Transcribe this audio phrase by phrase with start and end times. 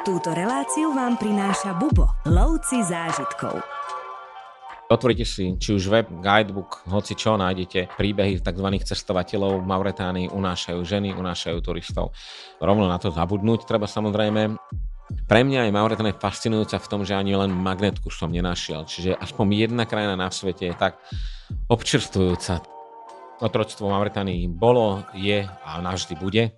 [0.00, 3.60] Túto reláciu vám prináša Bubo, lovci zážitkov.
[4.88, 8.64] Otvorite si či už web, guidebook, hoci čo nájdete, príbehy tzv.
[8.80, 12.16] cestovateľov v Mauretánii unášajú ženy, unášajú turistov.
[12.64, 14.56] Rovno na to zabudnúť treba samozrejme.
[15.28, 18.88] Pre mňa je Mauretánia fascinujúca v tom, že ani len magnetku som nenašiel.
[18.88, 20.96] Čiže aspoň jedna krajina na svete je tak
[21.68, 22.64] občerstvujúca.
[23.44, 26.56] Otroctvo v Mauretánii bolo, je a navždy bude.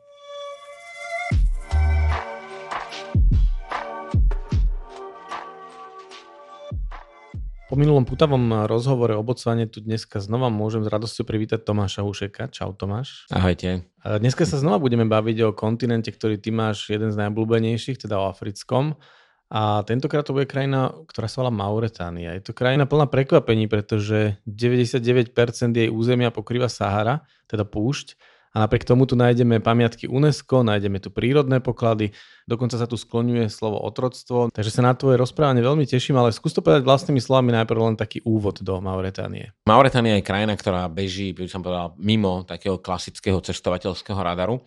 [7.72, 12.52] Po minulom putavom rozhovore o Botsvane tu dneska znova môžem s radosťou privítať Tomáša Hušeka.
[12.52, 13.24] Čau Tomáš.
[13.32, 13.88] Ahojte.
[14.04, 18.28] Dneska sa znova budeme baviť o kontinente, ktorý ty máš jeden z najobľúbenejších, teda o
[18.28, 19.00] africkom.
[19.48, 22.36] A tentokrát to bude krajina, ktorá sa volá Mauretánia.
[22.36, 25.32] Je to krajina plná prekvapení, pretože 99%
[25.72, 28.20] jej územia pokrýva Sahara, teda púšť
[28.52, 32.12] a napriek tomu tu nájdeme pamiatky UNESCO, nájdeme tu prírodné poklady,
[32.44, 36.52] dokonca sa tu skloňuje slovo otroctvo, takže sa na tvoje rozprávanie veľmi teším, ale skús
[36.52, 39.56] to povedať vlastnými slovami najprv len taký úvod do Mauretánie.
[39.64, 44.60] Mauretánia je krajina, ktorá beží, by som povedal, mimo takého klasického cestovateľského radaru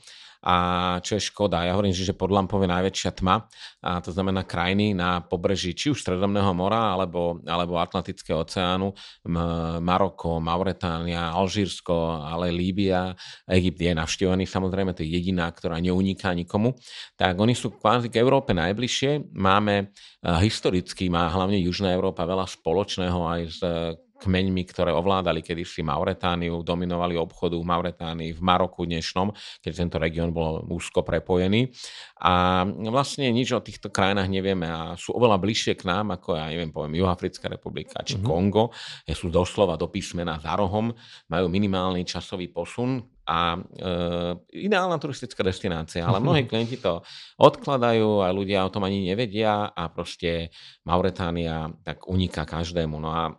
[0.45, 0.55] a
[1.01, 1.65] čo je škoda.
[1.65, 3.49] Ja hovorím, že pod lampou je najväčšia tma,
[3.81, 8.93] a to znamená krajiny na pobreží či už Stredozemného mora alebo, alebo Atlantického oceánu,
[9.81, 13.17] Maroko, Mauretánia, Alžírsko, ale Líbia,
[13.49, 16.77] Egypt je navštívený samozrejme, to je jediná, ktorá neuniká nikomu.
[17.17, 19.33] Tak oni sú kvázi k Európe najbližšie.
[19.33, 19.89] Máme
[20.21, 23.61] historicky, má hlavne Južná Európa veľa spoločného aj s
[24.26, 29.30] kmeňmi, ktoré ovládali kedysi Mauretániu, dominovali obchodu v Mauretánii, v Maroku dnešnom,
[29.62, 31.70] keď tento región bol úzko prepojený.
[32.26, 36.50] A vlastne nič o týchto krajinách nevieme a sú oveľa bližšie k nám, ako ja
[36.50, 38.26] neviem, poviem Juhoafrická republika či mm-hmm.
[38.26, 38.73] Kongo.
[39.14, 40.90] Sú doslova do písmena za rohom,
[41.30, 47.02] majú minimálny časový posun, a e, ideálna turistická destinácia, ale mnohí klienti to
[47.42, 50.53] odkladajú a ľudia o tom ani nevedia a proste
[50.86, 53.02] Mauretánia tak uniká každému.
[53.02, 53.34] No a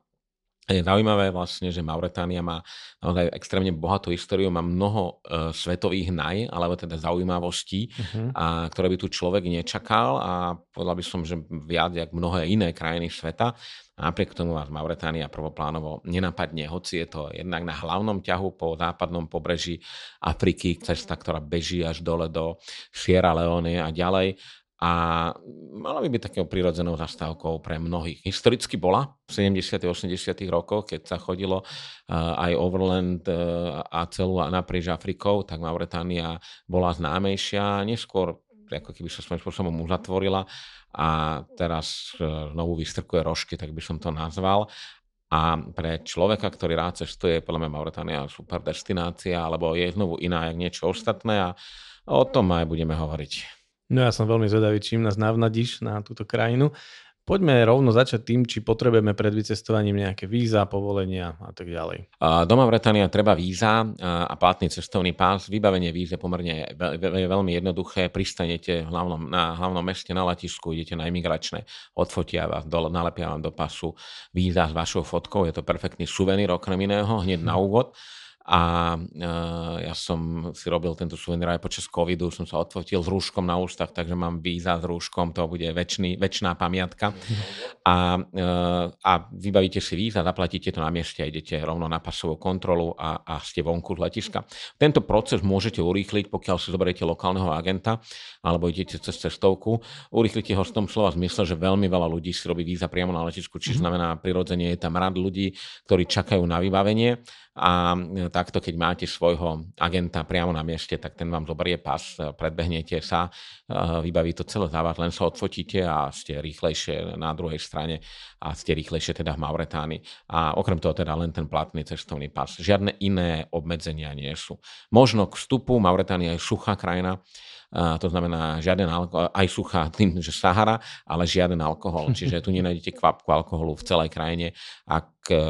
[0.67, 2.59] je zaujímavé vlastne, že Mauretánia má
[2.99, 8.35] naozaj extrémne bohatú históriu, má mnoho e, svetových naj, alebo teda zaujímavostí, uh-huh.
[8.35, 10.33] a, ktoré by tu človek nečakal a
[10.75, 11.39] povedal by som, že
[11.71, 13.55] viac jak mnohé iné krajiny sveta.
[13.97, 18.75] A napriek tomu vás Mauretánia prvoplánovo nenapadne, hoci je to jednak na hlavnom ťahu po
[18.75, 19.81] západnom pobreží
[20.21, 22.59] Afriky, cesta, ktorá beží až dole do
[22.91, 24.37] Sierra Leone a ďalej
[24.77, 24.93] a
[25.73, 28.21] mala by byť takou prirodzenou zastávkou pre mnohých.
[28.29, 29.89] Historicky bola v 70.
[29.89, 30.37] 80.
[30.53, 36.37] rokoch, keď sa chodilo uh, aj overland uh, a celú a naprieč Afrikou, tak Mauretánia
[36.69, 37.89] bola známejšia.
[37.89, 38.37] Neskôr
[38.69, 40.45] ako keby sa svojím spôsobom uzatvorila
[40.93, 44.69] a teraz uh, znovu vystrkuje rožky, tak by som to nazval.
[45.33, 50.53] A pre človeka, ktorý rád cestuje, podľa mňa Mauretánia super destinácia, alebo je znovu iná,
[50.53, 51.51] jak niečo ostatné a
[52.07, 53.56] o tom aj budeme hovoriť.
[53.87, 56.75] No ja som veľmi zvedavý, čím nás navnadíš na túto krajinu.
[57.27, 62.07] Poďme rovno začať tým, či potrebujeme pred vycestovaním nejaké víza, povolenia a tak ďalej.
[62.47, 65.51] Doma Bretania treba víza a platný cestovný pás.
[65.51, 68.15] Vybavenie víze pomerne je veľmi jednoduché.
[68.15, 71.67] Pristanete hlavnom, na hlavnom meste na letisku, idete na imigračné,
[71.99, 73.91] odfotia vás, do, nalepia vám do pasu
[74.31, 75.51] víza s vašou fotkou.
[75.51, 77.91] Je to perfektný suvenír okrem iného, hneď na úvod.
[78.47, 83.11] A uh, ja som si robil tento suvenír aj počas covidu, som sa odfotil s
[83.11, 87.11] rúškom na ústach, takže mám víza s rúškom, to bude väčší, väčšiná pamiatka.
[87.87, 92.39] A, uh, a vybavíte si víza, zaplatíte to na mieste a idete rovno na pasovú
[92.39, 94.43] kontrolu a, a ste vonku z letiska.
[94.79, 97.99] Tento proces môžete urýchliť, pokiaľ si zoberiete lokálneho agenta
[98.47, 99.83] alebo idete cez cestovku.
[100.15, 103.27] Urýchlite ho v tom slova zmysle, že veľmi veľa ľudí si robí víza priamo na
[103.27, 103.83] letisku, čiže mhm.
[103.83, 105.55] znamená prirodzene je tam rad ľudí,
[105.87, 107.23] ktorí čakajú na vybavenie
[107.57, 112.21] a e, takto, keď máte svojho agenta priamo na mieste, tak ten vám zoberie pas,
[112.21, 113.33] e, predbehnete sa,
[113.65, 118.05] e, vybaví to celé za vás, len sa odfotíte a ste rýchlejšie na druhej strane
[118.45, 120.01] a ste rýchlejšie teda v Mauretánii.
[120.37, 122.53] A okrem toho teda len ten platný cestovný pas.
[122.61, 124.61] Žiadne iné obmedzenia nie sú.
[124.93, 127.25] Možno k vstupu, Mauretánia je suchá krajina,
[127.75, 132.15] to znamená žiaden alkohol, aj suchá, tým, že Sahara, ale žiaden alkohol.
[132.15, 134.55] Čiže tu nenájdete kvapku alkoholu v celej krajine.
[134.87, 134.95] E,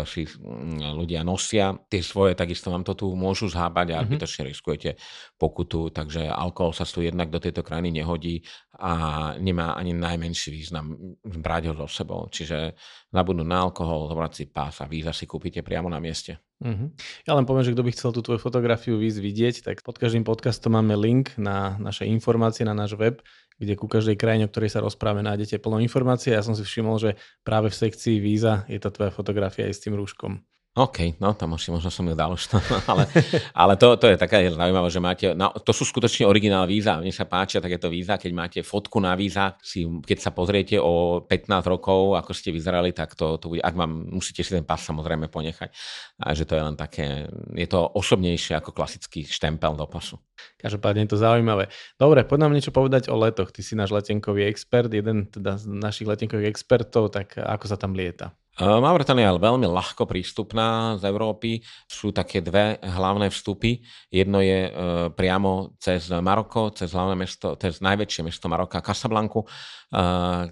[0.08, 4.46] si mm, ľudia nosia tie svoje, takisto vám to tu môžu zhábať a mm-hmm.
[4.48, 4.90] riskujete
[5.36, 8.44] pokutu, takže alkohol sa tu jednak do tejto krajiny nehodí
[8.76, 8.92] a
[9.36, 12.28] nemá ani najmenší význam brať ho so sebou.
[12.28, 12.76] Čiže
[13.12, 16.40] zabudnúť na alkohol, zobrať si pás a víza si kúpite priamo na mieste.
[16.56, 16.88] Uh-huh.
[17.28, 20.24] Ja len poviem, že kto by chcel tú tvoju fotografiu víz vidieť, tak pod každým
[20.24, 23.20] podcastom máme link na naše informácie, na náš web,
[23.56, 26.36] kde ku každej krajine, o ktorej sa rozprávame, nájdete plno informácie.
[26.36, 27.10] Ja som si všimol, že
[27.40, 30.40] práve v sekcii víza je tá tvoja fotografia aj s tým rúškom.
[30.76, 32.52] OK, no tam asi možno som ju dal už.
[32.92, 33.08] ale
[33.56, 37.00] ale to, to je taká zaujímavé, že máte, no, to sú skutočne originál víza.
[37.00, 41.24] Mne sa páčia takéto víza, keď máte fotku na víza, si, keď sa pozriete o
[41.24, 44.76] 15 rokov, ako ste vyzerali, tak to, to bude, ak vám, musíte si ten pas
[44.76, 45.72] samozrejme ponechať.
[46.20, 47.24] A že to je len také,
[47.56, 50.20] je to osobnejšie ako klasický štempel do pasu.
[50.60, 51.72] Každopádne je to zaujímavé.
[51.96, 53.48] Dobre, poď nám niečo povedať o letoch.
[53.48, 57.96] Ty si náš letenkový expert, jeden teda z našich letenkových expertov, tak ako sa tam
[57.96, 58.36] lieta?
[58.56, 61.60] Mauretania je veľmi ľahko prístupná z Európy.
[61.84, 63.84] Sú také dve hlavné vstupy.
[64.08, 64.70] Jedno je e,
[65.12, 69.44] priamo cez Maroko, cez hlavné mesto, cez najväčšie mesto Maroka, Casablanku.
[69.44, 69.48] E,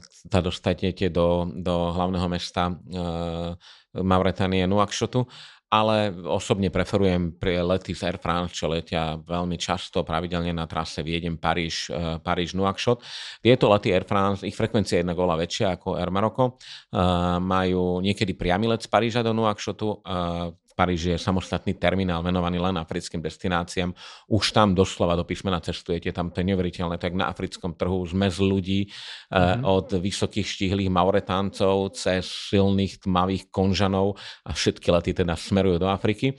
[0.04, 2.74] sa dostanete do, do hlavného mesta e,
[3.94, 5.24] Mauretanie Nuakšotu
[5.70, 11.02] ale osobne preferujem pri lety z Air France, čo letia veľmi často, pravidelne na trase
[11.02, 13.02] Viedem, Paríž, eh, Paríž, Nuakšot.
[13.42, 16.44] Tieto lety Air France, ich frekvencia je jednak oveľa väčšia ako Air Maroko.
[16.54, 16.98] Eh,
[17.42, 22.74] majú niekedy priamy let z Paríža do Nuakšotu, eh, Paríži je samostatný terminál venovaný len
[22.74, 23.94] africkým destináciám.
[24.26, 28.42] Už tam doslova do písmena cestujete, tam to je neuveriteľné, tak na africkom trhu zmez
[28.42, 29.62] ľudí mm-hmm.
[29.62, 36.34] od vysokých štíhlých mauretáncov cez silných tmavých konžanov a všetky lety teda smerujú do Afriky.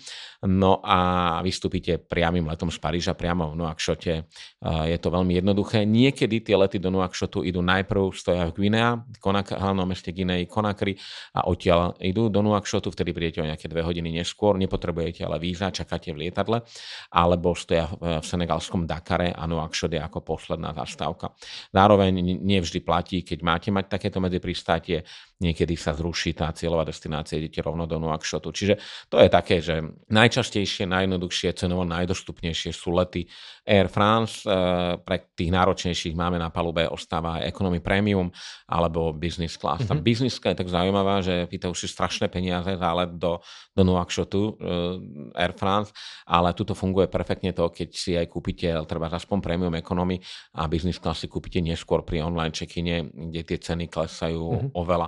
[0.46, 4.14] No a vystúpite priamým letom z Paríža priamo v Nuakšote.
[4.62, 5.90] Je to veľmi jednoduché.
[5.90, 11.02] Niekedy tie lety do Nuakšotu idú najprv, stoja v Guinea, Konak, hlavnom meste Guinei, Konakry
[11.34, 15.70] a odtiaľ idú do Nuakšotu, vtedy prídete o nejaké dve hodiny neskôr, nepotrebujete ale víza,
[15.70, 16.66] čakáte v lietadle,
[17.14, 21.38] alebo stoja v senegalskom Dakare a Nuakšot je ako posledná zastávka.
[21.70, 25.06] Zároveň nevždy platí, keď máte mať takéto medzipristátie,
[25.36, 28.56] niekedy sa zruší tá cieľová destinácia, idete rovno do Nuakšotu.
[28.56, 28.74] Čiže
[29.12, 33.28] to je také, že najčastejšie, najjednoduchšie, cenovo najdostupnejšie sú lety
[33.68, 34.48] Air France.
[34.48, 34.52] E,
[35.04, 38.32] pre tých náročnejších máme na palube ostáva aj Economy Premium
[38.70, 39.84] alebo Business Class.
[39.84, 40.00] Mm-hmm.
[40.00, 40.06] Tá.
[40.08, 43.44] Business je tak zaujímavá, že pýtajú si strašné peniaze za let do,
[43.76, 44.52] do Nuakšotu e,
[45.36, 45.92] Air France,
[46.24, 50.22] ale tuto funguje perfektne to, keď si aj kúpite treba aspoň Premium Economy
[50.56, 54.72] a Business Class si kúpite neskôr pri online check-ine, kde tie ceny klesajú mm-hmm.
[54.78, 55.08] oveľa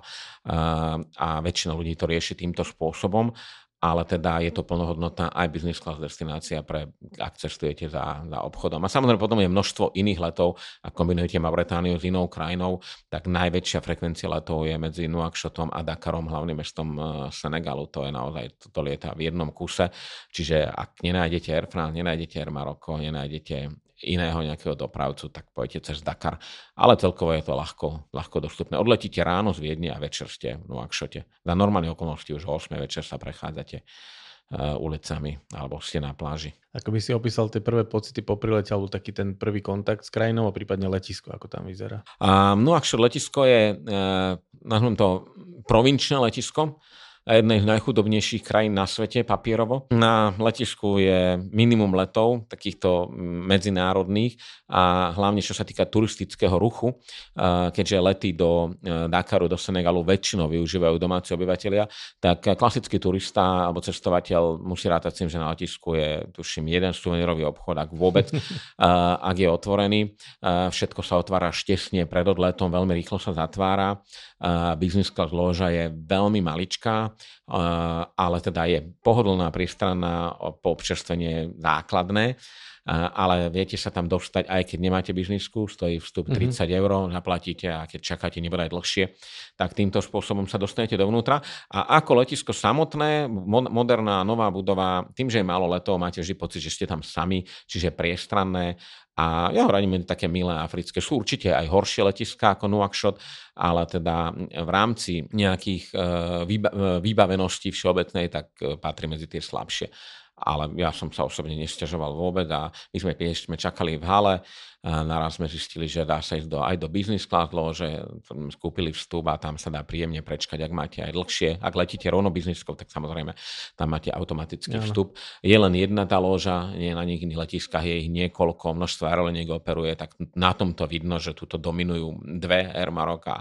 [1.17, 3.33] a väčšina ľudí to rieši týmto spôsobom
[3.77, 6.89] ale teda je to plnohodnotná aj business class destinácia pre,
[7.21, 8.81] ak cestujete za, za obchodom.
[8.81, 12.81] A samozrejme potom je množstvo iných letov, ak kombinujete Mauretániu s inou krajinou,
[13.13, 17.85] tak najväčšia frekvencia letov je medzi Nuakšotom a Dakarom, hlavným mestom e, Senegalu.
[17.93, 19.93] To je naozaj, toto lieta v jednom kuse.
[20.33, 26.05] Čiže ak nenájdete Air France, nenájdete Air Maroko, nenájdete iného nejakého dopravcu, tak pojete cez
[26.05, 26.38] Dakar.
[26.77, 28.77] Ale celkovo je to ľahko, ľahko dostupné.
[28.77, 31.25] Odletíte ráno z Viedne a večer ste v Nuakšote.
[31.25, 36.53] Za normálne okolnosti už o 8 večer sa prechádzate uh, ulicami alebo ste na pláži.
[36.77, 40.13] Ako by si opísal tie prvé pocity po prilete alebo taký ten prvý kontakt s
[40.13, 42.05] krajinou a prípadne letisko, ako tam vyzerá?
[42.21, 45.25] Uh, Nuakšot letisko je, uh, nazvem to,
[45.65, 46.77] provinčné letisko
[47.27, 49.91] jednej z najchudobnejších krajín na svete papierovo.
[49.91, 53.12] Na letisku je minimum letov, takýchto
[53.44, 54.39] medzinárodných
[54.71, 56.95] a hlavne čo sa týka turistického ruchu,
[57.71, 61.88] keďže lety do e, Dakaru, do Senegalu väčšinou využívajú domáci obyvateľia,
[62.24, 66.95] tak klasický turista alebo cestovateľ musí rátať s tým, že na letisku je, tuším, jeden
[66.95, 68.31] suvenírový obchod, ak vôbec,
[69.30, 70.01] ak je otvorený.
[70.45, 74.00] Všetko sa otvára štesne pred odletom, veľmi rýchlo sa zatvára.
[74.77, 77.16] Business class loža je veľmi maličká,
[78.17, 82.35] ale teda je pohodlná, pristranná, po občerstvenie základné,
[82.87, 86.79] ale viete sa tam dostať, aj keď nemáte biznisku, stojí vstup 30 mm-hmm.
[86.79, 89.03] eur, zaplatíte a keď čakáte nebude aj dlhšie,
[89.59, 91.44] tak týmto spôsobom sa dostanete dovnútra.
[91.67, 93.27] A ako letisko samotné,
[93.67, 97.44] moderná nová budova, tým, že je málo letov, máte vždy pocit, že ste tam sami,
[97.67, 98.79] čiže priestranné
[99.17, 101.01] a ja ho radím také milé africké.
[101.01, 103.17] Sú určite aj horšie letiská ako Nuakšot,
[103.57, 109.89] ale teda v rámci nejakých e, e, výbaveností všeobecnej, tak e, patrí medzi tie slabšie
[110.37, 114.35] ale ja som sa osobne nestiažoval vôbec a my sme, sme čakali v hale,
[114.87, 117.97] a naraz sme zistili, že dá sa ísť do, aj do business class že
[118.53, 121.49] skúpili vstup a tam sa dá príjemne prečkať, ak máte aj dlhšie.
[121.59, 123.33] Ak letíte rovno bizniskou, tak samozrejme
[123.73, 125.17] tam máte automatický vstup.
[125.41, 129.97] Je len jedna tá loža, nie na nich letiskách, je ich niekoľko, množstvo aeroliniek operuje,
[129.97, 133.37] tak na tomto vidno, že tuto dominujú dve Air Maroc a,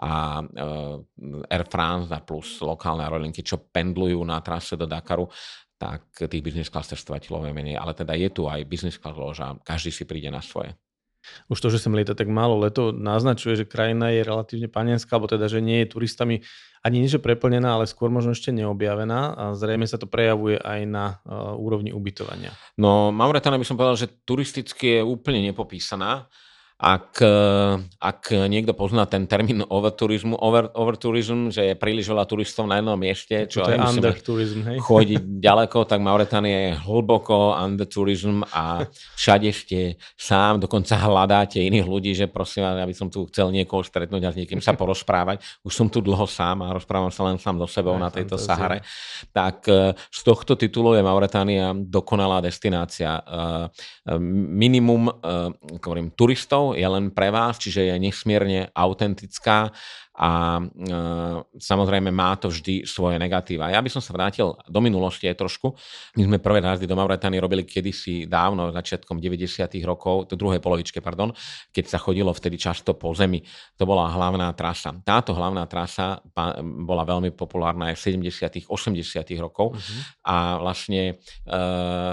[0.00, 0.10] a
[0.42, 5.28] uh, Air France a plus lokálne aerolinky, čo pendlujú na trase do Dakaru
[5.80, 7.80] tak tých business class cestovateľov je menej.
[7.80, 10.76] Ale teda je tu aj business class loža, každý si príde na svoje.
[11.48, 15.28] Už to, že sem lieta tak málo letov, naznačuje, že krajina je relatívne panenská, alebo
[15.28, 16.36] teda, že nie je turistami
[16.80, 20.80] ani nie, že preplnená, ale skôr možno ešte neobjavená a zrejme sa to prejavuje aj
[20.88, 22.56] na uh, úrovni ubytovania.
[22.80, 26.32] No, Mauretania by som povedal, že turisticky je úplne nepopísaná
[26.80, 27.20] ak,
[28.00, 32.96] ak niekto pozná ten termín overturizmu, over, overturizm, že je príliš veľa turistov na jednom
[32.96, 34.80] mieste, čo je underturizm, hej?
[34.80, 42.16] chodiť ďaleko, tak Mauretania je hlboko underturizm a všade ste sám, dokonca hľadáte iných ľudí,
[42.16, 45.44] že prosím vás, ja by som tu chcel niekoho stretnúť a s niekým sa porozprávať.
[45.60, 48.40] Už som tu dlho sám a rozprávam sa len sám so sebou aj, na tejto
[48.40, 48.56] fantázia.
[48.56, 48.78] Sahare.
[49.36, 53.20] Tak e, z tohto titulu je Mauretania dokonalá destinácia.
[53.20, 53.68] E,
[54.24, 55.12] minimum
[55.84, 59.70] hovorím, turistov, je len pre vás, čiže je nesmierne autentická
[60.20, 60.62] a e,
[61.56, 63.72] samozrejme má to vždy svoje negatíva.
[63.72, 65.72] Ja by som sa vrátil do minulosti aj trošku.
[66.20, 69.80] My sme prvé jazdy do Mauretány robili kedysi dávno, začiatkom 90.
[69.80, 71.32] rokov, to druhej polovičke, pardon,
[71.72, 73.40] keď sa chodilo vtedy často po zemi.
[73.80, 74.92] To bola hlavná trasa.
[75.00, 76.20] Táto hlavná trasa
[76.60, 78.68] bola veľmi populárna aj v 70.
[78.68, 79.24] 80.
[79.40, 80.00] rokov uh-huh.
[80.28, 81.16] a vlastne
[81.48, 81.54] e,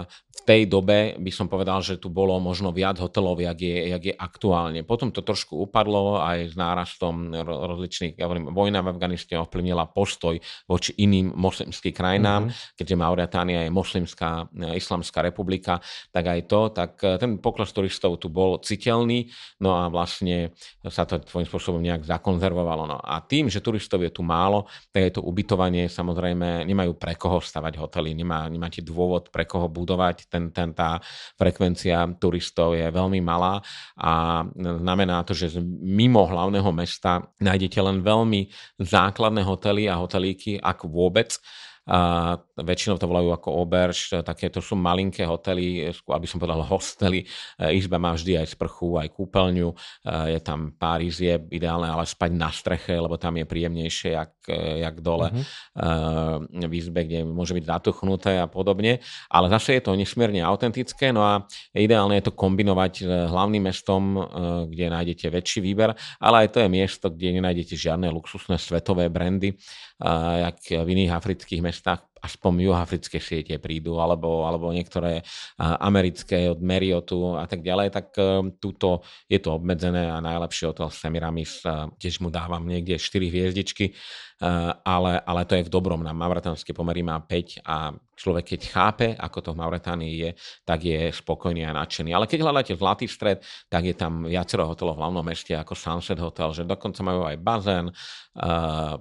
[0.08, 4.04] v tej dobe by som povedal, že tu bolo možno viac hotelov, jak je, jak
[4.06, 4.86] je aktuálne.
[4.86, 9.89] Potom to trošku upadlo aj s nárastom rozličných rozličných, ja hovorím, vojna v Afganistane ovplyvnila
[9.89, 10.38] postoj
[10.70, 12.77] voči iným moslimským krajinám, mm-hmm.
[12.77, 15.82] keďže Mauritánia je moslimská e, islamská republika,
[16.13, 20.54] tak aj to, tak e, ten pokles turistov tu bol citeľný, no a vlastne
[20.86, 22.86] sa to svojím spôsobom nejak zakonzervovalo.
[22.86, 27.18] No a tým, že turistov je tu málo, tak je to ubytovanie, samozrejme nemajú pre
[27.18, 31.01] koho stavať hotely, nemá, nemáte dôvod pre koho budovať, ten, ten, tá
[31.39, 33.60] frekvencia turistov je veľmi malá
[33.98, 38.50] a znamená to, že mimo hlavného mesta nájdete len veľmi
[38.81, 41.38] základné hotely a hotelíky, ak vôbec.
[41.88, 47.26] A väčšinou to volajú ako oberž, takéto sú malinké hotely, aby som povedal hostely.
[47.58, 49.76] E, izba má vždy aj sprchu, aj kúpeľňu, e,
[50.38, 54.82] je tam pár izieb, ideálne ale spať na streche, lebo tam je príjemnejšie, jak, e,
[54.82, 56.66] jak dole mm-hmm.
[56.68, 59.04] v izbe, kde môže byť zatuchnuté a podobne.
[59.30, 61.46] Ale zase je to nesmierne autentické, no a
[61.78, 64.18] ideálne je to kombinovať s hlavným mestom,
[64.70, 69.54] kde nájdete väčší výber, ale aj to je miesto, kde nenájdete žiadne luxusné svetové brandy,
[70.42, 75.21] jak v iných afrických mestách aspoň juhoafrické siete prídu, alebo, alebo niektoré
[75.59, 80.89] americké od Marriottu a tak ďalej, tak e, túto je to obmedzené a najlepšie hotel
[80.89, 83.93] Semiramis, e, tiež mu dávam niekde 4 hviezdičky,
[84.86, 86.06] ale, ale to je v dobrom.
[86.06, 90.29] Na mauretanské pomery má 5 a človek keď chápe, ako to v Mauretánii je,
[90.65, 92.17] tak je spokojný a nadšený.
[92.17, 96.17] Ale keď hľadáte zlatý stred, tak je tam viacero hotelov v hlavnom meste ako Sunset
[96.17, 97.94] Hotel, že dokonca majú aj bazén,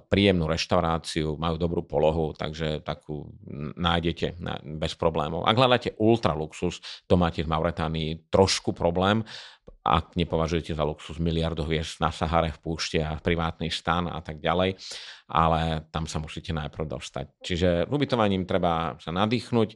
[0.09, 3.05] príjemnú reštauráciu, majú dobrú polohu, takže tak
[3.77, 4.37] nájdete
[4.77, 5.49] bez problémov.
[5.49, 6.77] Ak hľadáte ultra luxus,
[7.09, 9.25] to máte v Mauretánii trošku problém,
[9.87, 14.43] ak nepovažujete za luxus miliardov hviezd na Sahare v púšte a privátny stan a tak
[14.43, 14.75] ďalej,
[15.31, 17.25] ale tam sa musíte najprv dostať.
[17.39, 19.69] Čiže ubytovaním treba sa nadýchnuť,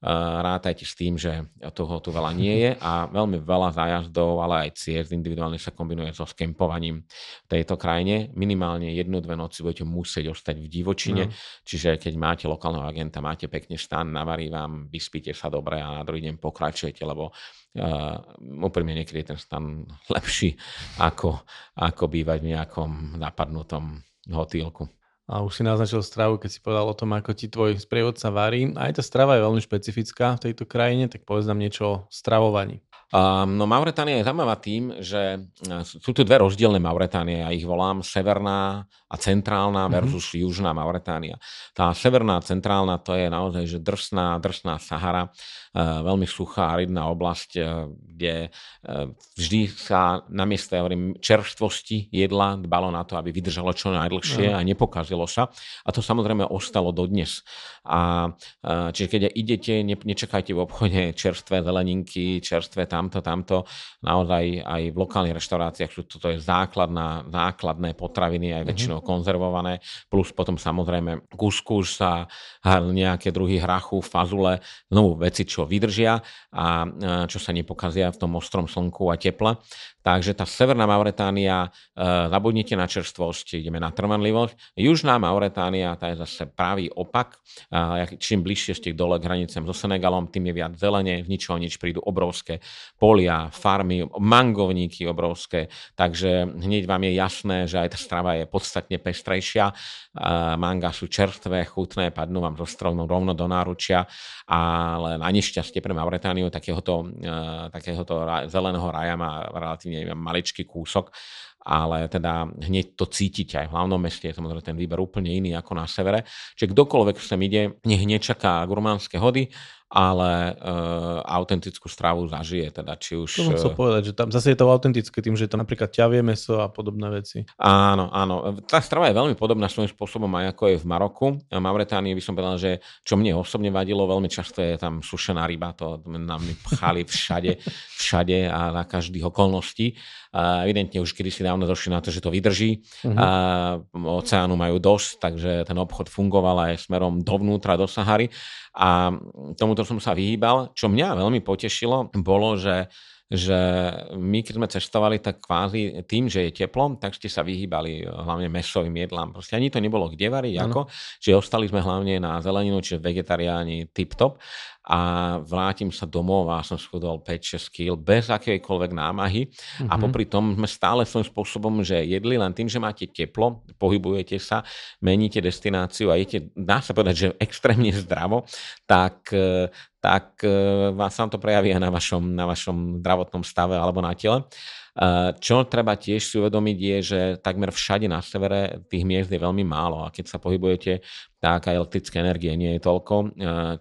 [0.00, 1.44] rátajte s tým, že
[1.76, 6.16] toho tu veľa nie je a veľmi veľa zájazdov, ale aj ciest individuálne sa kombinuje
[6.16, 7.04] so skempovaním
[7.44, 8.32] v tejto krajine.
[8.32, 11.32] Minimálne jednu, dve noci budete musieť ostať v divočine, no.
[11.68, 16.02] čiže keď máte lokálneho agenta, máte pekne stan, navarí vám, vyspíte sa dobre a na
[16.02, 17.32] druhý deň pokračujete, lebo
[17.70, 18.18] Uh,
[18.66, 20.58] úprimne niekedy je ten stan lepší
[20.98, 21.46] ako,
[21.78, 23.94] ako bývať v nejakom napadnutom
[24.26, 24.90] hotýlku
[25.30, 28.74] a už si naznačil stravu, keď si povedal o tom, ako ti tvoj sprievodca varí.
[28.74, 32.82] Aj tá strava je veľmi špecifická v tejto krajine, tak povedz nám niečo o stravovaní.
[33.10, 35.42] Um, no Mauretánia je zaujímavá tým, že
[35.86, 39.92] sú tu dve rozdielne Mauretánie, ja ich volám severná a centrálna mhm.
[39.92, 40.42] versus mm-hmm.
[40.46, 41.36] južná Mauretánia.
[41.74, 47.50] Tá severná centrálna to je naozaj že drsná, drsná Sahara, uh, veľmi suchá, aridná oblasť,
[47.58, 48.54] uh, kde
[48.86, 54.54] uh, vždy sa namiesto ja hovorím, čerstvosti jedla dbalo na to, aby vydržalo čo najdlhšie
[54.54, 54.56] mm.
[54.56, 55.50] a nepokazilo sa.
[55.82, 57.42] A to samozrejme ostalo dodnes.
[57.80, 58.28] A,
[58.92, 63.58] čiže keď idete, ne, nečakajte v obchode čerstvé zeleninky, čerstvé tam tamto, tamto.
[64.04, 68.68] Naozaj aj v lokálnych reštauráciách sú toto je základná, základné potraviny, aj mhm.
[68.68, 72.28] väčšinou konzervované, plus potom samozrejme kuskus a
[72.64, 76.20] nejaké druhy hrachu, fazule, znovu veci, čo vydržia
[76.54, 76.84] a
[77.26, 79.58] čo sa nepokazia v tom ostrom slnku a teple.
[80.00, 82.02] Takže tá Severná Mauretánia, e,
[82.32, 84.72] zabudnite na čerstvosť, ideme na trvanlivosť.
[84.80, 87.36] Južná Mauretánia, tá je zase pravý opak.
[87.68, 91.60] E, čím bližšie ste dole k hranicem so Senegalom, tým je viac zelene, z ničoho
[91.60, 92.64] nič prídu obrovské
[92.96, 95.68] polia, farmy, mangovníky obrovské.
[96.00, 99.68] Takže hneď vám je jasné, že aj tá strava je podstatne pestrejšia.
[99.68, 99.74] E,
[100.56, 104.08] manga sú čerstvé, chutné, padnú vám zo stromu rovno do náručia,
[104.48, 107.04] ale na nešťastie pre Mauretániu takéhoto,
[107.68, 111.10] takéhoto zeleného raja má relatívne neviem, maličký kúsok,
[111.66, 115.52] ale teda hneď to cítite aj v hlavnom meste, je samozrejme ten výber úplne iný
[115.58, 116.24] ako na severe.
[116.56, 119.52] Čiže kdokoľvek sem ide, nech nečaká gurmánske hody,
[119.90, 123.26] ale uh, autentickú stravu zažije, teda či už...
[123.26, 126.22] To som chcel povedať, že tam zase je to autentické tým, že to napríklad ťavie
[126.22, 127.42] meso a podobné veci.
[127.58, 128.54] Áno, áno.
[128.70, 131.26] Tá strava je veľmi podobná svojím spôsobom aj ako je v Maroku.
[131.42, 135.42] V Mauretánii by som povedal, že čo mne osobne vadilo, veľmi často je tam sušená
[135.50, 137.58] ryba, to nám pchali všade,
[137.98, 139.98] všade a na každých okolností.
[140.30, 142.86] A evidentne už kedy si dávno došli na to, že to vydrží.
[143.02, 143.18] Uh-huh.
[143.18, 143.28] A
[143.90, 148.30] oceánu majú dosť, takže ten obchod fungoval aj smerom dovnútra, do Sahary.
[148.76, 149.10] A
[149.58, 150.70] tomuto som sa vyhýbal.
[150.78, 152.86] Čo mňa veľmi potešilo, bolo, že
[153.30, 153.54] že
[154.18, 158.50] my, keď sme cestovali, tak kvázi tým, že je teplo, tak ste sa vyhýbali hlavne
[158.50, 159.30] mesovým jedlám.
[159.30, 160.90] Proste ani to nebolo kde variť, ako,
[161.22, 164.42] že ostali sme hlavne na zeleninu, čiže vegetariáni tip-top
[164.90, 165.00] a
[165.46, 169.86] vrátim sa domov a som schudol 5-6 kg bez akejkoľvek námahy mm-hmm.
[169.86, 170.00] a mhm.
[170.02, 174.66] popri tom sme stále svojím spôsobom, že jedli len tým, že máte teplo, pohybujete sa,
[174.98, 178.42] meníte destináciu a jete, dá sa povedať, že extrémne zdravo,
[178.90, 179.30] tak
[180.00, 180.40] tak
[180.96, 184.48] vás sa to prejaví aj na vašom, na vašom zdravotnom stave alebo na tele.
[185.38, 189.62] Čo treba tiež si uvedomiť je, že takmer všade na severe tých miest je veľmi
[189.62, 190.98] málo a keď sa pohybujete,
[191.40, 193.32] tak aj elektrické energie nie je toľko,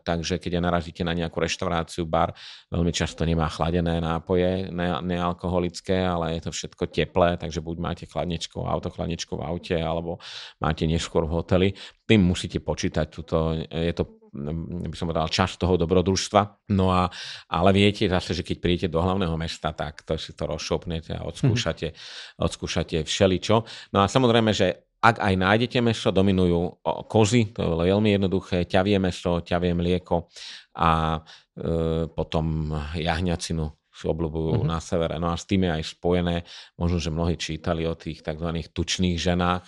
[0.06, 2.32] takže keď narazíte na nejakú reštauráciu, bar,
[2.72, 8.06] veľmi často nemá chladené nápoje, ne, nealkoholické, ale je to všetko teplé, takže buď máte
[8.08, 10.24] chladničku, autochladničku v aute, alebo
[10.62, 11.68] máte neskôr v hoteli.
[12.08, 16.72] Tým musíte počítať, tuto, je to by som povedal, čas toho dobrodružstva.
[16.78, 17.10] No a,
[17.50, 21.26] ale viete zase, že keď prídete do hlavného mesta, tak to si to rozšopnete a
[21.26, 22.46] odskúšate, mm-hmm.
[22.46, 23.56] odskúšate všeličo.
[23.94, 29.00] No a samozrejme, že ak aj nájdete meso, dominujú kozy, to je veľmi jednoduché, ťavie
[29.00, 30.28] meso, ťavie mlieko
[30.76, 31.20] a e,
[32.12, 33.64] potom jahňacinu
[33.96, 34.72] si obľúbujú mm-hmm.
[34.72, 35.16] na severe.
[35.16, 36.36] No a s tým je aj spojené,
[36.76, 38.48] možno, že mnohí čítali o tých tzv.
[38.76, 39.64] tučných ženách,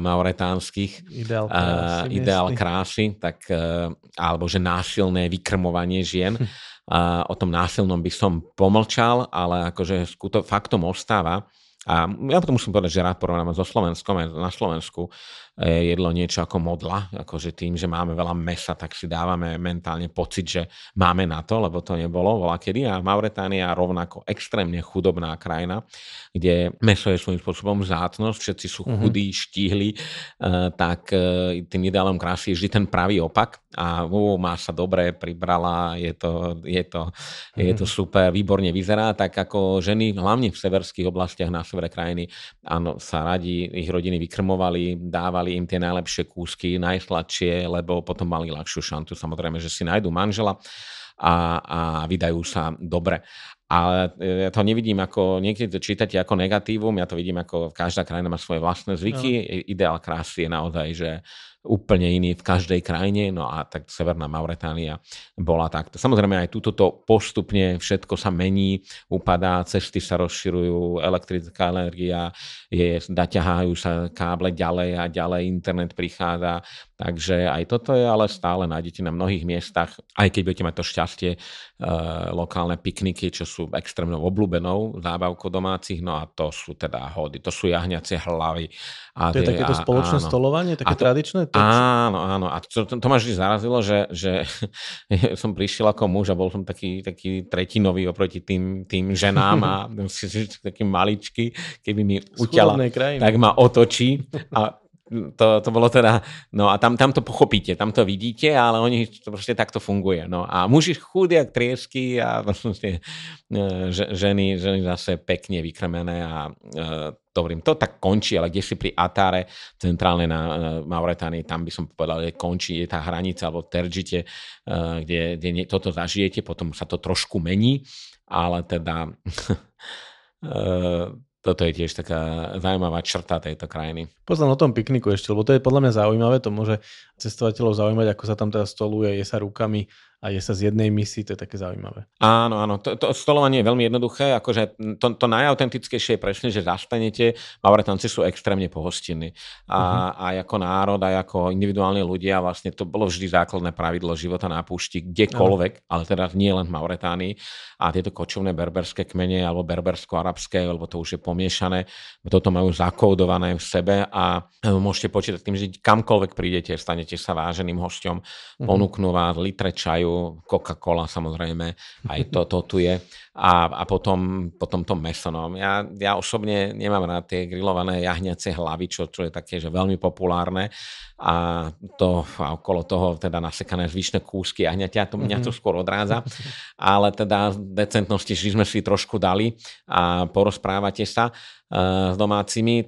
[0.00, 1.10] mauretánskych.
[1.10, 2.06] Ideál krásy.
[2.06, 6.38] Uh, ideál krásy tak, uh, alebo že násilné vykrmovanie žien.
[6.86, 11.42] Uh, o tom násilnom by som pomlčal, ale akože skuto, faktom ostáva,
[11.86, 15.06] a ja potom musím povedať, že rád porovnám so Slovenskom, aj na Slovensku
[15.56, 20.44] jedlo niečo ako modla, akože tým, že máme veľa mesa, tak si dávame mentálne pocit,
[20.44, 20.62] že
[21.00, 22.84] máme na to, lebo to nebolo voľa kedy.
[22.84, 25.80] A Mauretánia rovnako extrémne chudobná krajina,
[26.36, 28.96] kde meso je svojím spôsobom zátnosť, všetci sú mhm.
[29.00, 29.42] chudí, mm-hmm.
[29.48, 34.60] štíhli, uh, tak uh, tým ideálom krásy je vždy ten pravý opak a uh, má
[34.60, 37.64] sa dobre, pribrala, je to, je to, mm-hmm.
[37.64, 37.92] je to mhm.
[37.96, 42.28] super, výborne vyzerá, tak ako ženy, hlavne v severských oblastiach na severe krajiny,
[42.68, 48.26] áno, sa radi ich rodiny vykrmovali, dávali dávali im tie najlepšie kúsky, najsladšie, lebo potom
[48.26, 49.14] mali ľahšiu šantu.
[49.14, 50.58] Samozrejme, že si nájdú manžela
[51.22, 51.80] a, a
[52.10, 53.22] vydajú sa dobre.
[53.70, 58.06] Ale ja to nevidím ako, niekedy to čítate ako negatívum, ja to vidím ako každá
[58.06, 59.30] krajina má svoje vlastné zvyky.
[59.42, 59.42] No.
[59.70, 61.10] Ideál krásy je naozaj, že
[61.66, 65.02] úplne iný v každej krajine, no a tak Severná Mauretánia
[65.34, 65.98] bola takto.
[65.98, 72.30] Samozrejme aj túto to postupne všetko sa mení, upadá, cesty sa rozširujú, elektrická energia,
[72.70, 76.62] je, daťahajú sa káble ďalej a ďalej, internet prichádza,
[76.96, 80.84] Takže aj toto je, ale stále nájdete na mnohých miestach, aj keď budete mať to
[80.88, 81.38] šťastie, e,
[82.32, 87.52] lokálne pikniky, čo sú extrémnou obľúbenou zábavkou domácich, no a to sú teda hody, to
[87.52, 88.72] sú jahňacie hlavy.
[89.12, 90.24] A to tie, je takéto spoločné áno.
[90.24, 91.40] stolovanie, také to, tradičné?
[91.52, 92.48] To, áno, áno.
[92.48, 94.48] A to, to, to ma vždy zarazilo, že, že
[95.40, 99.74] som prišiel ako muž a bol som taký, taký tretinový oproti tým, tým ženám a
[100.72, 101.52] taký maličký,
[101.84, 102.72] keby mi uťala,
[103.20, 104.80] tak ma otočí a
[105.10, 106.18] to, to bolo teda,
[106.58, 110.26] no a tam, tam to pochopíte, tam to vidíte, ale oni to proste takto funguje.
[110.26, 113.60] No a muži chudí jak triesky a proste e,
[113.92, 116.52] ženy, ženy zase pekne vykrmené a e,
[117.30, 117.62] dobrým.
[117.62, 119.46] To tak končí, ale kde si pri Atare,
[119.78, 120.50] centrálne na e,
[120.82, 124.26] Mauretánii, tam by som povedal, že končí je tá hranica, alebo Tergite,
[125.02, 127.86] kde, kde toto zažijete, potom sa to trošku mení,
[128.26, 129.06] ale teda
[131.46, 134.10] toto je tiež taká zaujímavá črta tejto krajiny.
[134.26, 136.82] Poznám o tom pikniku ešte, lebo to je podľa mňa zaujímavé, to môže
[137.22, 139.86] cestovateľov zaujímať, ako sa tam teda stoluje, je sa rukami
[140.26, 142.02] a je sa z jednej misy, to je také zaujímavé.
[142.18, 146.66] Áno, áno, to, to stolovanie je veľmi jednoduché, akože to, to najautentickejšie je presne, že
[146.66, 149.30] zastanete, Mauretanci sú extrémne pohostinní
[149.70, 150.10] a, uh-huh.
[150.18, 154.66] a ako národ, a ako individuálni ľudia, vlastne to bolo vždy základné pravidlo života na
[154.66, 155.92] púšti, kdekoľvek, uh-huh.
[155.94, 157.32] ale teda nie len v Mauretánii
[157.78, 161.86] a tieto kočovné berberské kmene alebo berbersko-arabské, lebo to už je pomiešané,
[162.26, 167.36] toto majú zakódované v sebe a e, môžete počítať tým, že kamkoľvek prídete, stanete sa
[167.36, 168.66] váženým hosťom, uh-huh.
[168.66, 171.66] ponúknú vás litre čaju, Coca-Cola samozrejme,
[172.08, 172.94] aj to, to tu je.
[173.36, 175.28] A, a potom, potom to meso.
[175.28, 175.52] No.
[175.52, 180.00] Ja, ja osobne nemám rád tie grillované jahňacie hlavy, čo, čo je také, že veľmi
[180.00, 180.72] populárne
[181.16, 185.56] a to a okolo toho teda nasekané zvyšné kúsky jahňatia, to mňa to mhm.
[185.56, 186.20] skôr odrádza.
[186.76, 189.56] Ale teda decentnosti že sme si trošku dali
[189.88, 192.84] a porozprávate sa uh, s domácimi,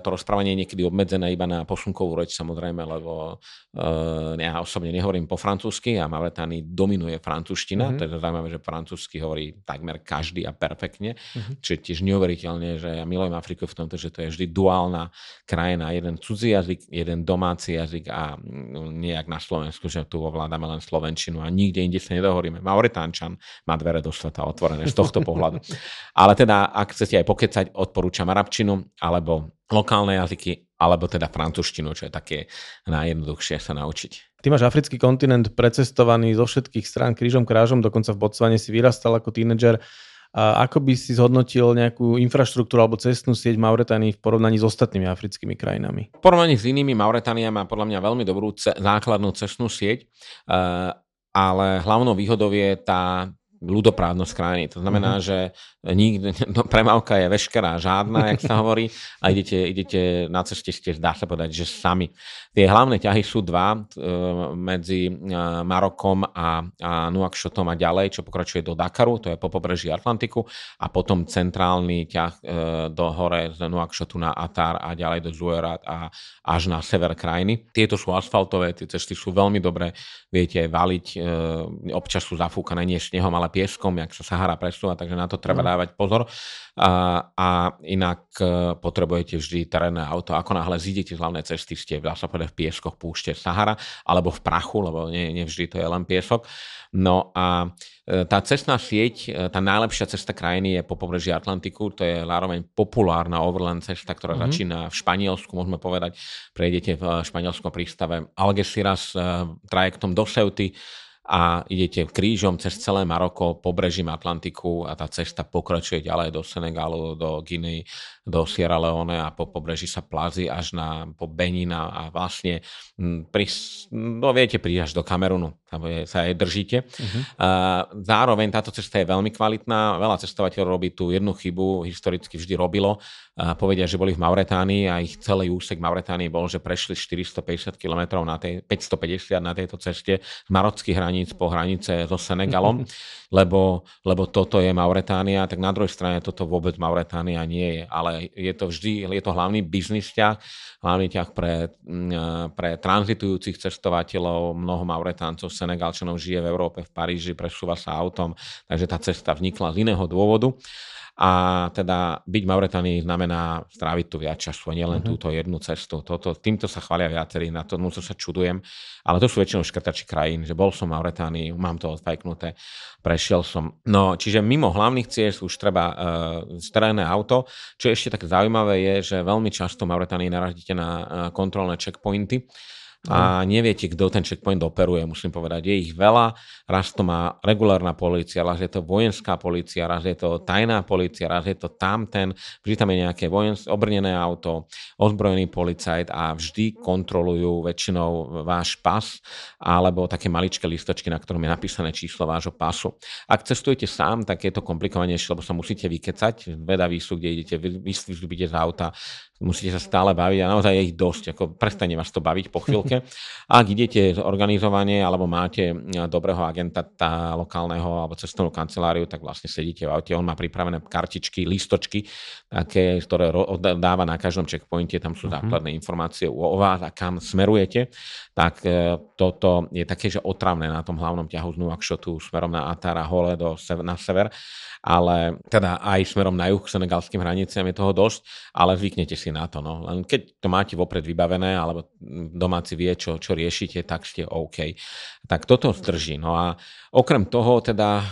[0.00, 5.30] to rozprávanie je niekedy obmedzené iba na posunkovú reč samozrejme, lebo uh, ja osobne nehovorím
[5.30, 7.98] po francúzsky a Mauretánii dominuje francúzština, mm-hmm.
[7.98, 11.54] to je zaujímavé, že francúzsky hovorí takmer každý a perfektne, mm-hmm.
[11.62, 15.12] čiže tiež neuveriteľne, že ja milujem Afriku v tomto, že to je vždy duálna
[15.46, 20.66] krajina, jeden cudzí jazyk, jeden domáci jazyk a mm, nejak na Slovensku, že tu ovládame
[20.66, 22.58] len slovenčinu a nikde inde sa nedohovoríme.
[22.60, 25.62] Mauretánčan má dvere do sveta otvorené z tohto pohľadu.
[26.20, 32.10] Ale teda, ak chcete aj pokecať, odporúčam arabčinu alebo lokálne jazyky, alebo teda francúzštinu, čo
[32.10, 32.38] je také
[32.90, 34.42] najjednoduchšie sa naučiť.
[34.42, 39.14] Ty máš africký kontinent precestovaný zo všetkých strán krížom krážom, dokonca v Botsvane si vyrastal
[39.14, 39.78] ako tínedžer.
[40.30, 45.10] A ako by si zhodnotil nejakú infraštruktúru alebo cestnú sieť Mauretánii v porovnaní s ostatnými
[45.10, 46.14] africkými krajinami?
[46.14, 50.06] V porovnaní s inými Mauretánia má podľa mňa veľmi dobrú ce- základnú cestnú sieť,
[50.46, 50.94] uh,
[51.34, 54.66] ale hlavnou výhodou je tá ľudoprávnosť krajiny.
[54.72, 55.28] To znamená, mm-hmm.
[55.28, 55.38] že
[55.92, 58.88] nikde, no, premávka je veškerá, žádna, jak sa hovorí,
[59.20, 60.00] a idete, idete
[60.32, 62.08] na ceste ste, dá sa povedať, že sami.
[62.56, 63.78] Tie hlavné ťahy sú dva e,
[64.56, 65.12] medzi e,
[65.62, 70.42] Marokom a, a Nuakšotom a ďalej, čo pokračuje do Dakaru, to je po pobreží Atlantiku,
[70.80, 72.42] a potom centrálny ťah e,
[72.90, 76.08] do hore z Nuakšotu na Atar a ďalej do Zuerat a
[76.48, 77.68] až na sever krajiny.
[77.76, 79.92] Tieto sú asfaltové, tie cesty sú veľmi dobré,
[80.32, 81.18] viete valiť, e,
[81.92, 85.60] občas sú zafúkané nie snehom, ale pieskom, jak sa Sahara presúva, takže na to treba
[85.60, 85.68] mhm.
[85.68, 86.24] dávať pozor.
[86.80, 86.90] A,
[87.34, 87.48] a
[87.84, 90.32] inak e, potrebujete vždy terénne auto.
[90.32, 93.74] Ako náhle zídete z hlavnej cesty, ste dá sa povedať v pieskoch púšte Sahara,
[94.06, 96.46] alebo v prachu, lebo nie, nie vždy to je len piesok.
[96.94, 97.74] No a
[98.06, 102.22] e, tá cestná sieť, e, tá najlepšia cesta krajiny je po pobreží Atlantiku, to je
[102.22, 104.50] zároveň populárna overland cesta, ktorá mm-hmm.
[104.54, 106.16] začína v Španielsku, môžeme povedať,
[106.54, 109.12] prejdete v španielskom prístave Algeciras
[109.66, 110.74] trajektom do Ceuty,
[111.26, 117.14] a idete krížom cez celé Maroko, pobrežím Atlantiku a tá cesta pokračuje ďalej do Senegalu,
[117.14, 117.84] do Guinei,
[118.20, 122.60] do Sierra Leone a po pobreží sa plazí až na po Benina a vlastne
[123.32, 123.46] pri,
[123.96, 126.78] no viete, prísť až do Kamerunu, tam je, sa aj držíte.
[126.84, 127.22] Uh-huh.
[128.04, 133.00] Zároveň táto cesta je veľmi kvalitná, veľa cestovateľov robí tú jednu chybu, historicky vždy robilo,
[133.56, 138.20] povedia, že boli v Mauretánii a ich celý úsek Mauretánii bol, že prešli 450 km
[138.20, 142.84] na tej, 550 na tejto ceste z marockých hraníc po hranice so Senegalom,
[143.38, 148.09] lebo, lebo toto je Mauretánia, tak na druhej strane toto vôbec Mauretánia nie je, ale
[148.18, 150.40] je to vždy, je to hlavný biznis ťah,
[150.82, 157.38] hlavný ťah pre, mm, pre tranzitujúcich cestovateľov, mnoho Mauretáncov, Senegalčanov žije v Európe, v Paríži,
[157.38, 158.34] presúva sa autom,
[158.66, 160.50] takže tá cesta vznikla z iného dôvodu.
[161.20, 165.10] A teda byť Mauretánii znamená stráviť tu viac času, nielen uh-huh.
[165.12, 166.00] túto jednu cestu.
[166.00, 168.56] Toto, týmto sa chvália viacerí, na to sa čudujem.
[169.04, 172.56] Ale to sú väčšinou škrtači krajín, že bol som v Mauretánii, mám to odfajknuté,
[173.04, 173.76] prešiel som.
[173.84, 175.96] No, čiže mimo hlavných ciest už treba uh,
[176.72, 177.44] terénne auto.
[177.76, 181.04] Čo je ešte tak zaujímavé je, že veľmi často v Mauretánii narazíte na uh,
[181.36, 182.48] kontrolné checkpointy
[183.08, 185.72] a neviete, kto ten checkpoint operuje, musím povedať.
[185.72, 186.36] Je ich veľa,
[186.68, 191.24] raz to má regulárna policia, raz je to vojenská policia, raz je to tajná policia,
[191.24, 194.68] raz je to tamten, vždy tam je nejaké vojens- obrnené auto,
[195.00, 199.16] ozbrojený policajt a vždy kontrolujú väčšinou váš pas
[199.56, 202.92] alebo také maličké listočky, na ktorom je napísané číslo vášho pasu.
[203.24, 206.52] Ak cestujete sám, tak je to komplikovanejšie, lebo sa musíte vykecať.
[206.68, 208.92] Vedaví sú, kde idete, vystúpite z auta,
[209.40, 212.60] musíte sa stále baviť a naozaj je ich dosť, ako prestane vás to baviť po
[212.60, 213.00] chvíľke.
[213.60, 215.72] Ak idete organizovanie alebo máte
[216.06, 220.84] dobrého agenta tá lokálneho alebo cestovnú kanceláriu, tak vlastne sedíte v aute, on má pripravené
[220.84, 222.04] kartičky, listočky,
[222.52, 223.32] také, ktoré
[223.80, 225.40] dáva na každom checkpointe, tam sú uh-huh.
[225.40, 227.88] základné informácie o vás a kam smerujete,
[228.40, 232.72] tak e, toto je také, že otravné na tom hlavnom ťahu z Nuakšotu smerom na
[232.72, 233.52] Atara, hole do,
[233.84, 234.32] na sever
[234.80, 238.24] ale teda aj smerom na juh k senegalským hraniciam je toho dosť,
[238.56, 239.60] ale zvyknete si na to.
[239.60, 239.84] No.
[239.84, 241.92] Len keď to máte vopred vybavené, alebo
[242.32, 244.72] domáci vie, čo, čo riešite, tak ste OK.
[245.28, 246.16] Tak toto zdrží.
[246.16, 246.56] No a
[246.96, 248.04] okrem toho teda e,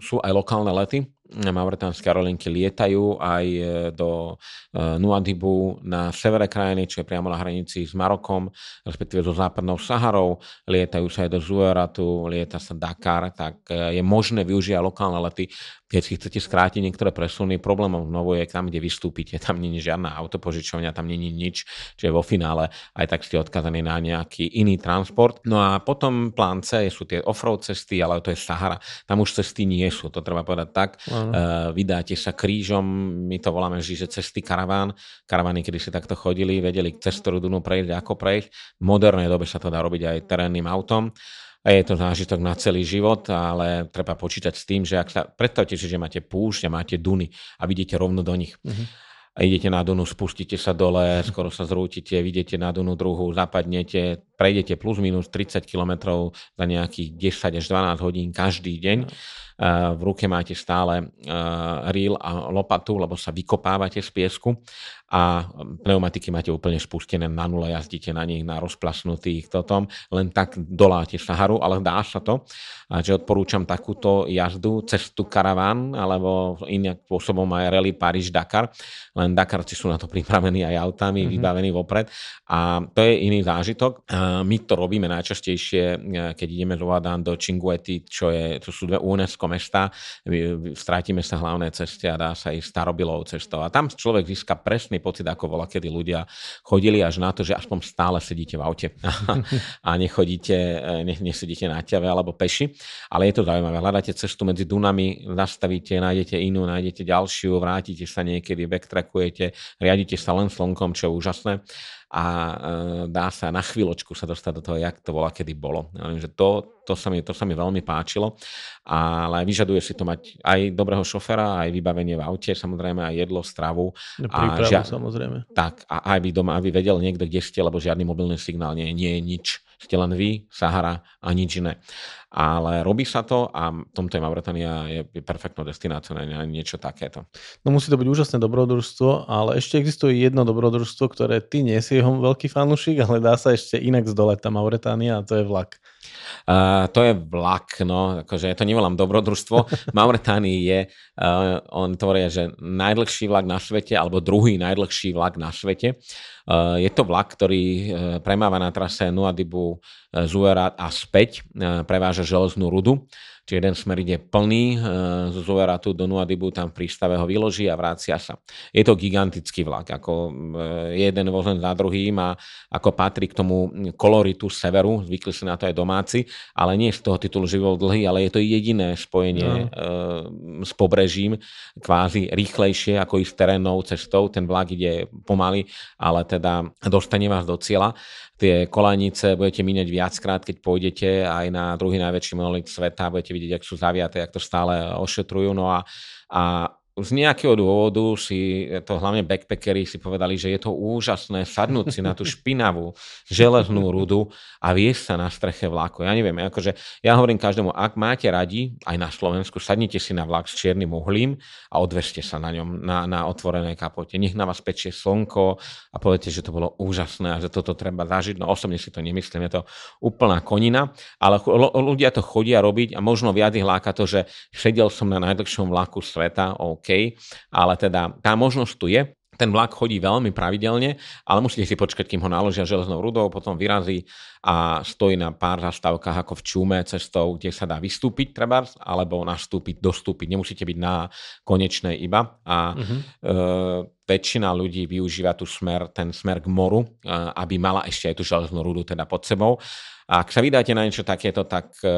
[0.00, 1.04] sú aj lokálne lety,
[1.40, 3.62] mauretánske aerolinky lietajú aj e,
[3.96, 4.36] do
[4.72, 8.48] Nuadibu na severe krajiny, čo je priamo na hranici s Marokom,
[8.88, 10.40] respektíve so západnou Saharou.
[10.64, 15.52] Lietajú sa aj do Zueratu, lieta sa Dakar, tak je možné využiť lokálne lety
[15.92, 19.36] keď si chcete skrátiť niektoré presuny, problémom znovu je tam, kde vystúpite.
[19.36, 21.68] Tam není žiadna autopožičovňa, tam není nič,
[22.00, 25.44] čiže vo finále aj tak ste odkazaní na nejaký iný transport.
[25.44, 28.80] No a potom plán C sú tie offroad cesty, ale to je Sahara.
[29.04, 30.90] Tam už cesty nie sú, to treba povedať tak.
[31.28, 32.82] Uh, vydáte sa krížom,
[33.30, 34.90] my to voláme že cesty karaván.
[35.28, 38.48] Karavany, kedy si takto chodili, vedeli cez ktorú Dunu prejsť, ako prejsť.
[38.80, 41.14] V modernej dobe sa to dá robiť aj terénnym autom
[41.62, 45.22] a je to zážitok na celý život, ale treba počítať s tým, že ak sa,
[45.22, 47.30] predstavte si, že máte púšť a máte duny
[47.62, 48.58] a vidíte rovno do nich.
[48.66, 48.86] Uh-huh.
[49.32, 54.28] A idete na Dunu, spustíte sa dole, skoro sa zrútite, vidíte na Dunu druhú, zapadnete,
[54.42, 56.26] prejdete plus minus 30 km
[56.58, 58.98] za nejakých 10 až 12 hodín každý deň.
[59.06, 59.40] Uh-huh
[59.94, 61.12] v ruke máte stále
[61.94, 64.58] reel a lopatu, lebo sa vykopávate z piesku
[65.12, 65.44] a
[65.84, 71.20] pneumatiky máte úplne spustené na nule, jazdíte na nich na rozplasnutých totom, len tak doláte
[71.20, 72.48] Saharu, ale dá sa to.
[72.88, 78.72] A že odporúčam takúto jazdu, cestu karaván, alebo inak spôsobom aj rally Paríž-Dakar,
[79.12, 81.34] len Dakarci sú na to pripravení aj autami, mm-hmm.
[81.36, 82.08] vybavení vopred
[82.48, 84.08] a to je iný zážitok.
[84.08, 86.00] A my to robíme najčastejšie,
[86.32, 89.92] keď ideme do Vadan, do Cinguetti, čo, je, to sú dve UNESCO mesta,
[90.72, 93.60] strátime sa hlavné ceste a dá sa ísť starobilou cestou.
[93.60, 96.24] A tam človek získa presný pocit, ako bola, kedy ľudia
[96.64, 98.88] chodili až na to, že aspoň stále sedíte v aute
[99.88, 100.56] a nechodíte,
[101.04, 102.72] ne, nesedíte na ťave alebo peši.
[103.12, 103.76] Ale je to zaujímavé.
[103.82, 110.32] Hľadáte cestu medzi Dunami, zastavíte, nájdete inú, nájdete ďalšiu, vrátite sa niekedy, backtrackujete, riadite sa
[110.32, 111.52] len slnkom, čo je úžasné
[112.12, 112.56] a e,
[113.08, 115.88] dá sa na chvíľočku sa dostať do toho, jak to bola, kedy bolo.
[115.96, 118.36] Ja viem, že to, to, sa mi, to sa mi veľmi páčilo,
[118.84, 123.40] ale vyžaduje si to mať aj dobrého šofera, aj vybavenie v aute, samozrejme aj jedlo,
[123.40, 123.96] stravu.
[124.28, 125.48] a žia- samozrejme.
[125.56, 128.92] Tak, a aj by doma, aby vedel niekto, kde ste, lebo žiadny mobilný signál nie,
[128.92, 129.46] nie je nič
[129.82, 131.82] ste len vy, Sahara a nič iné.
[132.32, 137.28] Ale robí sa to a v tomto je Mauretania je perfektnou destináciou na niečo takéto.
[137.60, 142.00] No musí to byť úžasné dobrodružstvo, ale ešte existuje jedno dobrodružstvo, ktoré ty nie si
[142.00, 145.76] jeho veľký fanúšik, ale dá sa ešte inak zdoleť tá Mauretania a to je vlak.
[146.42, 149.70] Uh, to je vlak, no, akože ja to nevolám dobrodružstvo.
[149.98, 155.54] Mauretánii je, uh, on tvorí, že najdlhší vlak na svete, alebo druhý najdlhší vlak na
[155.54, 155.98] svete.
[156.46, 157.86] Uh, je to vlak, ktorý uh,
[158.18, 163.06] premáva na trase Nuadibu, uh, Zuerat a späť, uh, preváža železnú rudu.
[163.42, 164.86] Čiže jeden smer ide plný e,
[165.34, 168.38] z Zuveratu do Nuadibu, tam prístave ho vyloží a vrácia sa.
[168.70, 170.30] Je to gigantický vlak, ako e,
[171.02, 172.38] jeden vozen za druhým a
[172.70, 173.66] ako patrí k tomu
[173.98, 176.22] koloritu severu, zvykli si na to aj domáci,
[176.54, 180.62] ale nie z toho titulu život dlhý, ale je to jediné spojenie no.
[180.62, 181.38] s pobrežím,
[181.82, 184.30] kvázi rýchlejšie ako ísť terénnou cestou.
[184.30, 185.66] Ten vlak ide pomaly,
[185.98, 187.96] ale teda dostane vás do cieľa
[188.42, 193.54] tie kolanice budete míňať viackrát, keď pôjdete aj na druhý najväčší monolit sveta, budete vidieť,
[193.54, 195.54] ak sú zaviaté, ak to stále ošetrujú.
[195.54, 195.86] No a,
[196.26, 201.88] a z nejakého dôvodu si to hlavne backpackeri si povedali, že je to úžasné sadnúť
[201.88, 202.92] si na tú špinavú
[203.24, 204.28] železnú rudu
[204.60, 206.04] a viesť sa na streche vlaku.
[206.04, 210.28] Ja neviem, akože ja hovorím každému, ak máte radi, aj na Slovensku, sadnite si na
[210.28, 211.40] vlak s čiernym uhlím
[211.72, 214.20] a odvežte sa na ňom, na, na otvorenej kapote.
[214.20, 215.56] Nech na vás pečie slnko
[215.92, 218.36] a poviete, že to bolo úžasné a že toto treba zažiť.
[218.36, 219.62] No osobne si to nemyslím, je to
[220.04, 221.40] úplná konina, ale
[221.72, 225.72] ľudia to chodia robiť a možno viac ich láka to, že sedel som na najdlhšom
[225.72, 227.14] vlaku sveta, OK,
[227.54, 229.06] ale teda tá možnosť tu je.
[229.32, 233.56] Ten vlak chodí veľmi pravidelne, ale musíte si počkať, kým ho naložia železnou rudou, potom
[233.56, 234.04] vyrazí
[234.44, 239.24] a stojí na pár zastávkach ako v čume cestou, kde sa dá vystúpiť treba, alebo
[239.24, 240.26] nastúpiť, dostúpiť.
[240.36, 241.08] Nemusíte byť na
[241.48, 242.38] konečnej iba.
[242.44, 242.98] A uh-huh.
[243.00, 243.02] e,
[244.04, 246.86] väčšina ľudí využíva tu smer, ten smer k moru, e,
[247.32, 249.56] aby mala ešte aj tú železnú rudu teda pod sebou.
[250.10, 251.88] A ak sa vydáte na niečo takéto, tak e,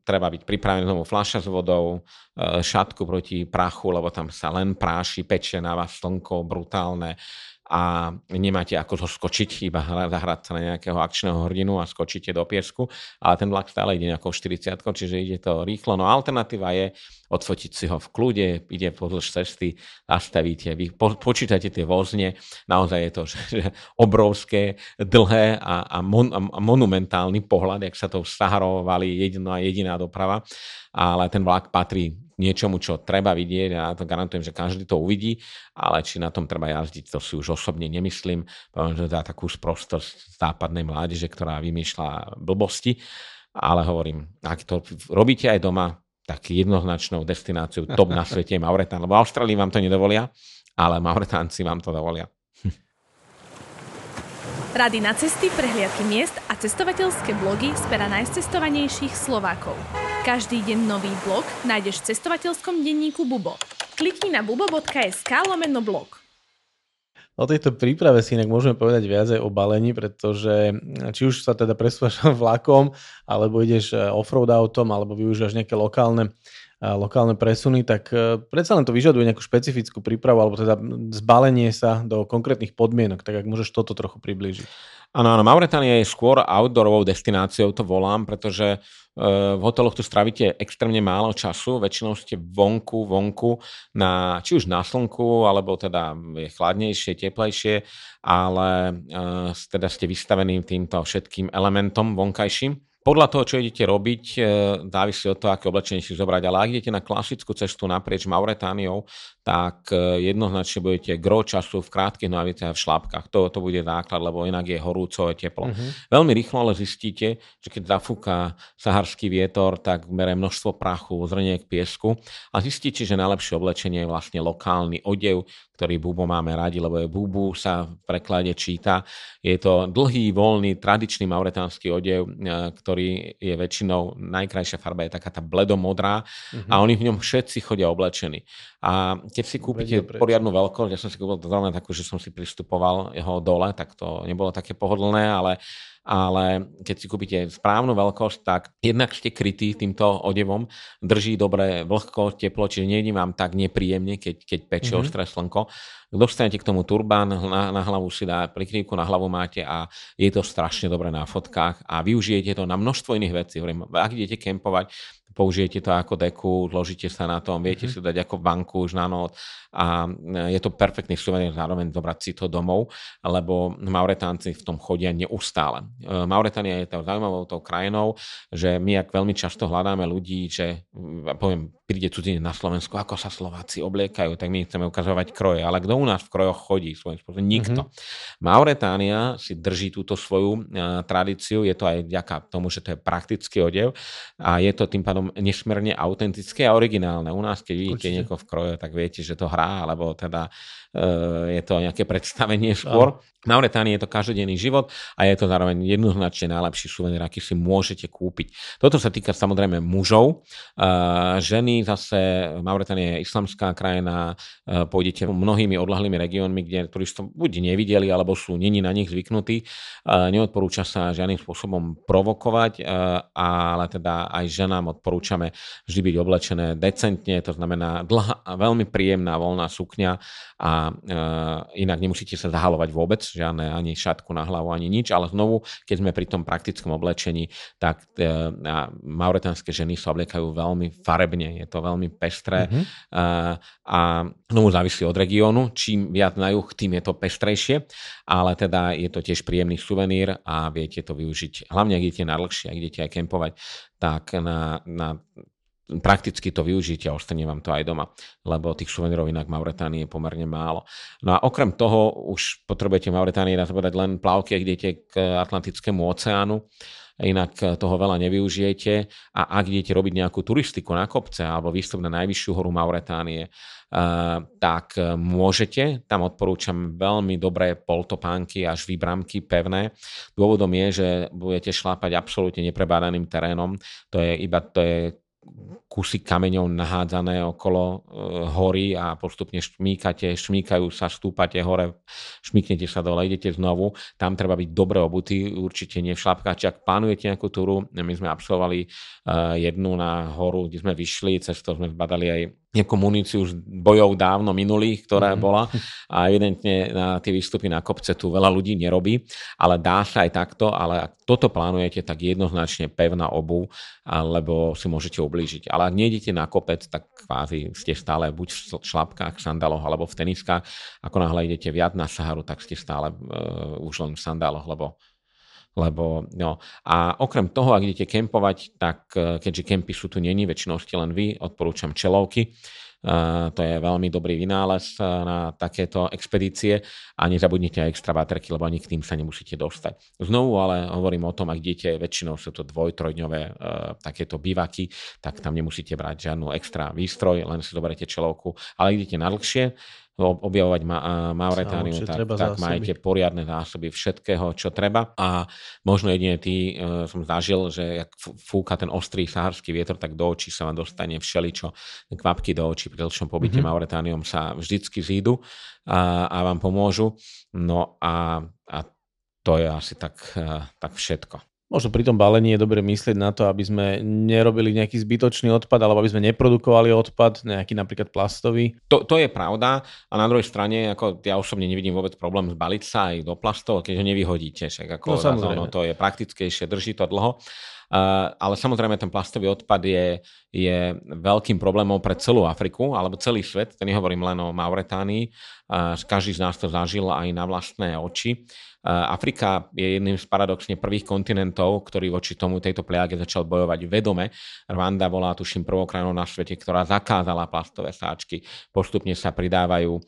[0.00, 4.72] treba byť pripravený tomu fľaša s vodou, e, šatku proti prachu, lebo tam sa len
[4.72, 7.20] práši, pečie na vás slnko brutálne
[7.64, 9.80] a nemáte ako zoskočiť, iba
[10.12, 12.84] zahrať sa na nejakého akčného hrdinu a skočíte do piesku,
[13.24, 15.96] ale ten vlak stále ide nejakou 40, čiže ide to rýchlo.
[15.96, 16.92] No alternatíva je
[17.32, 22.36] odfotiť si ho v kľude, ide pozdĺž cesty, nastavíte, vy po, počítate tie vozne,
[22.68, 28.12] naozaj je to že, že obrovské, dlhé a, a, mon, a monumentálny pohľad, jak sa
[28.12, 30.44] to vstaharovali jediná jediná doprava,
[30.92, 34.98] ale ten vlak patrí niečomu, čo treba vidieť a ja to garantujem, že každý to
[34.98, 35.38] uvidí,
[35.74, 38.46] ale či na tom treba jazdiť, to si už osobne nemyslím.
[38.74, 42.98] Poviem, že dá takú sprostosť západnej mládeže, ktorá vymýšľa blbosti,
[43.54, 45.94] ale hovorím, ak to robíte aj doma,
[46.24, 50.26] tak jednoznačnou destináciou top na svete je Mauretán, lebo Austrálii vám to nedovolia,
[50.74, 52.26] ale Mauretánci vám to dovolia.
[54.74, 59.76] Rady na cesty, prehliadky miest a cestovateľské blogy z pera najcestovanejších Slovákov.
[60.24, 63.60] Každý deň nový blog nájdeš v cestovateľskom denníku Bubo.
[64.00, 66.24] Klikni na bubo.sk lomeno blog.
[67.36, 70.72] O tejto príprave si inak môžeme povedať viac aj o balení, pretože
[71.12, 72.96] či už sa teda presúvaš vlakom,
[73.28, 76.32] alebo ideš eh, offroad autom, alebo využívaš nejaké lokálne
[76.82, 80.74] lokálne presuny, tak e, predsa len to vyžaduje nejakú špecifickú prípravu alebo teda
[81.14, 84.66] zbalenie sa do konkrétnych podmienok, tak ak môžeš toto trochu priblížiť.
[85.14, 88.78] Áno, áno, Mauretánia je skôr outdoorovou destináciou, to volám, pretože e,
[89.54, 93.62] v hoteloch tu stravíte extrémne málo času, väčšinou ste vonku, vonku,
[93.94, 97.86] na, či už na slnku, alebo teda je chladnejšie, teplejšie,
[98.26, 98.92] ale e,
[99.54, 104.42] teda ste vystavení týmto všetkým elementom vonkajším podľa toho, čo idete robiť, e,
[104.88, 106.42] závisí od toho, aké oblečenie si zobrať.
[106.48, 109.04] Ale ak idete na klasickú cestu naprieč Mauretániou,
[109.44, 113.28] tak e, jednoznačne budete gro času v krátkych nohaviciach a v šlápkach.
[113.28, 115.68] To, to bude základ, lebo inak je horúco, je teplo.
[115.68, 115.92] Uh-huh.
[116.08, 122.16] Veľmi rýchlo ale zistíte, že keď zafúka saharský vietor, tak bere množstvo prachu, zrniek piesku
[122.50, 125.44] a zistíte, že najlepšie oblečenie je vlastne lokálny odev,
[125.76, 129.04] ktorý bubo máme radi, lebo je bubu sa v preklade číta.
[129.42, 135.28] Je to dlhý, voľný, tradičný mauretánsky odev, e, ktorý je väčšinou, najkrajšia farba je taká
[135.34, 136.70] tá bledomodrá uh-huh.
[136.70, 138.46] a oni v ňom všetci chodia oblečení.
[138.80, 142.30] A keď si kúpite poriadnu veľkosť, ja som si kúpil zrovna takú, že som si
[142.30, 145.58] pristupoval jeho dole, tak to nebolo také pohodlné, ale
[146.04, 150.68] ale keď si kúpite správnu veľkosť, tak jednak ste krytí týmto odevom,
[151.00, 155.00] drží dobre vlhko, teplo, čiže nie vám tak nepríjemne, keď, keď pečie mm-hmm.
[155.00, 155.64] ostré slnko.
[156.12, 159.88] Dostanete k tomu turbán, na, na hlavu si dá, prikrývku na hlavu máte a
[160.20, 163.64] je to strašne dobre na fotkách a využijete to na množstvo iných vecí.
[163.64, 164.92] Hovorím, ak idete kempovať,
[165.34, 168.00] použijete to ako deku, zložíte sa na tom, viete mm-hmm.
[168.00, 169.34] si dať ako banku už na noc
[169.74, 172.94] a e, je to perfektný suvenír zároveň dobrať si to domov,
[173.26, 175.82] lebo Mauretánci v tom chodia neustále.
[176.00, 178.14] E, Mauretania je tou zaujímavou tou krajinou,
[178.54, 180.86] že my ak veľmi často hľadáme ľudí, že
[181.36, 185.84] poviem, príde cudzinec na Slovensku, ako sa Slováci obliekajú, tak my chceme ukazovať kroje, ale
[185.84, 187.44] kto u nás v krojoch chodí svojím spôsobom?
[187.44, 187.80] Nikto.
[187.84, 188.40] Mm-hmm.
[188.40, 192.98] Mauretánia si drží túto svoju uh, tradíciu, je to aj vďaka tomu, že to je
[192.98, 193.92] praktický odev
[194.40, 197.28] a je to tým pádom nesmierne autentické a originálne.
[197.28, 198.16] U nás, keď vidíte Určite.
[198.16, 200.48] niekoho v kroje, tak viete, že to hrá, alebo teda
[201.50, 203.18] je to nejaké predstavenie skôr.
[203.44, 204.88] Na Mauretánii je to každodenný život
[205.20, 208.80] a je to zároveň jednoznačne najlepší suvenír, aký si môžete kúpiť.
[208.80, 210.48] Toto sa týka samozrejme mužov.
[210.80, 217.68] Uh, ženy zase, Mauretánia je islamská krajina, uh, pôjdete mnohými odlahlými regiónmi, kde turistov buď
[217.68, 219.68] nevideli, alebo sú není na nich zvyknutí.
[220.08, 222.80] Neodporúča sa žiadnym spôsobom provokovať,
[223.36, 225.52] ale teda aj ženám odporúčame
[225.84, 230.12] vždy byť oblečené decentne, to znamená dlhá, veľmi príjemná voľná sukňa
[230.60, 235.30] a uh, inak nemusíte sa zahalovať vôbec žiadne ani šatku na hlavu, ani nič, ale
[235.30, 237.48] znovu, keď sme pri tom praktickom oblečení,
[237.80, 238.26] tak e,
[239.02, 242.84] mauretánske ženy sa obliekajú veľmi farebne, je to veľmi pestré mm-hmm.
[243.84, 247.76] a znovu závisí od regiónu, čím viac na juh, tým je to pestrejšie,
[248.28, 252.36] ale teda je to tiež príjemný suvenír a viete to využiť, hlavne ak idete na
[252.38, 253.52] dlhšie, ak idete aj kempovať,
[253.98, 255.18] tak na, na
[255.84, 258.08] prakticky to využite a ostane vám to aj doma,
[258.48, 260.88] lebo tých suvenírov inak Mauretánii je pomerne málo.
[261.20, 266.00] No a okrem toho už potrebujete Mauretánii dá povedať len plavky, ak idete k Atlantickému
[266.08, 266.64] oceánu,
[267.14, 268.94] inak toho veľa nevyužijete
[269.38, 273.46] a ak idete robiť nejakú turistiku na kopce alebo výstup na najvyššiu horu Mauretánie,
[274.58, 276.02] tak môžete.
[276.10, 279.94] Tam odporúčam veľmi dobré poltopánky až výbramky pevné.
[280.34, 283.78] Dôvodom je, že budete šlápať absolútne neprebádaným terénom.
[284.10, 285.14] To je iba to je
[285.94, 287.98] kusy kameňov nahádzané okolo e,
[288.50, 292.02] hory a postupne šmíkate, šmíkajú sa, stúpate hore,
[292.42, 293.94] šmíknete sa dole, idete znovu.
[294.18, 296.58] Tam treba byť dobre obutý, určite nie v šlapkách.
[296.58, 298.86] Či ak plánujete nejakú túru, my sme absolvovali e,
[299.62, 302.42] jednu na horu, kde sme vyšli, cez to sme zbadali aj
[302.74, 305.40] nejakú muníciu už bojov dávno minulých, ktorá mm.
[305.40, 305.70] bola
[306.10, 309.22] a evidentne na tie výstupy na kopce tu veľa ľudí nerobí,
[309.56, 313.70] ale dá sa aj takto, ale ak toto plánujete, tak jednoznačne pevná obu,
[314.04, 315.72] lebo si môžete ublížiť.
[315.72, 320.18] Ale ak nejdete na kopec, tak kvázi ste stále buď v šlapkách, sandaloch alebo v
[320.20, 320.66] teniskách.
[321.00, 325.00] Ako náhle idete viac na Saharu, tak ste stále uh, už len v sandáloch, lebo
[325.74, 326.62] lebo no.
[326.86, 330.94] A okrem toho, ak idete kempovať, tak e, keďže kempy sú tu není, väčšinou ste
[330.94, 332.54] len vy, odporúčam čelovky.
[333.52, 336.80] to je veľmi dobrý vynález na takéto expedície
[337.20, 340.24] a nezabudnite aj extra baterky, lebo ani k tým sa nemusíte dostať.
[340.24, 343.60] Znovu ale hovorím o tom, ak idete, väčšinou sú to dvoj, trojdňové
[344.00, 344.88] takéto bivaky,
[345.20, 349.76] tak tam nemusíte brať žiadnu extra výstroj, len si zoberete čelovku, ale idete na dlhšie,
[350.18, 355.10] objavovať Ma- Mauretániu, tak, tak majte poriadne zásoby všetkého, čo treba.
[355.18, 355.42] A
[355.82, 360.30] možno jedine ty e, som zažil, že jak fúka ten ostrý saharský vietor, tak do
[360.30, 361.74] očí sa vám dostane všeličo.
[362.14, 363.66] Kvapky do očí pri dlhšom pobyte mm-hmm.
[363.66, 365.42] Mauretániom sa vždycky zídu
[365.90, 367.18] a, a vám pomôžu.
[367.58, 368.38] No a,
[368.70, 368.78] a
[369.42, 371.53] to je asi tak, e, tak všetko.
[371.74, 375.82] Možno pri tom balení je dobre myslieť na to, aby sme nerobili nejaký zbytočný odpad,
[375.82, 378.78] alebo aby sme neprodukovali odpad, nejaký napríklad plastový.
[378.86, 382.82] To, to je pravda a na druhej strane, ako ja osobne nevidím vôbec problém zbaliť
[382.86, 384.70] sa aj do plastov, keď ho nevyhodíte.
[384.70, 387.42] Však ako no, ono, to je praktickejšie, drží to dlho.
[387.94, 390.06] Uh, ale samozrejme ten plastový odpad je,
[390.50, 393.76] je veľkým problémom pre celú Afriku alebo celý svet.
[393.76, 395.28] To nehovorím len o Mauretánii.
[395.68, 398.48] Uh, každý z nás to zažil aj na vlastné oči.
[398.84, 404.28] Afrika je jedným z paradoxne prvých kontinentov, ktorý voči tomu tejto pliage začal bojovať vedome.
[404.68, 408.44] Rwanda bola tuším prvou krajinou na svete, ktorá zakázala plastové sáčky.
[408.68, 410.00] Postupne sa pridávajú e,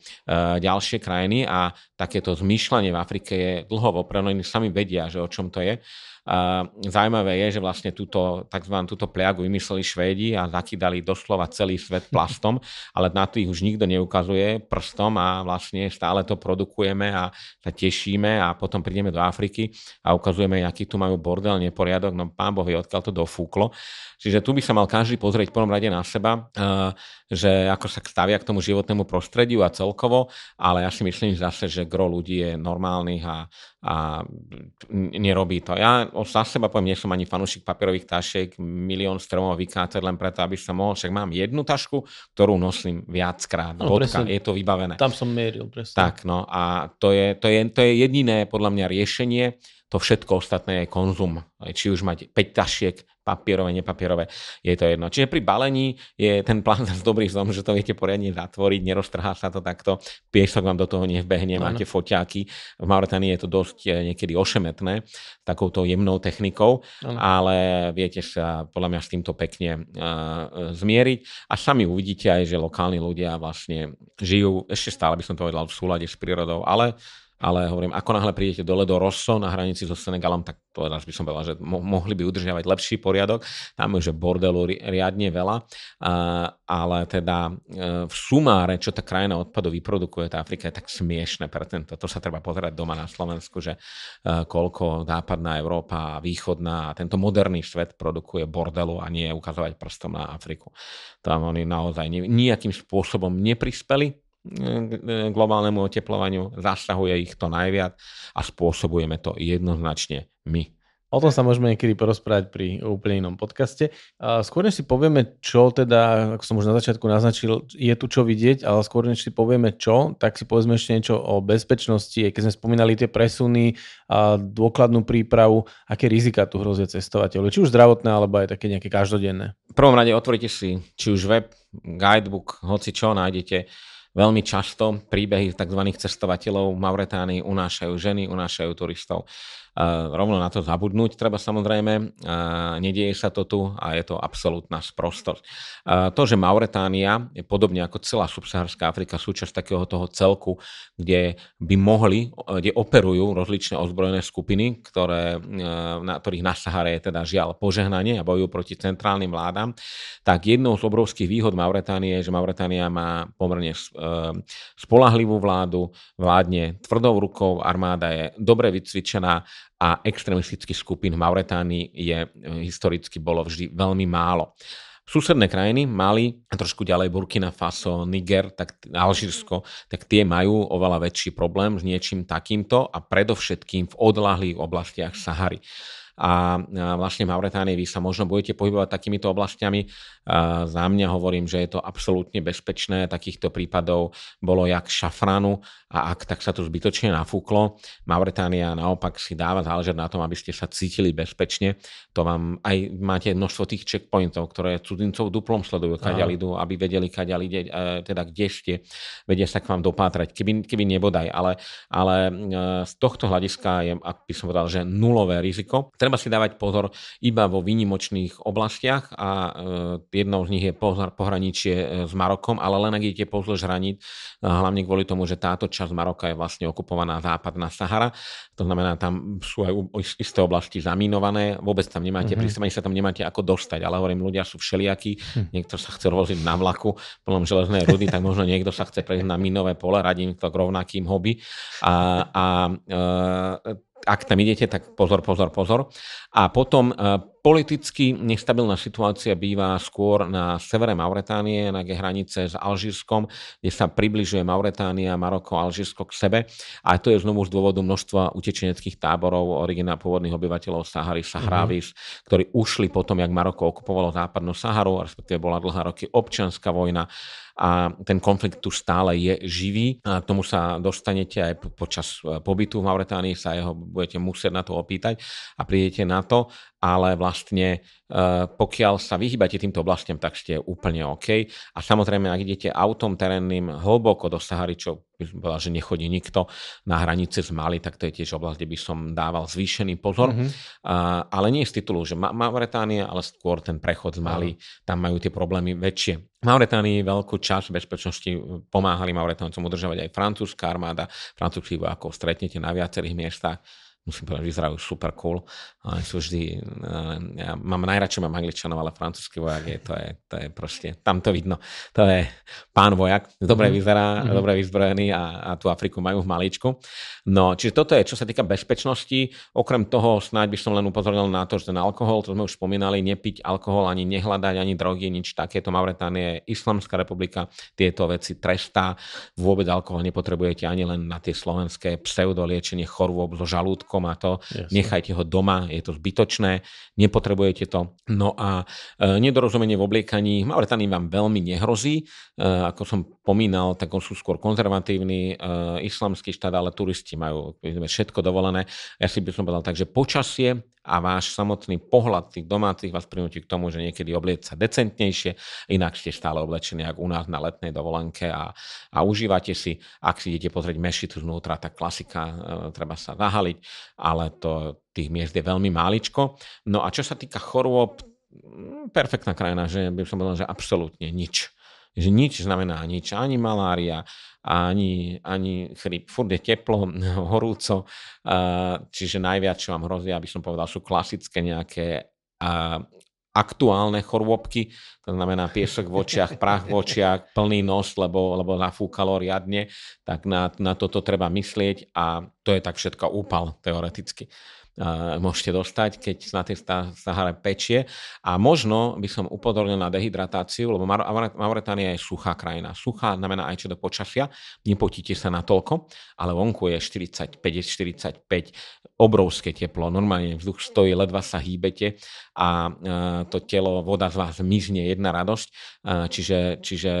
[0.61, 5.27] ďalšie krajiny a takéto zmýšľanie v Afrike je dlho vopredo, oni sami vedia, že o
[5.27, 5.81] čom to je.
[6.27, 8.75] A zaujímavé je, že vlastne túto, tzv.
[8.83, 12.59] túto pliagu vymysleli Švédi a zakydali doslova celý svet plastom,
[12.91, 17.31] ale na to ich už nikto neukazuje prstom a vlastne stále to produkujeme a
[17.63, 19.71] sa tešíme a potom prídeme do Afriky
[20.03, 23.71] a ukazujeme, aký tu majú bordel, neporiadok, no pán Boh vie, odkiaľ to dofúklo.
[24.19, 26.91] Čiže tu by sa mal každý pozrieť v prvom rade na seba, eh,
[27.31, 30.27] že ako sa stavia k tomu životnému prostrediu a celkovo,
[30.59, 33.47] ale ja si myslím zase, že gro ľudí je normálnych a,
[33.87, 34.19] a
[34.91, 35.71] nerobí to.
[35.79, 40.43] Ja za seba poviem, nie som ani fanúšik papierových tašiek, milión stromov vykácať len preto,
[40.43, 42.03] aby som mohol, však mám jednu tašku,
[42.35, 43.79] ktorú nosím viackrát.
[43.79, 44.99] No, Bodka, je to vybavené.
[44.99, 45.95] Tam som mieril, presne.
[45.95, 49.45] Tak, no a to je, to je, to je jediné podľa mňa riešenie
[49.87, 51.43] to všetko ostatné je konzum.
[51.57, 52.95] Či už mať 5 tašiek,
[53.27, 54.31] papierové, nepapierové,
[54.63, 55.11] je to jedno.
[55.11, 59.35] Čiže pri balení je ten plán z dobrý zom, že to viete poriadne zatvoriť, neroztrhá
[59.35, 59.99] sa to takto,
[60.31, 62.47] piesok vám do toho nevbehne, máte foťáky.
[62.79, 65.03] V Mauretánii je to dosť eh, niekedy ošemetné
[65.43, 67.19] takouto jemnou technikou, ano.
[67.19, 67.55] ale
[67.91, 72.99] viete sa podľa mňa s týmto pekne uh, zmieriť a sami uvidíte aj, že lokálni
[72.99, 76.99] ľudia vlastne žijú, ešte stále by som to povedal, v súlade s prírodou, ale
[77.37, 81.13] ale hovorím, ako náhle prídete dole do Rosso na hranici so Senegalom, tak povedal by
[81.13, 83.45] som povedal, že mo- mohli by udržiavať lepší poriadok.
[83.77, 85.55] Tam je že bordelu ri- riadne veľa,
[86.01, 86.13] a,
[86.65, 87.51] ale teda e,
[88.09, 91.93] v sumáre, čo tá krajina odpadu vyprodukuje, tá Afrika je tak smiešne percento.
[91.93, 93.79] To sa treba pozerať doma na Slovensku, že e,
[94.45, 100.33] koľko západná Európa východná a tento moderný svet produkuje bordelu a nie ukazovať prstom na
[100.33, 100.73] Afriku.
[101.21, 104.26] Tam oni naozaj nejakým spôsobom neprispeli
[105.31, 107.99] globálnemu oteplovaniu, zasahuje ich to najviac
[108.33, 110.71] a spôsobujeme to jednoznačne my.
[111.07, 113.95] O tom sa môžeme niekedy porozprávať pri úplne inom podcaste.
[114.19, 118.27] Skôr než si povieme, čo teda, ako som už na začiatku naznačil, je tu čo
[118.27, 122.19] vidieť, ale skôr než si povieme čo, tak si povedzme ešte niečo o bezpečnosti.
[122.19, 123.79] Keď sme spomínali tie presuny,
[124.11, 128.91] a dôkladnú prípravu, aké rizika tu hrozia cestovateľov, či už zdravotné, alebo aj také nejaké
[128.91, 129.55] každodenné.
[129.71, 133.71] V prvom rade otvorite si či už web, guidebook, hoci čo nájdete
[134.17, 135.81] Veľmi často príbehy tzv.
[135.93, 139.29] cestovateľov v Mauretánii unášajú ženy, unášajú turistov
[140.11, 142.17] rovno na to zabudnúť treba samozrejme.
[142.81, 145.45] Nedieje sa to tu a je to absolútna sprostosť.
[146.17, 150.57] To, že Mauretánia je podobne ako celá subsaharská Afrika súčasť takého toho celku,
[150.97, 155.37] kde by mohli, kde operujú rozličné ozbrojené skupiny, ktoré,
[156.01, 159.77] na ktorých na Sahare je teda žiaľ požehnanie a bojujú proti centrálnym vládam,
[160.25, 163.77] tak jednou z obrovských výhod Mauretánie je, že Mauretánia má pomerne
[164.73, 169.45] spolahlivú vládu, vládne tvrdou rukou, armáda je dobre vycvičená
[169.77, 172.27] a extremistických skupín v Mauretánii je e,
[172.65, 174.57] historicky bolo vždy veľmi málo.
[175.07, 181.07] Susedné krajiny, Mali a trošku ďalej Burkina Faso, Niger, tak Alžírsko, tak tie majú oveľa
[181.07, 185.63] väčší problém s niečím takýmto a predovšetkým v odlahlých oblastiach Sahary
[186.17, 186.57] a
[186.97, 189.85] vlastne v Mauretánii vy sa možno budete pohybovať takýmito oblastiami.
[190.65, 193.05] Za mňa hovorím, že je to absolútne bezpečné.
[193.05, 195.61] Takýchto prípadov bolo jak šafranu
[195.93, 197.77] a ak tak sa to zbytočne nafúklo.
[198.09, 201.77] Mauretánia naopak si dáva záležať na tom, aby ste sa cítili bezpečne.
[202.17, 207.13] To vám aj máte množstvo tých checkpointov, ktoré cudzincov duplom sledujú, kaďal idú, aby vedeli,
[207.13, 207.69] kaďal ide,
[208.03, 208.73] teda kde ste,
[209.29, 211.29] vedia sa k vám dopátrať, keby, keby nebodaj.
[211.29, 211.61] Ale,
[211.93, 212.31] ale e,
[212.83, 216.95] z tohto hľadiska je, ak by som povedal, že nulové riziko Treba si dávať pozor
[217.19, 219.51] iba vo výnimočných oblastiach a e,
[220.23, 220.73] jednou z nich je
[221.11, 223.99] pohraničie e, s Marokom, ale len ak idete pozdĺž hraníc,
[224.39, 228.15] hlavne kvôli tomu, že táto časť Maroka je vlastne okupovaná západná Sahara,
[228.55, 229.73] to znamená, tam sú aj
[230.21, 232.57] isté oblasti zaminované, vôbec tam nemáte, mm-hmm.
[232.63, 235.45] pri sa tam nemáte ako dostať, ale hovorím, ľudia sú všelijakí, hm.
[235.49, 236.93] niekto sa chce voziť na vlaku
[237.25, 240.55] plnom železnej rudy, tak možno niekto sa chce prejsť na minové pole, radím to k
[240.55, 241.41] rovnakým hobby.
[241.81, 242.45] A, a
[242.85, 245.87] e, ak tam idete, tak pozor, pozor, pozor.
[246.35, 246.95] A potom e,
[247.41, 253.29] politicky nestabilná situácia býva skôr na severe Mauretánie, na hranice s Alžírskom,
[253.61, 256.39] kde sa približuje Mauretánia, Maroko, Alžírsko k sebe.
[256.83, 262.25] A to je znovu z dôvodu množstva utečeneckých táborov originál pôvodných obyvateľov Sahary, Sahravis, mm-hmm.
[262.27, 267.07] ktorí ušli potom, jak Maroko okupovalo západnú Saharu, respektíve bola dlhá roky občianská vojna
[267.57, 269.97] a ten konflikt tu stále je živý.
[270.05, 274.53] A k tomu sa dostanete aj počas e, pobytu v Mauretánii, sa jeho budete musieť
[274.53, 275.17] na to opýtať
[275.57, 277.79] a prídete na to, ale vlastne e,
[278.47, 281.45] pokiaľ sa vyhýbate týmto oblastiam, tak ste úplne OK.
[281.75, 286.07] A samozrejme, ak idete autom terénnym hlboko do Sahary, čo by som povedal, že nechodí
[286.07, 286.45] nikto
[286.85, 290.29] na hranice z Mali, tak to je tiež oblasť, kde by som dával zvýšený pozor.
[290.29, 290.49] Mm-hmm.
[290.85, 294.53] Uh, ale nie z titulu, že Mauretánia, ale skôr ten prechod z Mali,
[294.85, 296.37] tam majú tie problémy väčšie.
[296.45, 298.29] Mauretánii veľkú časť bezpečnosti
[298.69, 303.57] pomáhali Mauretáncom udržovať aj francúzska armáda, francúzských vojakov stretnete na viacerých miestach
[304.07, 305.43] musím povedať, vyzerajú super cool.
[305.83, 310.07] Ale sú vždy, eh, ja mám najradšej mám angličanov, ale francúzsky vojak je, to je,
[310.31, 311.59] to je proste, tam to vidno.
[311.91, 312.23] To je
[312.71, 313.73] pán vojak, dobre mhm.
[313.75, 314.35] vyzerá, mm-hmm.
[314.35, 316.67] dobre vyzbrojený a, a tú Afriku majú v maličku.
[317.27, 319.35] No, čiže toto je, čo sa týka bezpečnosti.
[319.51, 322.55] Okrem toho, snáď by som len upozornil na to, že ten alkohol, to sme už
[322.55, 325.67] spomínali, nepiť alkohol, ani nehľadať, ani drogy, nič takéto.
[325.67, 328.95] Mauretánie je Islamská republika, tieto veci trestá.
[329.35, 334.37] Vôbec alkohol nepotrebujete ani len na tie slovenské pseudoliečenie chorôb so žalúdkom a to.
[334.53, 334.69] Jasne.
[334.69, 336.61] Nechajte ho doma, je to zbytočné,
[337.01, 337.97] nepotrebujete to.
[338.13, 338.61] No a
[339.01, 342.03] e, nedorozumenie v obliekaní, Mauretánii vám veľmi nehrozí.
[342.03, 342.03] E,
[342.43, 348.23] ako som pomínal, tak on sú skôr konzervatívny e, islamský štát, ale turisti majú všetko
[348.23, 348.63] dovolené.
[348.95, 353.03] Ja si by som povedal tak, že počasie a váš samotný pohľad tých domácich vás
[353.03, 355.35] prinúti k tomu, že niekedy oblieť sa decentnejšie,
[355.75, 358.55] inak ste stále oblečení ako u nás na letnej dovolenke a,
[358.95, 359.75] a užívate si.
[359.99, 362.33] Ak si idete pozrieť mešitu znútra, tak klasika, e,
[362.71, 363.57] treba sa zahaliť,
[363.99, 366.39] ale to tých miest je veľmi máličko.
[366.71, 367.99] No a čo sa týka chorôb,
[368.31, 371.56] mm, perfektná krajina, že by som povedal, že absolútne nič
[371.97, 374.05] že nič znamená nič, ani malária,
[374.45, 376.13] ani, ani chryp.
[376.13, 376.85] Furt je teplo,
[377.33, 377.89] horúco,
[378.93, 382.05] čiže najviac, čo vám hrozí, aby som povedal, sú klasické nejaké
[383.37, 384.73] aktuálne chorôbky,
[385.05, 389.69] to znamená piesok v očiach, prach v očiach, plný nos, lebo, lebo nafúkalo riadne,
[390.01, 394.25] tak na, na toto treba myslieť a to je tak všetko úpal teoreticky
[395.17, 396.61] môžete dostať, keď na tej
[396.93, 397.89] Sahare pečie.
[398.21, 402.77] A možno by som upozornil na dehydratáciu, lebo Mauretánia je suchá krajina.
[402.77, 404.29] Suchá znamená aj čo do počasia,
[404.61, 405.89] nepotíte sa na toľko,
[406.21, 408.21] ale vonku je 45, 45,
[409.01, 411.97] obrovské teplo, normálne vzduch stojí, ledva sa hýbete
[412.37, 412.69] a
[413.33, 415.47] to telo, voda z vás mizne, jedna radosť,
[416.09, 416.91] čiže, čiže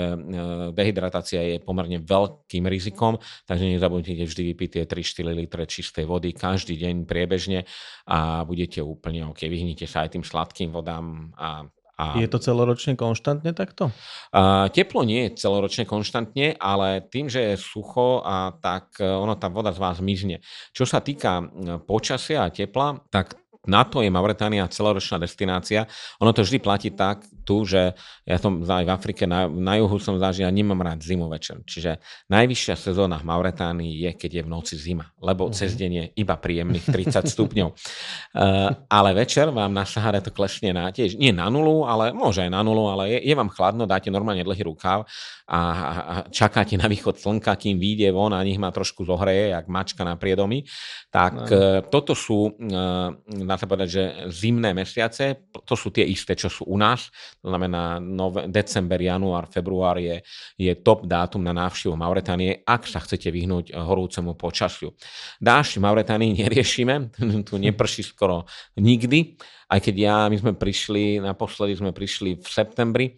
[0.73, 6.77] dehydratácia je pomerne veľkým rizikom, takže nezabudnite vždy vypiť tie 3-4 litre čistej vody každý
[6.77, 7.66] deň priebežne
[8.07, 9.47] a budete úplne OK.
[9.47, 13.89] Vyhnite sa aj tým sladkým vodám a a, je to celoročne konštantne takto?
[14.29, 19.33] A, teplo nie je celoročne konštantne, ale tým, že je sucho, a tak e, ono
[19.33, 20.37] tá voda z vás mizne.
[20.77, 21.41] Čo sa týka
[21.89, 23.33] počasia a tepla, tak
[23.67, 25.85] na to je Mauretánia celoročná destinácia.
[26.23, 27.95] Ono to vždy platí tak tu, že
[28.27, 31.63] ja som aj v Afrike, na, na juhu som zažil, ja nemám rád zimu večer.
[31.63, 35.55] Čiže najvyššia sezóna v Mauretánii je, keď je v noci zima, lebo uh-huh.
[35.55, 37.69] cez deň je iba príjemných 30 stupňov.
[37.71, 42.43] Uh, ale večer vám na Sahare to klesne na tiež, nie na nulu, ale môže
[42.43, 45.07] aj na nulu, ale je, je vám chladno, dáte normálne dlhý rukáv
[45.47, 49.71] a, a čakáte na východ slnka, kým vyjde von a nich ma trošku zohreje, jak
[49.71, 50.67] mačka na priedomi.
[51.07, 51.43] Tak no.
[51.47, 53.15] uh, toto sú, uh,
[53.57, 57.09] sa povedať, že zimné mesiace, to sú tie isté, čo sú u nás
[57.41, 60.21] to znamená nove, december, január, február je,
[60.57, 64.93] je top dátum na návštevu Mauretánie, ak sa chcete vyhnúť horúcemu počasiu.
[65.39, 67.13] Dáš v Mauretánii neriešime,
[67.47, 68.43] tu neprší skoro
[68.75, 69.37] nikdy,
[69.67, 73.15] aj keď ja, my sme prišli, naposledy sme prišli v septembri,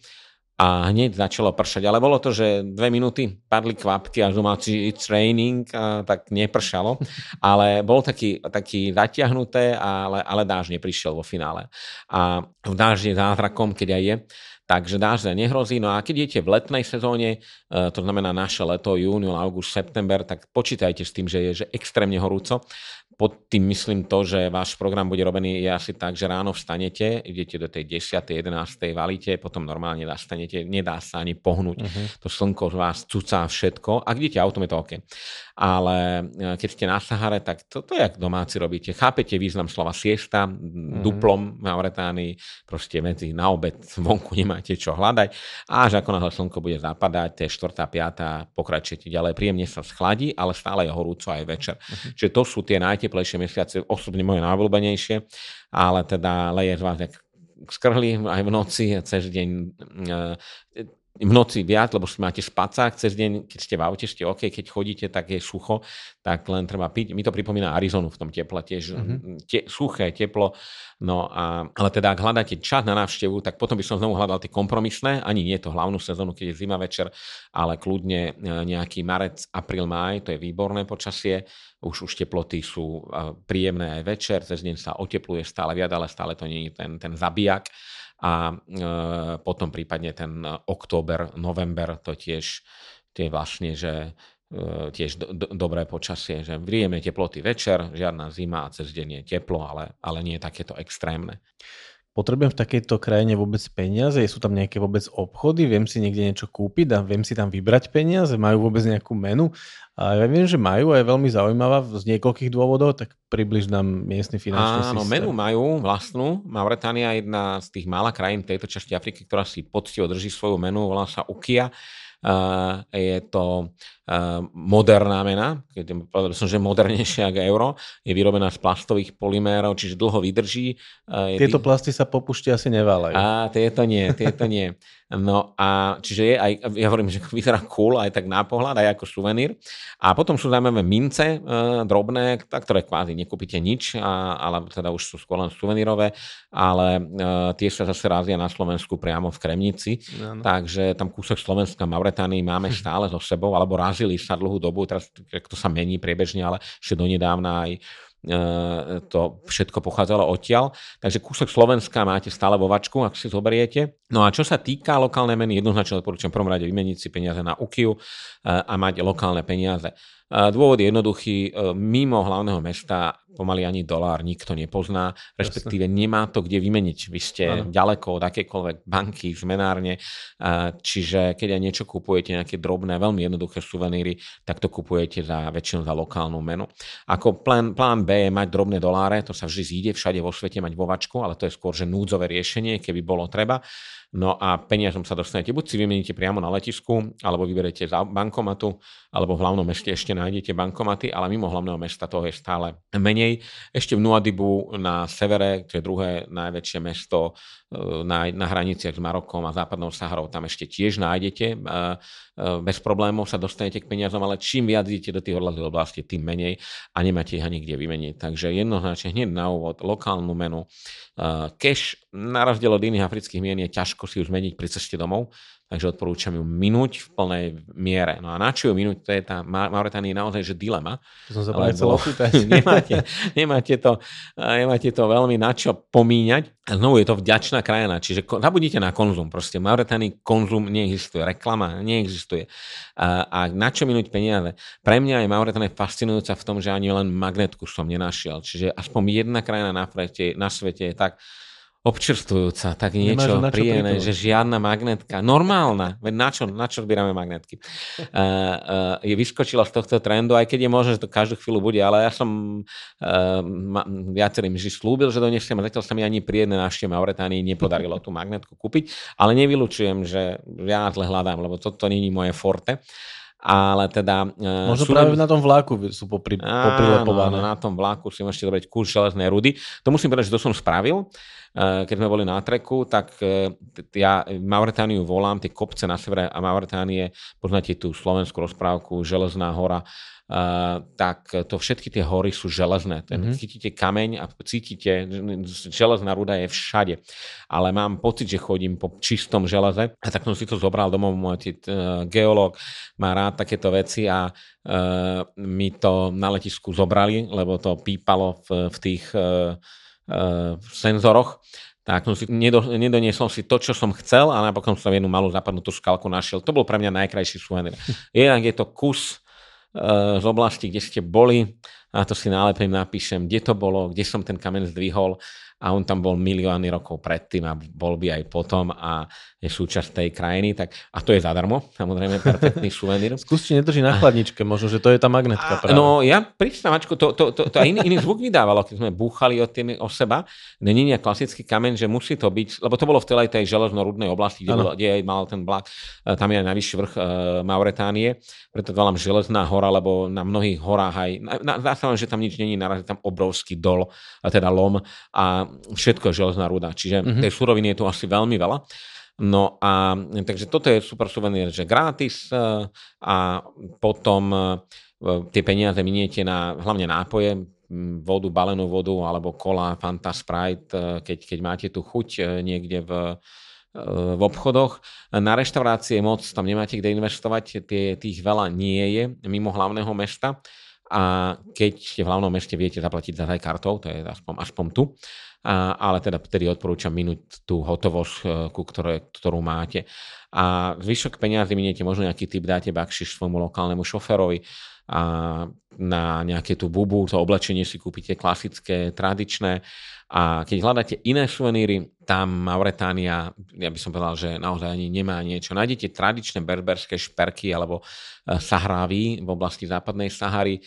[0.60, 1.88] a hneď začalo pršať.
[1.88, 7.00] Ale bolo to, že dve minúty padli kvapky a domáci it's raining, a tak nepršalo.
[7.40, 11.72] Ale bol taký, taký zatiahnuté, ale, ale dáž neprišiel vo finále.
[12.12, 14.16] A dáž je zázrakom, keď aj je.
[14.70, 15.82] Takže dážď nehrozí.
[15.82, 20.22] No a keď idete v letnej sezóne, e, to znamená naše leto, júniu, august, september,
[20.22, 22.62] tak počítajte s tým, že je že extrémne horúco
[23.20, 27.20] pod tým myslím to, že váš program bude robený je asi tak, že ráno vstanete,
[27.28, 28.16] idete do tej 10.
[28.16, 28.48] 11.
[28.96, 31.84] valíte, potom normálne nastanete, nedá sa ani pohnúť.
[31.84, 32.06] Uh-huh.
[32.24, 34.08] To slnko z vás cucá všetko.
[34.08, 34.92] Ak idete autom, je to OK.
[35.60, 38.96] Ale e, keď ste na Sahare, tak to, to jak domáci robíte.
[38.96, 41.04] Chápete význam slova siesta, uh-huh.
[41.04, 42.32] duplom v Mauretánii,
[42.64, 45.28] proste medzi na obed vonku nemáte čo hľadať.
[45.68, 47.84] A až ako náhle slnko bude zapadať, to je 4.
[47.84, 48.56] 5.
[48.56, 49.36] pokračujete ďalej.
[49.36, 51.76] Príjemne sa schladí, ale stále je horúco aj večer.
[51.76, 52.16] Uh-huh.
[52.16, 55.26] Čiže to sú tie najte najteplejšie mesiace, osobne moje najobľúbenejšie,
[55.74, 57.14] ale teda leje z vás jak
[57.74, 59.50] skrhli aj v noci a cez deň
[60.08, 60.88] e,
[61.20, 64.48] v noci viac, lebo si máte spacák cez deň, keď ste v aute, ste OK,
[64.48, 65.84] keď chodíte, tak je sucho,
[66.24, 67.12] tak len treba piť.
[67.12, 68.96] Mi to pripomína Arizonu v tom teple tiež.
[68.96, 69.44] Mm-hmm.
[69.44, 70.56] Te, suché, teplo.
[71.04, 74.40] No a, ale teda ak hľadáte čas na návštevu, tak potom by som znovu hľadal
[74.40, 77.12] tie kompromisné, ani nie to hlavnú sezónu, keď je zima večer,
[77.52, 81.44] ale kľudne e, nejaký marec, apríl, máj, to je výborné počasie.
[81.84, 86.08] Už, už teploty sú e, príjemné aj večer, cez deň sa otepluje stále viac, ale
[86.08, 87.68] stále to nie je ten, ten zabijak
[88.20, 88.56] a e,
[89.40, 92.62] potom prípadne ten október, november, to tiež
[93.16, 94.12] tie vlastne, že
[94.52, 99.24] e, tiež do, do, dobré počasie, že príjemné teploty večer, žiadna zima a cez deň
[99.24, 101.40] je teplo, ale, ale nie je takéto extrémne.
[102.10, 104.18] Potrebujem v takejto krajine vôbec peniaze?
[104.26, 105.70] Sú tam nejaké vôbec obchody?
[105.70, 108.34] Viem si niekde niečo kúpiť a viem si tam vybrať peniaze?
[108.34, 109.54] Majú vôbec nejakú menu?
[109.94, 113.86] A ja viem, že majú a je veľmi zaujímavá z niekoľkých dôvodov, tak približ nám
[113.86, 115.22] miestny finančný Áno, systém.
[115.22, 116.42] menu majú vlastnú.
[116.50, 120.58] Mauretánia je jedna z tých mála krajín tejto časti Afriky, ktorá si poctivo drží svoju
[120.58, 121.70] menu, volá sa Ukia.
[122.20, 123.72] Uh, je to
[124.58, 127.68] moderná mena, keď povedal som, že modernejšia ako euro,
[128.02, 130.74] je vyrobená z plastových polymérov, čiže dlho vydrží.
[131.06, 133.14] Uh, tieto plasty sa po pušti asi neváľajú.
[133.14, 134.74] A tieto nie, tieto nie.
[135.10, 138.94] No a čiže je aj, ja hovorím, že vyzerá cool aj tak na pohľad, aj
[138.94, 139.58] ako suvenír.
[139.98, 141.38] A potom sú zaujímavé mince e,
[141.90, 146.14] drobné, ktoré kvázi nekúpite nič, a, ale teda už sú skôr len suvenírové,
[146.54, 149.98] ale e, tie sa zase rázia na Slovensku priamo v Kremnici.
[150.22, 150.46] Ano.
[150.46, 155.12] Takže tam kúsok Slovenska, Mauretánii máme stále so sebou, alebo razili sa dlhú dobu, teraz
[155.12, 157.72] to sa mení priebežne, ale ešte donedávna aj
[158.20, 158.36] E,
[159.08, 160.76] to všetko pochádzalo odtiaľ.
[161.00, 163.96] Takže kúsok Slovenska máte stále vo vačku, ak si zoberiete.
[164.12, 167.56] No a čo sa týka lokálnej meny, jednoznačne odporúčam prvom rade vymeniť si peniaze na
[167.56, 167.98] UKIU e,
[168.44, 169.96] a mať lokálne peniaze.
[170.30, 176.44] Dôvod je jednoduchý, e, mimo hlavného mesta pomaly ani dolár nikto nepozná, respektíve nemá to
[176.44, 177.00] kde vymeniť.
[177.08, 177.72] Vy ste ano.
[177.72, 179.96] ďaleko od akékoľvek banky, zmenárne,
[180.84, 185.88] čiže keď aj niečo kupujete, nejaké drobné, veľmi jednoduché suveníry, tak to kupujete za väčšinu
[185.88, 186.68] za lokálnu menu.
[187.08, 190.60] Ako plán, plán B je mať drobné doláre, to sa vždy zíde všade vo svete
[190.60, 193.64] mať vovačku, ale to je skôr, že núdzové riešenie, keby bolo treba.
[194.10, 198.74] No a peniazom sa dostanete, buď si vymeníte priamo na letisku, alebo vyberete z bankomatu,
[199.14, 203.46] alebo v hlavnom meste ešte nájdete bankomaty, ale mimo hlavného mesta toho je stále menej.
[203.70, 207.38] Ešte v Nuadibu na severe, to je druhé najväčšie mesto
[207.78, 211.54] na, na hraniciach s Marokom a západnou Saharou, tam ešte tiež nájdete.
[211.54, 211.96] E, e,
[212.66, 216.26] bez problémov sa dostanete k peniazom, ale čím viac idete do tých odlahlých oblastí, tým
[216.26, 216.58] menej
[216.98, 218.14] a nemáte ich ani kde vymeniť.
[218.18, 220.66] Takže jednoznačne hneď na úvod lokálnu menu.
[221.62, 225.30] Cash na rozdiel od iných afrických mien je ťažko si ju zmeniť pri ceste domov,
[225.70, 227.46] takže odporúčam ju minúť v plnej
[227.78, 228.18] miere.
[228.18, 230.98] No a na čo ju minúť, to je tá Mauretánia naozaj že dilema.
[231.30, 232.02] To som sa lebo
[232.58, 233.06] nemáte,
[233.38, 234.02] nemáte, to,
[234.34, 236.50] nemáte to veľmi na čo pomíňať.
[236.70, 239.30] A znovu je to vďačná krajina, čiže zabudnite na konzum.
[239.30, 242.50] Proste v Mauretánii konzum neexistuje, reklama neexistuje.
[242.98, 244.58] A, a na čo minúť peniaze?
[244.82, 248.42] Pre mňa je Mauretánia fascinujúca v tom, že ani len magnetku som nenašiel.
[248.42, 251.22] Čiže aspoň jedna krajina na, svete, na svete je tak
[251.80, 257.56] občerstvujúca, tak niečo príjemné, že žiadna magnetka, normálna, veď na čo, na čo zbierame magnetky,
[257.56, 257.64] uh,
[258.12, 261.80] uh, je vyskočila z tohto trendu, aj keď je možné, že to každú chvíľu bude,
[261.80, 262.28] ale ja som
[262.62, 266.92] uh, ma, viacerým že slúbil, že donesiem a zatiaľ sa mi ani pri jednej návšteve
[266.92, 272.36] Mauretánii nepodarilo tú magnetku kúpiť, ale nevylučujem, že ja zle hľadám, lebo toto není moje
[272.36, 272.84] forte
[273.40, 274.28] ale teda...
[274.68, 277.40] Možno sú práve na tom vláku sú popri, poprilepované.
[277.40, 279.56] Áno, na tom vláku si môžete dobrať kus železnej rudy.
[279.88, 281.08] To musím povedať, že to som spravil.
[281.50, 283.50] Eh, keď sme boli na treku, tak eh,
[283.98, 287.10] ja Mauritániu volám, tie kopce na severe a Mauritánie,
[287.42, 289.82] poznáte tú slovenskú rozprávku Železná hora,
[290.30, 293.02] Uh, tak to všetky tie hory sú železné.
[293.02, 293.34] Ten, mm-hmm.
[293.42, 295.10] Chytíte kameň a cítite,
[295.74, 297.02] železná ruda je všade.
[297.50, 301.18] Ale mám pocit, že chodím po čistom železe a tak som si to zobral domov.
[301.18, 302.62] Môj uh, geológ
[303.02, 308.70] má rád takéto veci a uh, mi to na letisku zobrali, lebo to pípalo v,
[308.70, 309.58] v tých uh,
[310.74, 311.42] senzoroch,
[311.86, 315.30] tak som si, nedo, nedoniesol si to, čo som chcel a napokon som jednu malú
[315.34, 316.42] zapadnutú skalku našiel.
[316.42, 317.74] To bol pre mňa najkrajší suvenír.
[318.14, 319.22] Jednak je to kus
[319.74, 321.58] z oblasti, kde ste boli,
[321.94, 325.18] a to si nálepím napíšem, kde to bolo, kde som ten kamen zdvihol
[325.60, 329.04] a on tam bol milióny rokov predtým a bol by aj potom a
[329.40, 333.16] je súčasť tej krajiny, tak, a to je zadarmo, samozrejme, perfektný suvenír.
[333.16, 335.64] Skúste nedrží na chladničke, možno, že to je tá magnetka.
[335.64, 335.76] Práve.
[335.76, 339.40] No ja pristávačku, to, to, to, to aj iný, iný zvuk vydávalo, keď sme búchali
[339.40, 340.28] o, tým, o seba.
[340.60, 344.12] Není nejak klasický kameň, že musí to byť, lebo to bolo v celej tej železno-rudnej
[344.12, 345.68] oblasti, kde, bolo, kde mal ten blak,
[346.04, 347.04] e, tam je aj najvyšší vrch uh,
[347.44, 348.20] Mauretánie,
[348.52, 352.20] preto to volám železná hora, lebo na mnohých horách aj, na, na, na, že tam
[352.20, 353.88] nič není, narazí tam obrovský dol,
[354.24, 354.84] teda lom
[355.16, 356.74] a všetko je železná ruda.
[356.74, 357.22] Čiže mm-hmm.
[357.24, 358.58] tej suroviny je tu asi veľmi veľa.
[359.20, 362.40] No a takže toto je super suvenír, že gratis e,
[363.04, 363.44] a
[363.84, 364.40] potom e,
[365.28, 367.36] tie peniaze miniete na hlavne nápoje,
[368.02, 372.92] vodu, balenú vodu alebo kola, Fanta, Sprite, e, keď, keď máte tu chuť niekde v,
[374.16, 374.80] v obchodoch.
[375.12, 380.40] Na reštaurácie moc tam nemáte kde investovať, tie, tých veľa nie je mimo hlavného mesta
[380.90, 384.66] a keď ste v hlavnom meste, viete zaplatiť za aj kartou, to je aspoň, aspoň
[384.74, 389.88] tu, a, ale teda vtedy odporúčam minúť tú hotovosť, e, ku ktoré, ktorú máte.
[390.36, 394.44] A zvyšok peniazy miniete, možno nejaký typ dáte bakšiš svojmu lokálnemu šoferovi,
[394.90, 395.02] a
[395.78, 399.62] na nejaké tú bubu, to oblečenie si kúpite klasické, tradičné
[400.10, 405.22] a keď hľadáte iné suveníry, tam Mauretánia, ja by som povedal, že naozaj ani nemá
[405.22, 405.54] niečo.
[405.54, 407.86] Nájdete tradičné berberské šperky alebo
[408.26, 410.62] e, sahrávy v oblasti západnej Sahary, e,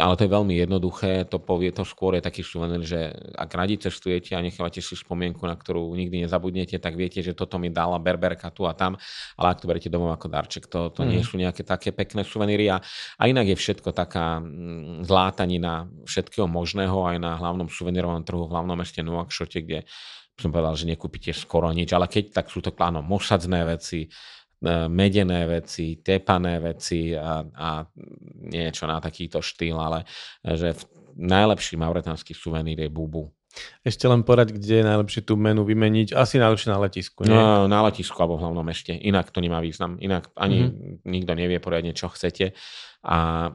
[0.00, 3.76] ale to je veľmi jednoduché, to povie to skôr je taký suvenír, že ak radi
[3.76, 8.00] cestujete a nechávate si spomienku, na ktorú nikdy nezabudnete, tak viete, že toto mi dala
[8.00, 8.96] berberka tu a tam,
[9.36, 11.08] ale ak to berete domov ako darček, to, to mm.
[11.12, 12.80] nie sú nejaké také pekné suveníry a,
[13.20, 18.52] a inak je všetko taká mm, zlátanina všetkého možného aj na hlavnom suvenírovom trhu v
[18.56, 19.84] hlavnom meste Nuakšote, kde
[20.40, 24.08] som povedal, že nekúpite skoro nič, ale keď tak sú to áno, mosadzné veci,
[24.92, 27.68] medené veci, tepané veci a, a
[28.52, 30.04] niečo na takýto štýl, ale
[30.44, 30.82] že v
[31.16, 33.32] najlepší mauretánsky suvenír je bubu.
[33.82, 36.14] Ešte len porať, kde je najlepšie tú menu vymeniť.
[36.14, 37.34] Asi najlepšie na letisku, nie?
[37.34, 38.94] No, na letisku alebo v hlavnom meste.
[38.94, 39.98] Inak to nemá význam.
[39.98, 41.02] Inak ani mm-hmm.
[41.02, 42.54] nikto nevie poriadne, čo chcete
[43.00, 43.50] a e,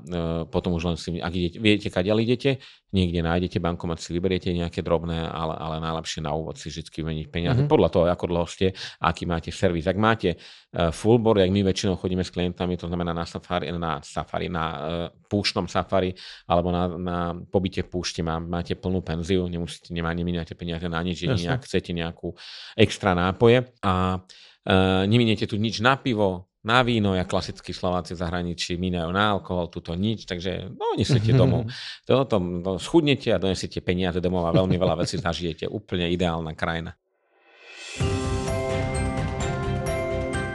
[0.50, 2.58] potom už len si, ak idete, viete, kadiaľ idete,
[2.96, 7.28] niekde nájdete bankomat, si vyberiete nejaké drobné, ale, ale najlepšie na úvod si vždy vymeniť
[7.28, 7.60] peniaze.
[7.60, 7.74] Mm-hmm.
[7.76, 8.72] Podľa toho, ako dlho ste,
[9.04, 9.84] aký máte servis.
[9.84, 13.68] Ak máte uh, full board, jak my väčšinou chodíme s klientami, to znamená na safari,
[13.76, 14.80] na, safari, na uh,
[15.28, 16.16] púšnom safari
[16.48, 21.04] alebo na, na pobyte v púšti má, máte plnú penziu, nemusíte, nemá, nemíňate peniaze na
[21.04, 22.32] nič, nejak chcete nejakú
[22.80, 28.22] extra nápoje a uh, neminiete tu nič na pivo, na víno, ja klasickí Slováci v
[28.26, 31.70] zahraničí minajú na alkohol, tuto nič, takže no, nesiete domov.
[32.10, 35.70] To, to, to schudnete a donesiete peniaze domov a veľmi veľa vecí zažijete.
[35.70, 36.98] Úplne ideálna krajina.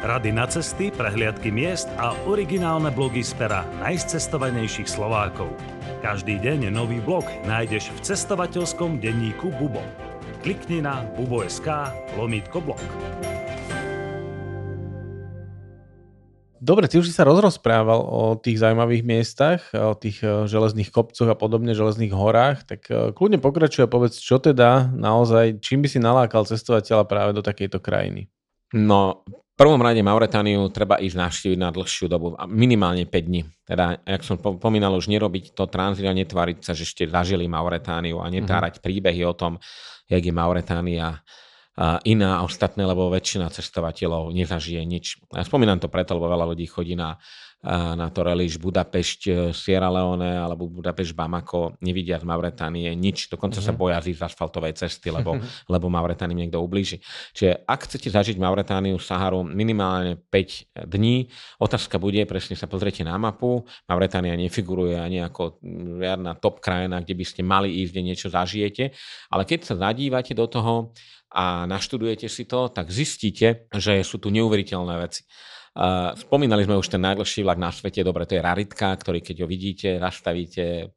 [0.01, 5.55] Rady na cesty, prehliadky miest a originálne blogy z pera najcestovanejších Slovákov.
[6.03, 9.85] Každý deň nový blog nájdeš v cestovateľskom denníku Bubo.
[10.43, 11.69] Klikni na bubo.sk
[12.19, 12.83] lomítko blog.
[16.61, 21.25] Dobre, ty už si sa rozrozprával o tých zaujímavých miestach, o tých e, železných kopcoch
[21.25, 25.89] a podobne, železných horách, tak e, kľudne pokračuje a povedz, čo teda naozaj, čím by
[25.89, 28.29] si nalákal cestovateľa práve do takejto krajiny?
[28.77, 33.49] No, v prvom rade Mauretániu treba ísť navštíviť na dlhšiu dobu, minimálne 5 dní.
[33.65, 38.21] Teda, jak som pomínal, už nerobiť to tranzit a netvariť sa, že ste zažili Mauretániu
[38.21, 38.85] a netárať mm-hmm.
[38.85, 39.57] príbehy o tom,
[40.13, 41.25] jak je Mauretánia
[42.05, 45.17] iná a ostatné, lebo väčšina cestovateľov nezažije nič.
[45.33, 47.17] Ja spomínam to preto, lebo veľa ľudí chodí na,
[47.65, 53.61] na to reliš Budapešť, e, Sierra Leone alebo Budapešť Bamako, nevidia z Mauretánie nič, dokonca
[53.61, 53.69] mm-hmm.
[53.69, 53.81] sa mhm.
[53.81, 55.37] boja z asfaltovej cesty, lebo,
[55.73, 57.05] lebo Mauretánii niekto ublíži.
[57.37, 61.29] Čiže ak chcete zažiť Mauretániu, Saharu minimálne 5 dní,
[61.61, 65.61] otázka bude, presne sa pozrite na mapu, Mauretánia nefiguruje ani ako
[66.01, 68.97] žiadna top krajina, kde by ste mali ísť, kde niečo zažijete,
[69.29, 70.97] ale keď sa zadívate do toho,
[71.31, 75.23] a naštudujete si to, tak zistíte, že sú tu neuveriteľné veci.
[76.19, 79.47] Spomínali sme už ten najdlhší vlak na svete, dobre, to je raritka, ktorý keď ho
[79.47, 80.91] vidíte, nastavíte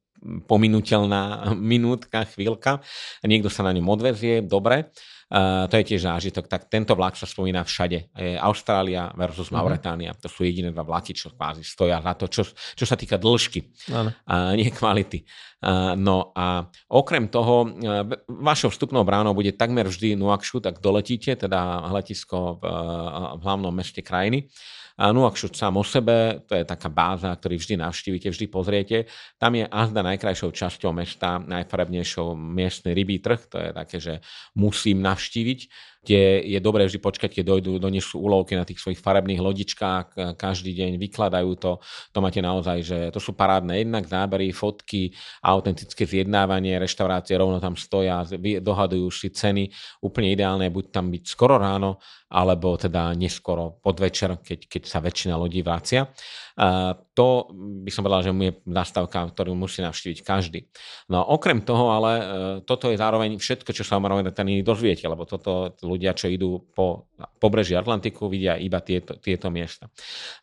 [0.50, 2.82] pominuteľná minútka, chvíľka.
[3.22, 4.90] Niekto sa na ňom odvezie, dobre.
[5.34, 6.46] Uh, to je tiež zážitok.
[6.46, 8.14] Tak tento vlak sa spomína všade.
[8.14, 9.56] Je Austrália versus mhm.
[9.58, 10.12] Mauretánia.
[10.14, 10.24] Mm-hmm.
[10.24, 13.74] To sú jediné dva vlaky, čo kvázi stoja za to, čo, čo sa týka dĺžky,
[13.90, 15.26] uh, nie kvality.
[15.64, 21.34] Uh, no a okrem toho, uh, vašou vstupnou bránou bude takmer vždy Nuakšu, tak doletíte,
[21.34, 24.54] teda letisko v, uh, v hlavnom meste krajiny.
[24.94, 28.98] Nuakšut sám o sebe, to je taká báza, ktorý vždy navštívite, vždy pozriete.
[29.42, 34.14] Tam je azda najkrajšou časťou mesta, najfarebnejšou miestny rybí trh, to je také, že
[34.54, 35.60] musím navštíviť.
[36.04, 40.76] Kde je dobré vždy počkať, keď dojdú, donesú úlovky na tých svojich farebných lodičkách, každý
[40.76, 41.80] deň vykladajú to.
[42.12, 47.80] To máte naozaj, že to sú parádne jednak zábery, fotky, autentické zjednávanie, reštaurácie rovno tam
[47.80, 48.28] stoja,
[48.60, 49.72] dohadujú si ceny.
[50.04, 55.40] Úplne ideálne buď tam byť skoro ráno, alebo teda neskoro podvečer, keď, keď sa väčšina
[55.40, 56.10] ľudí vracia.
[56.54, 57.50] A to
[57.84, 60.70] by som povedal, že je zastávka, ktorú musí navštíviť každý.
[61.10, 62.24] No okrem toho, ale e,
[62.62, 67.10] toto je zároveň všetko, čo sa o Mauretánii dozviete, lebo toto ľudia, čo idú po
[67.42, 69.90] pobreží Atlantiku, vidia iba tieto, tieto miesta.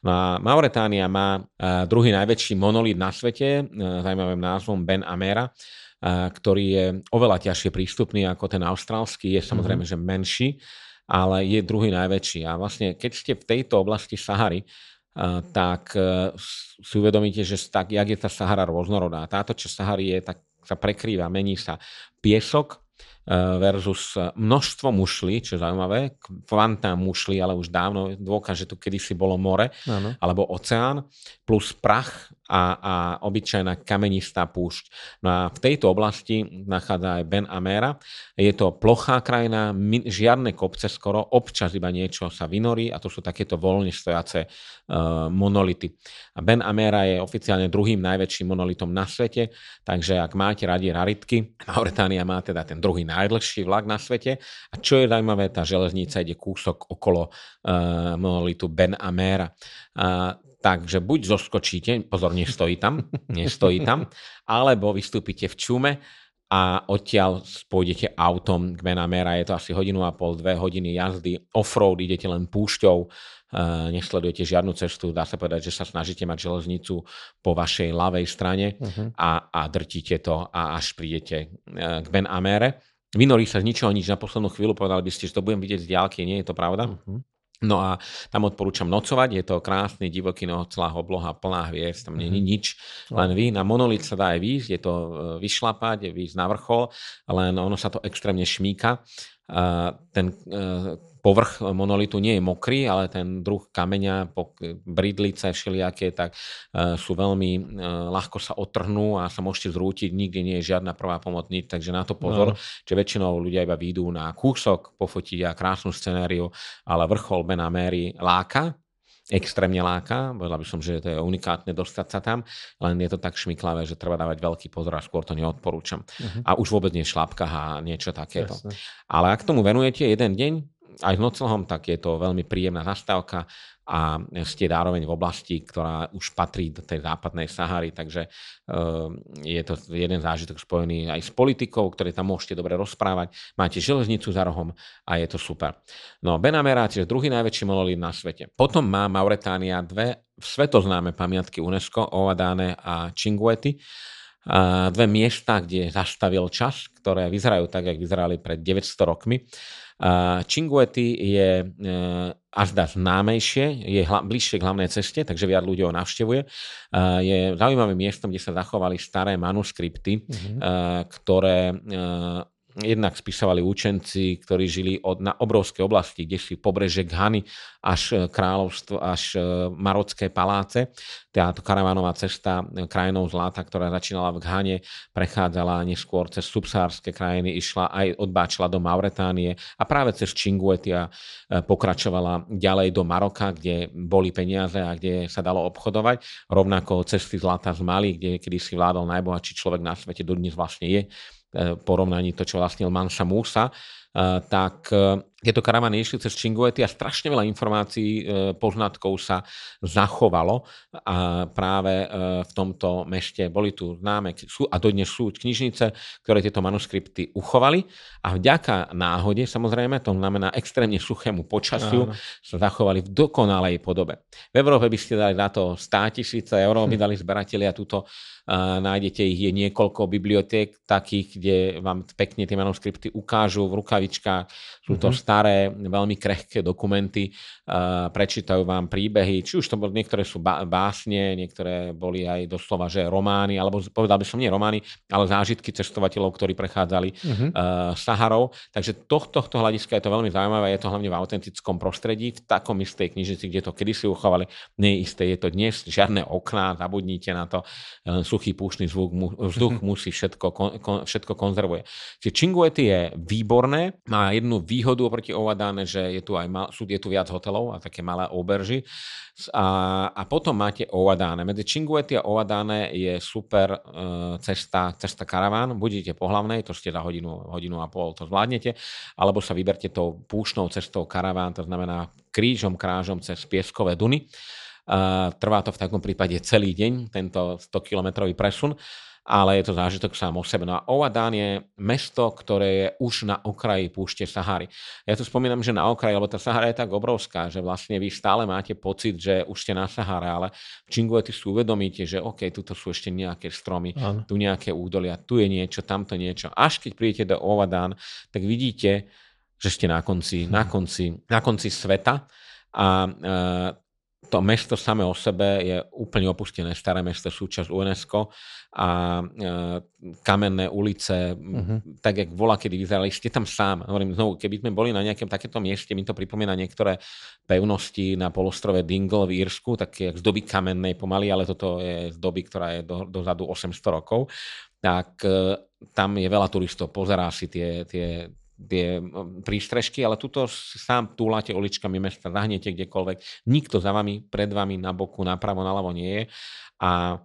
[0.02, 5.46] No a Mauretánia má e, druhý najväčší monolit na svete, e, zaujímavým názvom Ben Amera,
[6.00, 10.00] ktorý je oveľa ťažšie prístupný ako ten austrálsky, je samozrejme, mm-hmm.
[10.00, 10.48] že menší
[11.10, 12.46] ale je druhý najväčší.
[12.46, 14.62] A vlastne, keď ste v tejto oblasti Sahary,
[15.50, 16.30] tak e,
[16.80, 19.26] si uvedomíte, že tak, jak je tá Sahara rôznorodá.
[19.26, 21.82] Táto časť Sahary je, tak sa prekrýva, mení sa
[22.22, 22.78] piesok,
[23.26, 26.14] e, versus množstvo mušlí, čo je zaujímavé,
[26.46, 30.14] kvanta mušlí, ale už dávno dôkaz, že tu kedysi bolo more ano.
[30.22, 31.10] alebo oceán,
[31.42, 34.90] plus prach a, a obyčajná kamenistá púšť.
[35.22, 37.94] No a v tejto oblasti nachádza aj Ben Amera.
[38.34, 39.70] Je to plochá krajina,
[40.02, 45.30] žiadne kopce skoro, občas iba niečo sa vynorí a to sú takéto voľne stojace uh,
[45.30, 45.94] monolity.
[46.34, 49.54] A Ben Amera je oficiálne druhým najväčším monolitom na svete,
[49.86, 54.42] takže ak máte radi raritky, Mauretánia má teda ten druhý najdlhší vlak na svete.
[54.74, 59.46] A čo je zaujímavé, tá železnica ide kúsok okolo uh, monolitu Ben Amera.
[59.94, 64.12] Uh, Takže buď zoskočíte, pozor, nestojí tam, nestojí tam,
[64.44, 65.92] alebo vystúpite v čume
[66.50, 71.38] a odtiaľ pôjdete autom k Benamera, je to asi hodinu a pol, dve hodiny jazdy,
[71.54, 76.50] offroad, idete len púšťou, uh, nesledujete žiadnu cestu, dá sa povedať, že sa snažíte mať
[76.50, 77.06] železnicu
[77.38, 79.14] po vašej ľavej strane uh-huh.
[79.14, 82.82] a, a drtíte to a až prídete uh, k Ben Amere.
[83.14, 85.86] Vynorí sa z ničoho nič na poslednú chvíľu, povedali by ste, že to budem vidieť
[85.86, 86.90] z diálky, nie je to pravda?
[86.90, 87.22] Uh-huh.
[87.60, 88.00] No a
[88.32, 92.40] tam odporúčam nocovať, je to krásny divoký noc, celá obloha plná hviezd, tam je mhm.
[92.40, 92.64] nič,
[93.12, 95.08] len vy, na monolit sa dá aj výjsť, je to e,
[95.44, 96.88] vyšlapať, výjsť na vrchol,
[97.28, 99.04] len ono sa to extrémne šmíka.
[100.14, 100.34] Ten e,
[101.20, 104.32] povrch monolitu nie je mokrý, ale ten druh kameňa,
[104.84, 110.40] bridlice všelijaké, tak uh, sú veľmi, uh, ľahko sa otrhnú a sa môžete zrútiť, nikde
[110.40, 112.58] nie je žiadna prvá pomoc, nič, takže na to pozor, no.
[112.58, 116.48] že väčšinou ľudia iba výjdú na kúsok, pofotiť a krásnu scenériu,
[116.88, 118.74] ale vrchol Benaméry láka,
[119.30, 122.42] extrémne láka, povedal by som, že to je unikátne dostať sa tam,
[122.82, 126.02] len je to tak šmiklavé, že treba dávať veľký pozor a skôr to neodporúčam.
[126.02, 126.42] Uh-huh.
[126.42, 128.58] A už vôbec nie v šlapkách a niečo takéto.
[128.58, 128.74] Jasne.
[129.06, 130.52] Ale ak tomu venujete jeden deň,
[130.98, 133.46] aj s nocelhom, tak je to veľmi príjemná zastávka
[133.90, 138.30] a ste zároveň v oblasti, ktorá už patrí do tej západnej Sahary, takže
[138.70, 139.10] uh,
[139.42, 143.34] je to jeden zážitok spojený aj s politikou, ktoré tam môžete dobre rozprávať.
[143.58, 144.70] Máte železnicu za rohom
[145.02, 145.74] a je to super.
[146.22, 148.46] No Benamera, čiže druhý najväčší monolit na svete.
[148.54, 153.74] Potom má Mauretánia dve svetoznáme pamiatky UNESCO, Ovadáne a Chinguety.
[154.90, 159.44] Dve miesta, kde zastavil čas, ktoré vyzerajú tak, ako vyzerali pred 900 rokmi.
[160.48, 161.68] Cinguetti je
[162.48, 166.48] až e, dá známejšie, je hla, bližšie k hlavnej ceste, takže viac ľudí ho navštevuje.
[167.20, 170.58] Je zaujímavým miestom, kde sa zachovali staré manuskripty, mm-hmm.
[171.04, 171.76] ktoré
[172.82, 177.44] jednak spisovali učenci, ktorí žili od, na obrovskej oblasti, kde si pobreže Ghany
[177.80, 179.40] až e, kráľovstvo, až e,
[179.72, 180.92] marocké paláce.
[181.32, 184.76] Táto karavánová cesta e, krajinou zlata, ktorá začínala v Ghane,
[185.16, 191.08] prechádzala neskôr cez subsárske krajiny, išla aj odbáčila do Mauretánie a práve cez Činguetia
[191.48, 196.46] pokračovala ďalej do Maroka, kde boli peniaze a kde sa dalo obchodovať.
[196.46, 200.86] Rovnako cesty zlata z Mali, kde kedy si vládol najbohatší človek na svete, dodnes vlastne
[200.86, 201.02] je
[201.82, 203.72] porovnaní to, čo vlastnil Mansa Musa, e,
[204.46, 208.28] tak e, tieto karavany išli cez Činguety a strašne veľa informácií,
[208.60, 209.40] poznatkov sa
[209.80, 210.68] zachovalo
[211.04, 212.04] a práve
[212.44, 214.36] v tomto mešte boli tu známe
[214.68, 217.88] a dodnes sú knižnice, ktoré tieto manuskripty uchovali
[218.20, 222.14] a vďaka náhode, samozrejme, to znamená extrémne suchému počasiu, Áno.
[222.44, 224.20] sa zachovali v dokonalej podobe.
[224.52, 227.02] V Európe by ste dali na to 100 tisíce eur, by hm.
[227.02, 228.04] dali zberatelia túto
[228.80, 234.44] nájdete ich, je niekoľko bibliotek takých, kde vám pekne tie manuskripty ukážu v rukavičkách.
[234.82, 235.22] Sú to mm-hmm.
[235.30, 237.30] Staré, veľmi krehké dokumenty,
[238.10, 243.06] prečítajú vám príbehy, či už to boli, niektoré sú básne, niektoré boli aj doslova, že
[243.06, 247.50] romány, alebo povedal by som nie romány, ale zážitky cestovateľov, ktorí prechádzali mm-hmm.
[247.94, 248.50] Saharou.
[248.74, 252.42] Takže tohto, tohto hľadiska je to veľmi zaujímavé, je to hlavne v autentickom prostredí, v
[252.42, 254.50] takom istej knižnici, kde to kedysi uchovali,
[254.82, 257.62] nie je isté, je to dnes, žiadne okná, zabudnite na to,
[258.26, 259.12] sú suchý púšny zvuk,
[259.52, 259.84] vzduch mhm.
[259.84, 261.84] musí všetko, kon, všetko konzervuje.
[262.24, 264.00] Čiže Chinguety je výborné.
[264.08, 267.76] Má jednu výhodu oproti Ovadáne, že je tu, aj mal, sú, je tu viac hotelov
[267.76, 268.80] a také malé oberži.
[269.52, 269.66] A,
[270.08, 271.44] a potom máte Ovadáne.
[271.44, 275.76] Medzi Cinguetti a Ovadáne je super uh, cesta, cesta karaván.
[275.76, 278.72] Budete po hlavnej, to ste za hodinu, hodinu a pol to zvládnete,
[279.20, 284.24] alebo sa vyberte tou púšnou cestou karaván, to znamená krížom, krážom cez Pieskové Duny.
[284.88, 288.72] Uh, trvá to v takom prípade celý deň, tento 100-kilometrový presun
[289.24, 290.64] ale je to zážitok sám o sebe.
[290.64, 294.66] No a Oadán je mesto, ktoré je už na okraji púšte Sahary.
[295.04, 298.08] Ja tu spomínam, že na okraji, lebo tá Sahara je tak obrovská, že vlastne vy
[298.08, 300.48] stále máte pocit, že už ste na Sahare, ale
[300.88, 304.24] v Čingueti si uvedomíte, že OK, tuto sú ešte nejaké stromy, ano.
[304.24, 306.48] tu nejaké údolia, tu je niečo, tamto niečo.
[306.56, 307.94] Až keď prídete do Ovadán,
[308.32, 309.12] tak vidíte,
[309.60, 312.24] že ste na konci, na konci, na konci sveta
[312.72, 313.10] a e,
[314.30, 318.30] to mesto samé o sebe je úplne opustené, staré mesto, súčasť UNESCO
[318.78, 319.24] a e,
[320.22, 321.98] kamenné ulice, uh-huh.
[321.98, 323.82] tak jak volá, kedy vyzerali, ste tam sám.
[323.90, 326.94] Hovorím znovu, keby sme boli na nejakom takéto mieste, mi to pripomína niektoré
[327.42, 332.14] pevnosti na polostrove Dingle v Írsku, tak jak z doby kamennej pomaly, ale toto je
[332.14, 334.30] z doby, ktorá je do, dozadu 800 rokov,
[334.78, 335.58] tak e,
[335.90, 338.30] tam je veľa turistov, pozerá si tie, tie,
[338.68, 339.00] tie
[339.44, 344.92] prístrežky, ale tuto sám túlate uličkami mesta, zahnete kdekoľvek, nikto za vami, pred vami, na
[344.92, 346.24] boku, napravo, naľavo nie je
[346.80, 347.16] a e,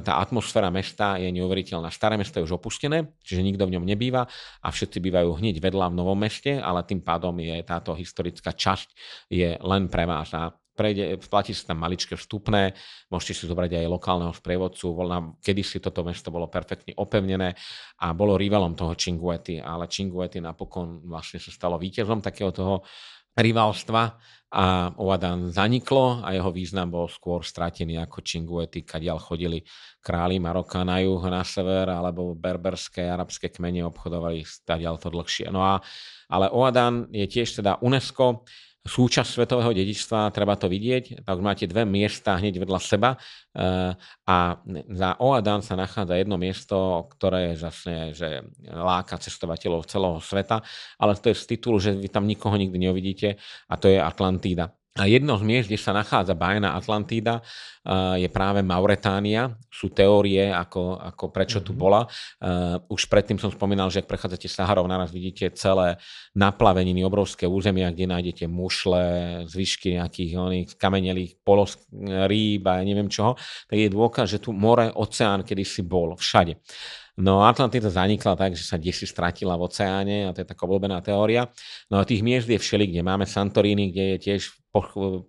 [0.00, 1.92] tá atmosféra mesta je neuveriteľná.
[1.92, 4.24] Staré mesto je už opustené, čiže nikto v ňom nebýva
[4.64, 8.88] a všetci bývajú hneď vedľa v novom meste, ale tým pádom je táto historická časť
[9.28, 10.32] je len pre vás.
[10.32, 12.76] A prejde, platí sa tam maličké vstupné,
[13.08, 14.92] môžete si zobrať aj lokálneho sprievodcu,
[15.40, 17.56] kedy si toto mesto bolo perfektne opevnené
[18.04, 22.84] a bolo rivalom toho Cinguetti, ale Cinguetti napokon vlastne sa stalo víťazom takého toho
[23.36, 24.16] rivalstva
[24.46, 29.60] a Oadan zaniklo a jeho význam bol skôr stratený ako Činguety, kadiaľ chodili
[30.00, 35.50] králi Maroka na juh, na sever, alebo berberské, arabské kmene obchodovali stadiaľ to dlhšie.
[35.52, 35.82] No a,
[36.30, 38.46] ale Oadan je tiež teda UNESCO,
[38.86, 41.26] súčasť svetového dedičstva, treba to vidieť.
[41.26, 43.92] Tak máte dve miesta hneď vedľa seba eh,
[44.24, 44.36] a
[44.90, 48.28] za Oadan sa nachádza jedno miesto, ktoré je zase, že
[48.70, 50.62] láka cestovateľov celého sveta,
[50.96, 53.36] ale to je z titulu, že vy tam nikoho nikdy neuvidíte
[53.68, 54.72] a to je Atlantída.
[54.96, 57.44] A jedno z miest, kde sa nachádza bajná Atlantída,
[58.16, 59.52] je práve Mauretánia.
[59.68, 61.78] Sú teórie, ako, ako prečo tu mhm.
[61.78, 62.08] bola.
[62.88, 66.00] Už predtým som spomínal, že ak prechádzate Saharov, naraz vidíte celé
[66.32, 69.02] naplaveniny, obrovské územia, kde nájdete mušle,
[69.44, 71.76] zvyšky nejakých oných kamenelých polos,
[72.24, 73.36] rýb a neviem čoho.
[73.68, 76.56] Tak je dôkaz, že tu more, oceán kedysi bol všade.
[77.16, 81.00] No Atlantida zanikla tak, že sa desi stratila v oceáne a to je taká obľúbená
[81.00, 81.48] teória.
[81.88, 84.40] No a tých miest je všeli, kde máme Santorini, kde je tiež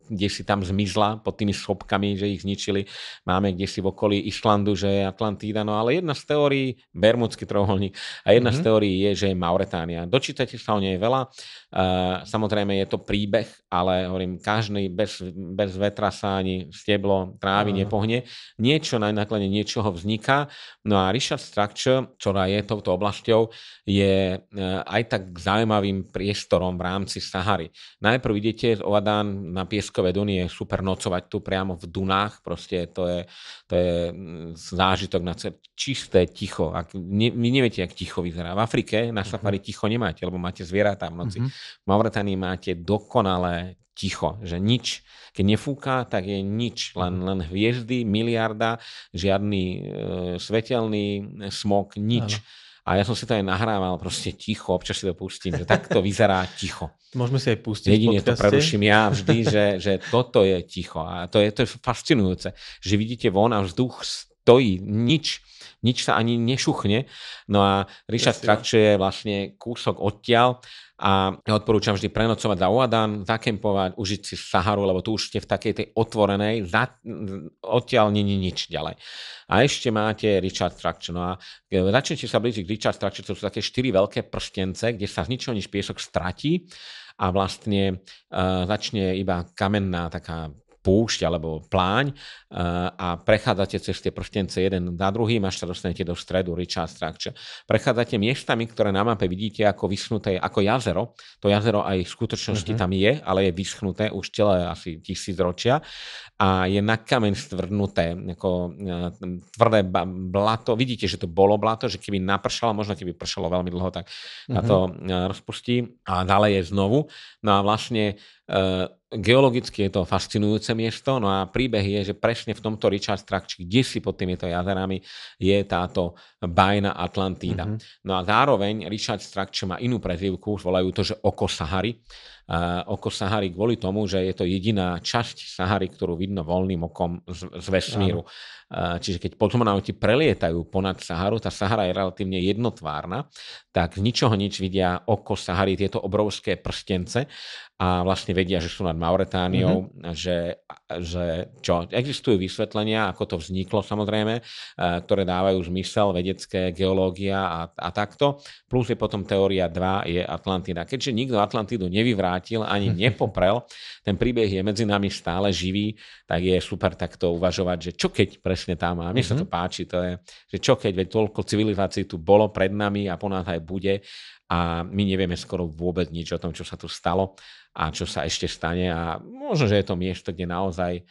[0.09, 2.87] kde si tam zmizla pod tými schopkami, že ich zničili.
[3.27, 5.61] Máme kde si v okolí Islandu, že je Atlantída.
[5.61, 7.93] No ale jedna z teórií, Bermudský trojuholník,
[8.23, 8.55] a jedna mm-hmm.
[8.55, 8.65] z mhm.
[8.65, 10.09] teórií je, že je Mauretánia.
[10.09, 11.27] Dočítate sa o nej veľa.
[11.67, 17.75] Uh, samozrejme je to príbeh, ale hovorím, každý bez, bez vetra sa ani steblo trávy
[17.75, 17.83] uh-huh.
[17.83, 18.17] nepohne.
[18.55, 20.47] Niečo na náklade niečoho vzniká.
[20.87, 23.51] No a Richard Structure, ktorá je touto oblasťou,
[23.83, 27.67] je uh, aj tak zaujímavým priestorom v rámci Sahary.
[27.99, 32.89] Najprv idete z Ovadán na Pieskové Duny je super nocovať tu priamo v Dunách, proste
[32.89, 33.19] to je,
[33.69, 36.73] to je mm, zážitok na celé, čisté ticho.
[36.73, 38.57] Ak, ne, vy neviete, jak ticho vyzerá.
[38.57, 39.29] V Afrike na mhm.
[39.29, 41.37] safari ticho nemáte, lebo máte zvieratá v noci.
[41.39, 41.51] Uh-huh.
[41.83, 45.01] V Mauretánii máte dokonalé ticho, že nič.
[45.33, 47.25] Keď nefúka, tak je nič, len, mhm.
[47.25, 48.77] len hviezdy, miliarda,
[49.13, 49.79] žiadny e,
[50.37, 51.05] svetelný
[51.49, 52.41] smog, nič.
[52.41, 52.65] Áno.
[52.87, 55.99] A ja som si to aj nahrával, proste ticho, občas si to pustím, že takto
[55.99, 56.95] vyzerá ticho.
[57.19, 61.03] Môžeme si aj pustiť Jedine to preruším ja vždy, že, že toto je ticho.
[61.03, 65.43] A to je, to je fascinujúce, že vidíte von a vzduch stojí, nič,
[65.83, 67.03] nič sa ani nešuchne.
[67.51, 70.63] No a Richard Structure je vlastne kúsok odtiaľ
[70.97, 75.37] a ja odporúčam vždy prenocovať za Oadan, zakempovať, užiť si Saharu, lebo tu už ste
[75.37, 76.89] v takej tej otvorenej, za,
[77.61, 78.97] odtiaľ není nič ďalej.
[79.45, 81.13] A ešte máte Richard Structure.
[81.13, 81.31] No a
[81.69, 85.21] e, začnete sa blížiť k Richard Structure, to sú také štyri veľké prstence, kde sa
[85.21, 86.65] z ničoho nič piesok stratí
[87.17, 90.53] a vlastne uh, začne iba kamenná taká
[90.87, 92.15] púšť alebo pláň
[92.95, 97.35] a prechádzate cez tie prstence jeden na druhý, až sa dostanete do stredu Richard Structure.
[97.67, 101.03] Prechádzate miestami, ktoré na mape vidíte ako vyschnuté, ako jazero.
[101.43, 102.79] To jazero aj v skutočnosti uh-huh.
[102.79, 105.83] tam je, ale je vyschnuté už celé asi tisíc ročia
[106.39, 109.11] a je na kameň stvrdnuté, ako e,
[109.57, 109.83] tvrdé
[110.31, 110.79] blato.
[110.79, 114.63] Vidíte, že to bolo blato, že keby napršalo, možno keby pršalo veľmi dlho, tak uh-huh.
[114.63, 114.89] to e,
[115.27, 115.75] rozpustí
[116.07, 117.11] a ďalej je znovu.
[117.43, 118.15] No a vlastne
[119.07, 123.63] geologicky je to fascinujúce miesto, no a príbeh je, že presne v tomto Richard Strakči,
[123.63, 124.99] kde si pod týmito jazerami
[125.39, 127.65] je táto bajna Atlantída.
[127.65, 128.05] Mm-hmm.
[128.05, 131.97] No a zároveň Richard Strakči má inú prezývku, volajú to, že oko Sahary.
[132.47, 137.19] Uh, oko Sahary kvôli tomu, že je to jediná časť Sahary, ktorú vidno voľným okom
[137.27, 138.23] z, z vesmíru.
[138.71, 143.27] Uh, čiže keď kozmonauti prelietajú ponad Saharu, tá Sahara je relatívne jednotvárna,
[143.75, 147.27] tak z ničoho nič vidia oko Sahary, tieto obrovské prstence
[147.83, 150.15] a vlastne vedia, že sú nad Mauretániou, mm-hmm.
[150.15, 150.63] že,
[151.03, 157.59] že čo, existujú vysvetlenia, ako to vzniklo samozrejme, uh, ktoré dávajú zmysel, vedecké, geológia a,
[157.71, 158.43] a takto.
[158.67, 160.83] Plus je potom teória 2, je Atlantida.
[160.83, 163.63] Keďže nikto Atlantidu nevyvrátil, ani nepoprel,
[164.03, 165.95] ten príbeh je medzi nami stále živý,
[166.27, 169.31] tak je super takto uvažovať, že čo keď presne tam, a mne mm-hmm.
[169.31, 169.53] sa to mhm.
[169.55, 170.13] páči, to je,
[170.51, 174.03] že čo keď, veď toľko civilizácií tu bolo pred nami a po nás aj bude
[174.47, 177.35] a my nevieme skoro vôbec nič o tom, čo sa tu stalo
[177.77, 181.03] a čo sa ešte stane a možno, že je to miesto, kde naozaj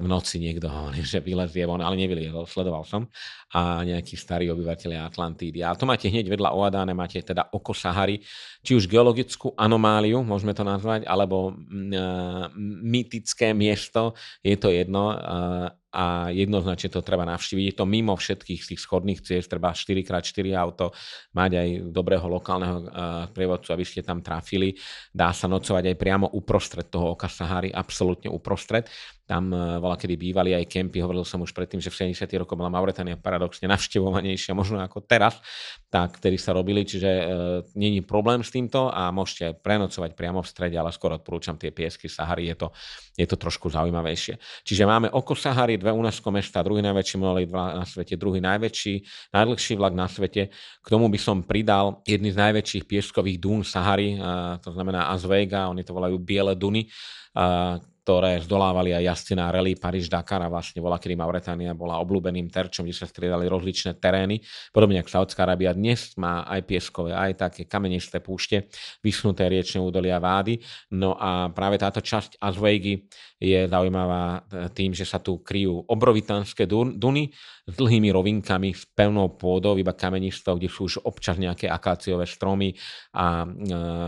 [0.00, 3.04] v noci niekto hovorí, že vylezie von, ale nevyliezol, sledoval som.
[3.52, 5.60] A nejakí starí obyvateľia Atlantídy.
[5.60, 8.24] A to máte hneď vedľa Oadáne, máte teda oko Sahary,
[8.64, 12.48] či už geologickú anomáliu, môžeme to nazvať, alebo uh,
[12.80, 15.12] mytické miesto, je to jedno.
[15.12, 17.64] Uh, a jednoznačne to treba navštíviť.
[17.72, 20.92] Je to mimo všetkých tých schodných ciest, treba 4x4 auto,
[21.32, 22.84] mať aj dobrého lokálneho uh,
[23.32, 24.76] prievodcu, aby ste tam trafili.
[25.08, 28.84] Dá sa nocovať aj priamo uprostred toho oka Sahary, absolútne uprostred.
[29.24, 32.28] Tam uh, bola kedy bývali aj kempy, hovoril som už predtým, že v 70.
[32.44, 35.40] rokoch bola Mauretania paradoxne navštevovanejšia možno ako teraz,
[35.96, 37.24] tak ktorý sa robili, čiže uh,
[37.72, 42.04] není problém s týmto a môžete prenocovať priamo v strede, ale skoro odporúčam tie piesky
[42.04, 42.68] Sahary, je to,
[43.16, 44.36] je to trošku zaujímavejšie.
[44.60, 48.94] Čiže máme oko Sahary, dve UNESCO mesta, druhý najväčší monolít na svete, druhý najväčší,
[49.32, 50.52] najdlhší vlak na svete.
[50.84, 54.20] K tomu by som pridal jedný z najväčších pieskových dún Sahary,
[54.60, 56.92] to znamená Azvega, oni to volajú Biele duny,
[58.06, 62.86] ktoré zdolávali aj jazdci na rally Paríž-Dakar a vlastne bola, kedy Mauretánia bola obľúbeným terčom,
[62.86, 64.38] kde sa striedali rozličné terény.
[64.70, 68.70] Podobne ako Saudská Arábia dnes má aj pieskové, aj také kamenisté púšte,
[69.02, 70.62] vyschnuté riečne údolia vády.
[70.94, 73.10] No a práve táto časť Azvejgy
[73.42, 77.34] je zaujímavá e, tým, že sa tu kryjú obrovitánske duny
[77.66, 82.70] s dlhými rovinkami, s pevnou pôdou, iba kamenistou, kde sú už občas nejaké akáciové stromy
[83.18, 83.46] a e,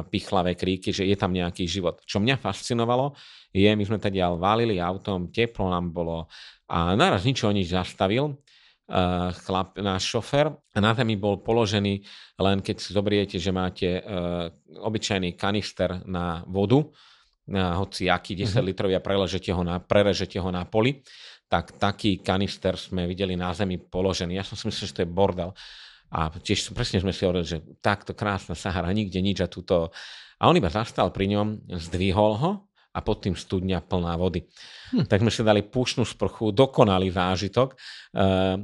[0.06, 1.98] pichlavé kríky, že je tam nejaký život.
[2.06, 3.18] Čo mňa fascinovalo,
[3.52, 6.28] je, my sme teda válili autom, teplo nám bolo
[6.68, 8.36] a naraz nič o nič zastavil
[8.88, 12.04] uh, chlap, náš šofer a na zemi bol položený
[12.40, 14.52] len keď si zobriete, že máte uh,
[14.84, 16.84] obyčajný kanister na vodu,
[17.48, 18.66] na hoci aký 10 mm-hmm.
[18.68, 21.00] litrový a prerežete ho, na, prerežete ho na poli,
[21.48, 24.36] tak taký kanister sme videli na zemi položený.
[24.36, 25.50] Ja som si myslel, že to je bordel.
[26.12, 29.88] A tiež presne sme si hovorili, že takto krásna Sahara, nikde nič a tuto.
[30.36, 34.48] A on iba zastal pri ňom, zdvihol ho a pod tým studňa plná vody.
[34.94, 35.06] Hm.
[35.06, 37.74] Tak sme si dali púšnú sprchu, dokonalý zážitok.
[37.74, 37.76] E,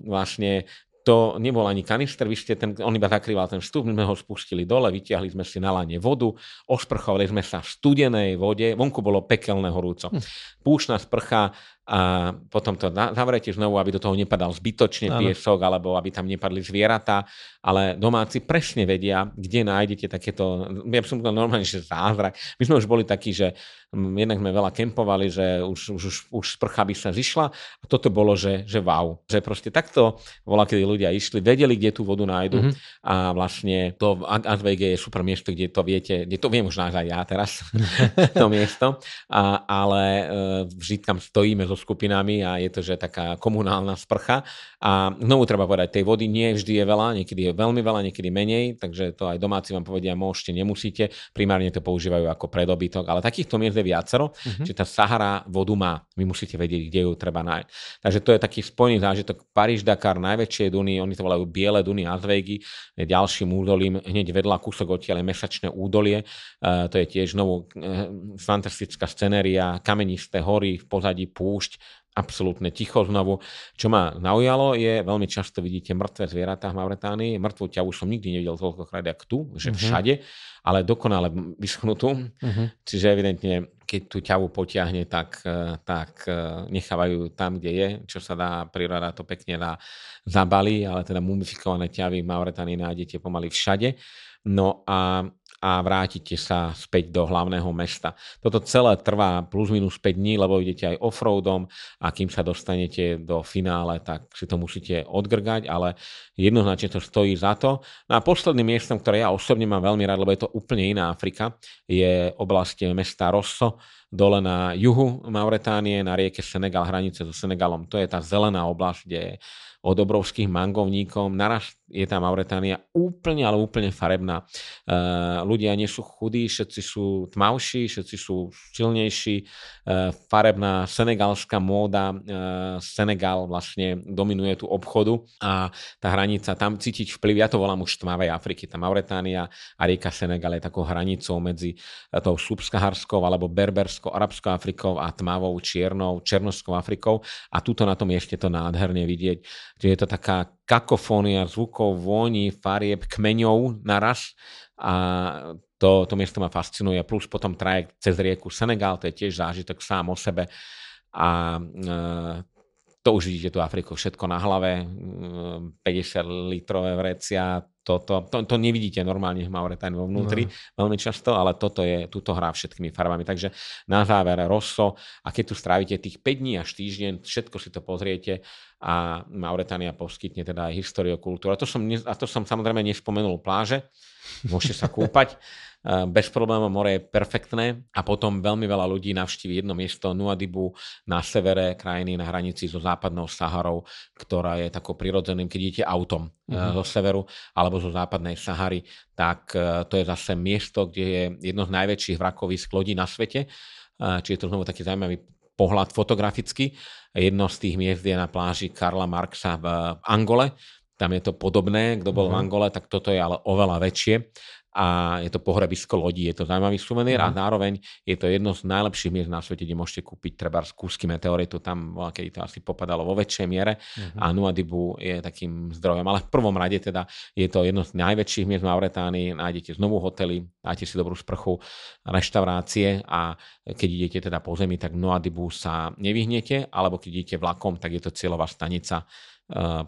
[0.09, 0.65] vlastne
[1.05, 4.17] to nebol ani kanister, vy ste ten, on iba zakrýval ten vstup, my sme ho
[4.17, 6.33] spustili dole, vytiahli sme si na lane vodu,
[6.73, 10.09] osprchovali sme sa v studenej vode, vonku bolo pekelné horúco.
[10.09, 10.25] Hm.
[10.65, 11.53] Púšna sprcha,
[11.85, 15.21] a potom to zavrete znovu, aby do toho nepadal zbytočne ano.
[15.21, 17.29] piesok, alebo aby tam nepadli zvieratá,
[17.61, 22.41] ale domáci presne vedia, kde nájdete takéto, ja som to normálne, že zázrak.
[22.57, 23.53] My sme už boli takí, že
[23.93, 27.85] mm, jednak sme veľa kempovali, že už, už, už, už sprcha by sa zišla a
[27.85, 29.21] toto bolo, že, že wow.
[29.29, 33.05] Že proste takto bola, kedy ľudia išli, vedeli, kde tú vodu nájdu mm-hmm.
[33.05, 36.97] a vlastne to ASVG je super miesto, kde to viete, kde to viem už nájsť
[36.97, 37.51] aj ja teraz,
[38.41, 38.87] to miesto,
[39.29, 40.25] a, ale e,
[40.73, 44.47] vždy tam stojíme so skupinami a je to, že taká komunálna sprcha.
[44.79, 48.31] A znovu treba povedať, tej vody nie vždy je veľa, niekedy je veľmi veľa, niekedy
[48.31, 53.25] menej, takže to aj domáci vám povedia, môžete, nemusíte, primárne to používajú ako predobytok, ale
[53.25, 54.67] takýchto miest je viacero, mm-hmm.
[54.71, 57.69] že tá Sahara vodu má, vy musíte vedieť, kde ju treba nájsť.
[58.05, 62.61] Takže to je taký spojený zážitok Paríž-Dakar, najväčšie duny, oni to volajú Biele duny Azvejgy,
[63.01, 68.13] ďalším údolím, hneď vedľa kúsok odtiaľ je mesačné údolie, uh, to je tiež znovu uh,
[68.37, 71.81] fantastická scenéria, kamenisté hory, v pozadí púšť, púšť,
[72.15, 73.43] absolútne ticho znovu.
[73.75, 77.43] Čo ma naujalo je, veľmi často vidíte mŕtve zvieratá v Mauretánii.
[77.43, 79.83] Mŕtvú ťavu som nikdy nevidel toľkokrát, ako tu, že mm-hmm.
[79.83, 80.13] všade,
[80.63, 82.15] ale dokonale vyschnutú.
[82.15, 82.67] Mm-hmm.
[82.87, 88.23] Čiže evidentne, keď tú ťavu potiahne, tak, eh, tak eh, nechávajú tam, kde je, čo
[88.23, 89.75] sa dá, príroda to pekne dá
[90.23, 93.99] zabali, ale teda mumifikované ťavy v Mauretánii nájdete pomaly všade.
[94.55, 95.27] No a
[95.65, 98.13] a vrátite sa späť do hlavného mesta.
[98.45, 101.65] Toto celé trvá plus minus 5 dní, lebo idete aj offroadom
[102.05, 105.97] a kým sa dostanete do finále, tak si to musíte odgrgať, ale
[106.37, 107.81] jednoznačne to stojí za to.
[108.13, 111.09] No a posledným miestom, ktoré ja osobne mám veľmi rád, lebo je to úplne iná
[111.09, 111.57] Afrika,
[111.89, 113.81] je oblasť mesta Rosso,
[114.13, 117.89] dole na juhu Mauretánie, na rieke Senegal, hranice so Senegalom.
[117.89, 119.35] To je tá zelená oblasť, kde je
[119.85, 121.29] od obrovských mangovníkov.
[121.29, 124.49] Naraz je tá Mauretánia úplne, ale úplne farebná.
[124.89, 129.45] Uh, ľudia nie sú chudí, všetci sú tmavší, všetci sú silnejší.
[129.85, 135.69] Uh, farebná senegalská móda, uh, Senegal vlastne dominuje tú obchodu a
[136.01, 138.65] tá hranica, tam cítiť vplyv, ja to volám už tmavej Afriky.
[138.65, 141.77] Tá Mauretánia a rieka Senegal je takou hranicou medzi
[142.25, 147.21] tou subsaharskou alebo berberskou, arabskou Afrikou a tmavou, čiernou, černoskou Afrikou.
[147.53, 149.45] A tuto na tom ešte to nádherne vidieť
[149.79, 154.33] že je to taká kakofónia zvukov, vôni, farieb, kmeňov naraz
[154.79, 154.93] a
[155.79, 157.03] to, to miesto ma fascinuje.
[157.05, 160.49] Plus potom trajekt cez rieku Senegal, to je tiež zážitok sám o sebe
[161.15, 161.93] a e,
[163.05, 164.89] to už vidíte tu Afriku, všetko na hlave,
[165.85, 170.85] 50 litrové vrecia, toto, to, to nevidíte normálne v Mauretánii vo vnútri no.
[170.85, 173.29] veľmi často, ale toto je, túto hrá všetkými farbami.
[173.29, 173.53] Takže
[173.93, 177.85] na záver Rosso a keď tu strávite tých 5 dní až týždeň, všetko si to
[177.85, 178.41] pozriete
[178.81, 181.53] a Mauretánia poskytne teda aj historiokultúru.
[181.53, 183.85] A to som, a to som samozrejme nespomenul pláže,
[184.49, 185.37] môžete sa kúpať.
[185.85, 190.73] Eh, bez problémov more je perfektné a potom veľmi veľa ľudí navštíví jedno miesto Nuadibu
[191.05, 193.85] na severe krajiny na hranici so západnou Saharou,
[194.17, 196.81] ktorá je takou prirodzeným, keď idete autom uh-huh.
[196.81, 198.81] zo severu alebo zo západnej Sahary,
[199.13, 203.45] tak eh, to je zase miesto, kde je jedno z najväčších vrakovisk lodí na svete.
[203.95, 205.23] Čiže to znovu taký zaujímavý
[205.55, 206.75] pohľad fotograficky.
[207.15, 209.67] Jedno z tých miest je na pláži Karla Marxa v
[210.03, 210.51] Angole,
[210.99, 212.35] tam je to podobné, kto bol uh-huh.
[212.35, 212.43] v mhm.
[212.43, 214.15] Angole, tak toto je ale oveľa väčšie
[214.75, 216.27] a je to pohrebisko lodí.
[216.27, 217.25] Je to zaujímavý suvenír mm.
[217.25, 217.37] a mhm.
[217.39, 217.73] zároveň
[218.03, 221.63] je to jedno z najlepších miest na svete, kde môžete kúpiť treba z kúsky meteoritu.
[221.63, 224.19] Tam keď to asi popadalo vo väčšej miere mm.
[224.19, 226.03] a Nuadibu je takým zdrojom.
[226.03, 227.07] Ale v prvom rade teda
[227.39, 229.27] je to jedno z najväčších miest v Mauretánii.
[229.39, 231.63] Nájdete znovu hotely, dáte si dobrú sprchu,
[232.03, 237.79] reštaurácie a keď idete teda po zemi, tak Nuadibu sa nevyhnete, alebo keď idete vlakom,
[237.79, 239.34] tak je to cieľová stanica Eh,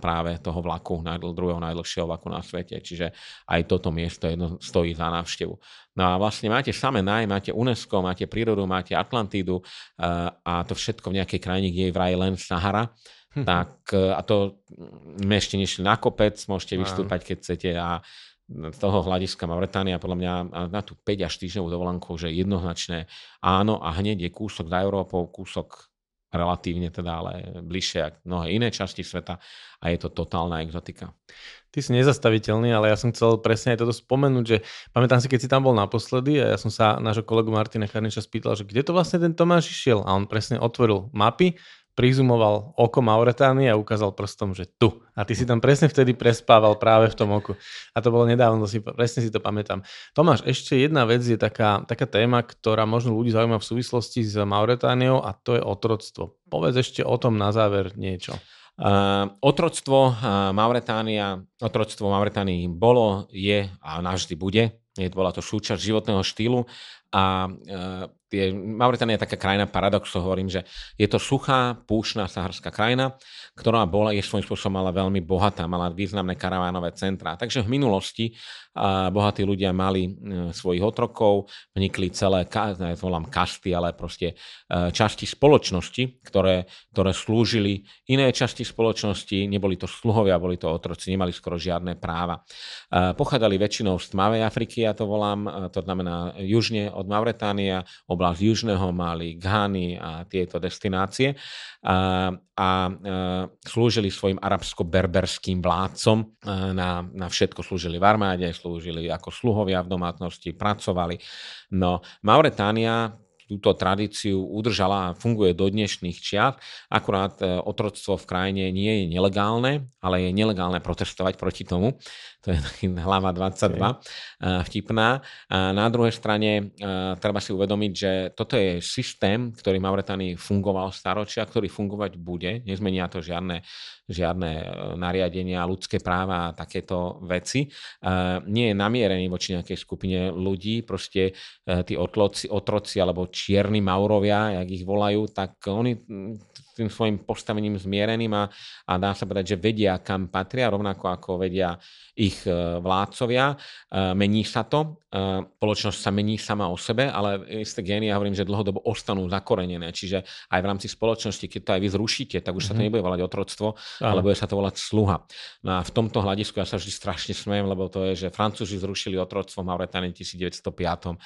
[0.00, 1.00] práve toho vlaku,
[1.32, 2.76] druhého najdlhšieho vlaku na svete.
[2.76, 3.12] Čiže
[3.48, 5.54] aj toto miesto jedno stojí za návštevu.
[5.96, 9.64] No a vlastne máte samé naj, máte UNESCO, máte prírodu, máte Atlantídu
[10.44, 12.92] a to všetko v nejakej krajine, kde je vraj len Sahara.
[13.32, 13.44] Hm.
[13.48, 14.64] Tak, a to
[15.24, 18.00] my ešte nešli na kopec, môžete vystúpať, keď chcete a
[18.46, 20.32] z toho hľadiska Mauretánia podľa mňa
[20.70, 23.10] na tú 5 až týždňovú dovolenku, že jednoznačné
[23.42, 25.90] áno a hneď je kúsok za Európou, kúsok
[26.34, 27.32] relatívne teda, ale
[27.62, 29.38] bližšie ako mnohé iné časti sveta
[29.78, 31.14] a je to totálna exotika.
[31.70, 34.64] Ty si nezastaviteľný, ale ja som chcel presne aj toto spomenúť, že
[34.96, 38.24] pamätám si, keď si tam bol naposledy a ja som sa nášho kolegu Martina Karniča
[38.24, 41.54] spýtal, že kde to vlastne ten Tomáš išiel a on presne otvoril mapy
[41.96, 45.00] prizumoval oko Mauretánie a ukázal prstom, že tu.
[45.16, 47.56] A ty si tam presne vtedy prespával práve v tom oku.
[47.96, 49.80] A to bolo nedávno, si, presne si to pamätám.
[50.12, 54.36] Tomáš, ešte jedna vec je taká, taká téma, ktorá možno ľudí zaujíma v súvislosti s
[54.36, 56.36] Mauretániou a to je otroctvo.
[56.52, 58.36] Povedz ešte o tom na záver niečo.
[58.76, 64.76] Uh, otroctvo uh, Mauretánia, otroctvo Mauretánii bolo, je a navždy bude.
[65.00, 66.68] Je, bola to súčasť životného štýlu
[67.08, 70.66] a uh, je, Mauritania je taká krajina paradoxov, hovorím, že
[70.98, 73.14] je to suchá, púšna saharská krajina,
[73.54, 77.38] ktorá bola, je svojím spôsobom ale veľmi bohatá, mala významné karavánové centrá.
[77.38, 78.34] Takže v minulosti
[78.76, 80.10] a bohatí ľudia mali e,
[80.52, 82.44] svojich otrokov, vnikli celé,
[82.76, 89.80] ne, volám kasty, ale proste e, časti spoločnosti, ktoré, ktoré slúžili iné časti spoločnosti, neboli
[89.80, 92.44] to sluhovia, boli to otroci, nemali skoro žiadne práva.
[92.92, 98.40] E, pochádzali väčšinou z tmavej Afriky, ja to volám, to znamená južne od Mauretánia, oblasť
[98.40, 101.36] Južného Mali, Ghany a tieto destinácie
[101.84, 102.92] a, a e,
[103.60, 106.26] slúžili svojim arabsko-berberským vládcom e,
[106.72, 107.60] na, na všetko.
[107.60, 111.20] Slúžili v armáde, slúžili ako sluhovia v domácnosti, pracovali.
[111.76, 116.58] No, Mauretánia túto tradíciu udržala a funguje do dnešných čiat.
[116.90, 121.98] Akurát e, otroctvo v krajine nie je nelegálne, ale je nelegálne protestovať proti tomu.
[122.46, 122.58] To je
[122.94, 124.62] hlava 22 okay.
[124.70, 125.18] vtipná.
[125.50, 126.70] A na druhej strane
[127.18, 132.62] treba si uvedomiť, že toto je systém, ktorý v Mauretánii fungoval staročia, ktorý fungovať bude.
[132.62, 133.66] Nezmenia to žiadne
[134.06, 134.64] žiadne e,
[134.94, 137.66] nariadenia, ľudské práva a takéto veci.
[137.66, 137.68] E,
[138.46, 141.34] nie je namierený voči nejakej skupine ľudí, proste
[141.66, 145.92] e, tí otloci, otroci alebo čierni maurovia, jak ich volajú, tak oni
[146.76, 148.52] tým svojim postavením zmiereným a,
[148.84, 151.72] a dá sa povedať, že vedia, kam patria, rovnako ako vedia
[152.12, 152.52] ich e,
[152.84, 153.56] vládcovia.
[153.56, 153.56] E,
[154.12, 158.36] mení sa to, e, spoločnosť sa mení sama o sebe, ale isté gény, ja hovorím,
[158.36, 159.88] že dlhodobo ostanú zakorenené.
[159.88, 160.20] Čiže
[160.52, 162.68] aj v rámci spoločnosti, keď to aj vy zrušíte, tak už mm-hmm.
[162.68, 162.86] sa to mhm.
[162.92, 163.68] nebude volať otroctvo,
[164.04, 164.08] Áno.
[164.12, 165.24] ale bude sa to volať sluha.
[165.64, 168.76] No a v tomto hľadisku ja sa vždy strašne smejem, lebo to je, že Francúzi
[168.76, 171.16] zrušili otroctvo v Mauretánii 1905.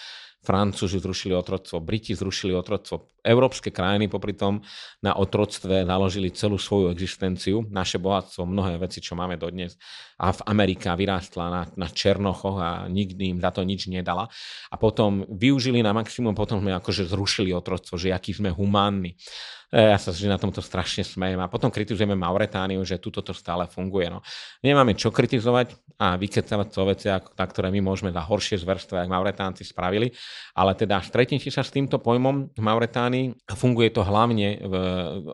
[0.47, 4.65] Francúzi zrušili otroctvo, Briti zrušili otroctvo, európske krajiny popri tom
[5.01, 9.77] na otroctve naložili celú svoju existenciu, naše bohatstvo, mnohé veci, čo máme dodnes.
[10.21, 14.29] A v Amerika vyrástla na, na Černochoch a nikdy im za to nič nedala.
[14.69, 19.17] A potom využili na maximum, potom sme akože zrušili otroctvo, že aký sme humánni.
[19.71, 21.39] E, ja sa že na tomto strašne smejem.
[21.39, 24.11] A potom kritizujeme Mauretániu, že tuto to stále funguje.
[24.11, 24.19] No.
[24.67, 29.15] Nemáme čo kritizovať a vykecavať to veci, na ktoré my môžeme za horšie zverstva, ako
[29.15, 30.11] Mauretánci spravili.
[30.59, 33.10] Ale teda stretnite sa s týmto pojmom v Mauretánii.
[33.51, 34.75] Funguje to hlavne v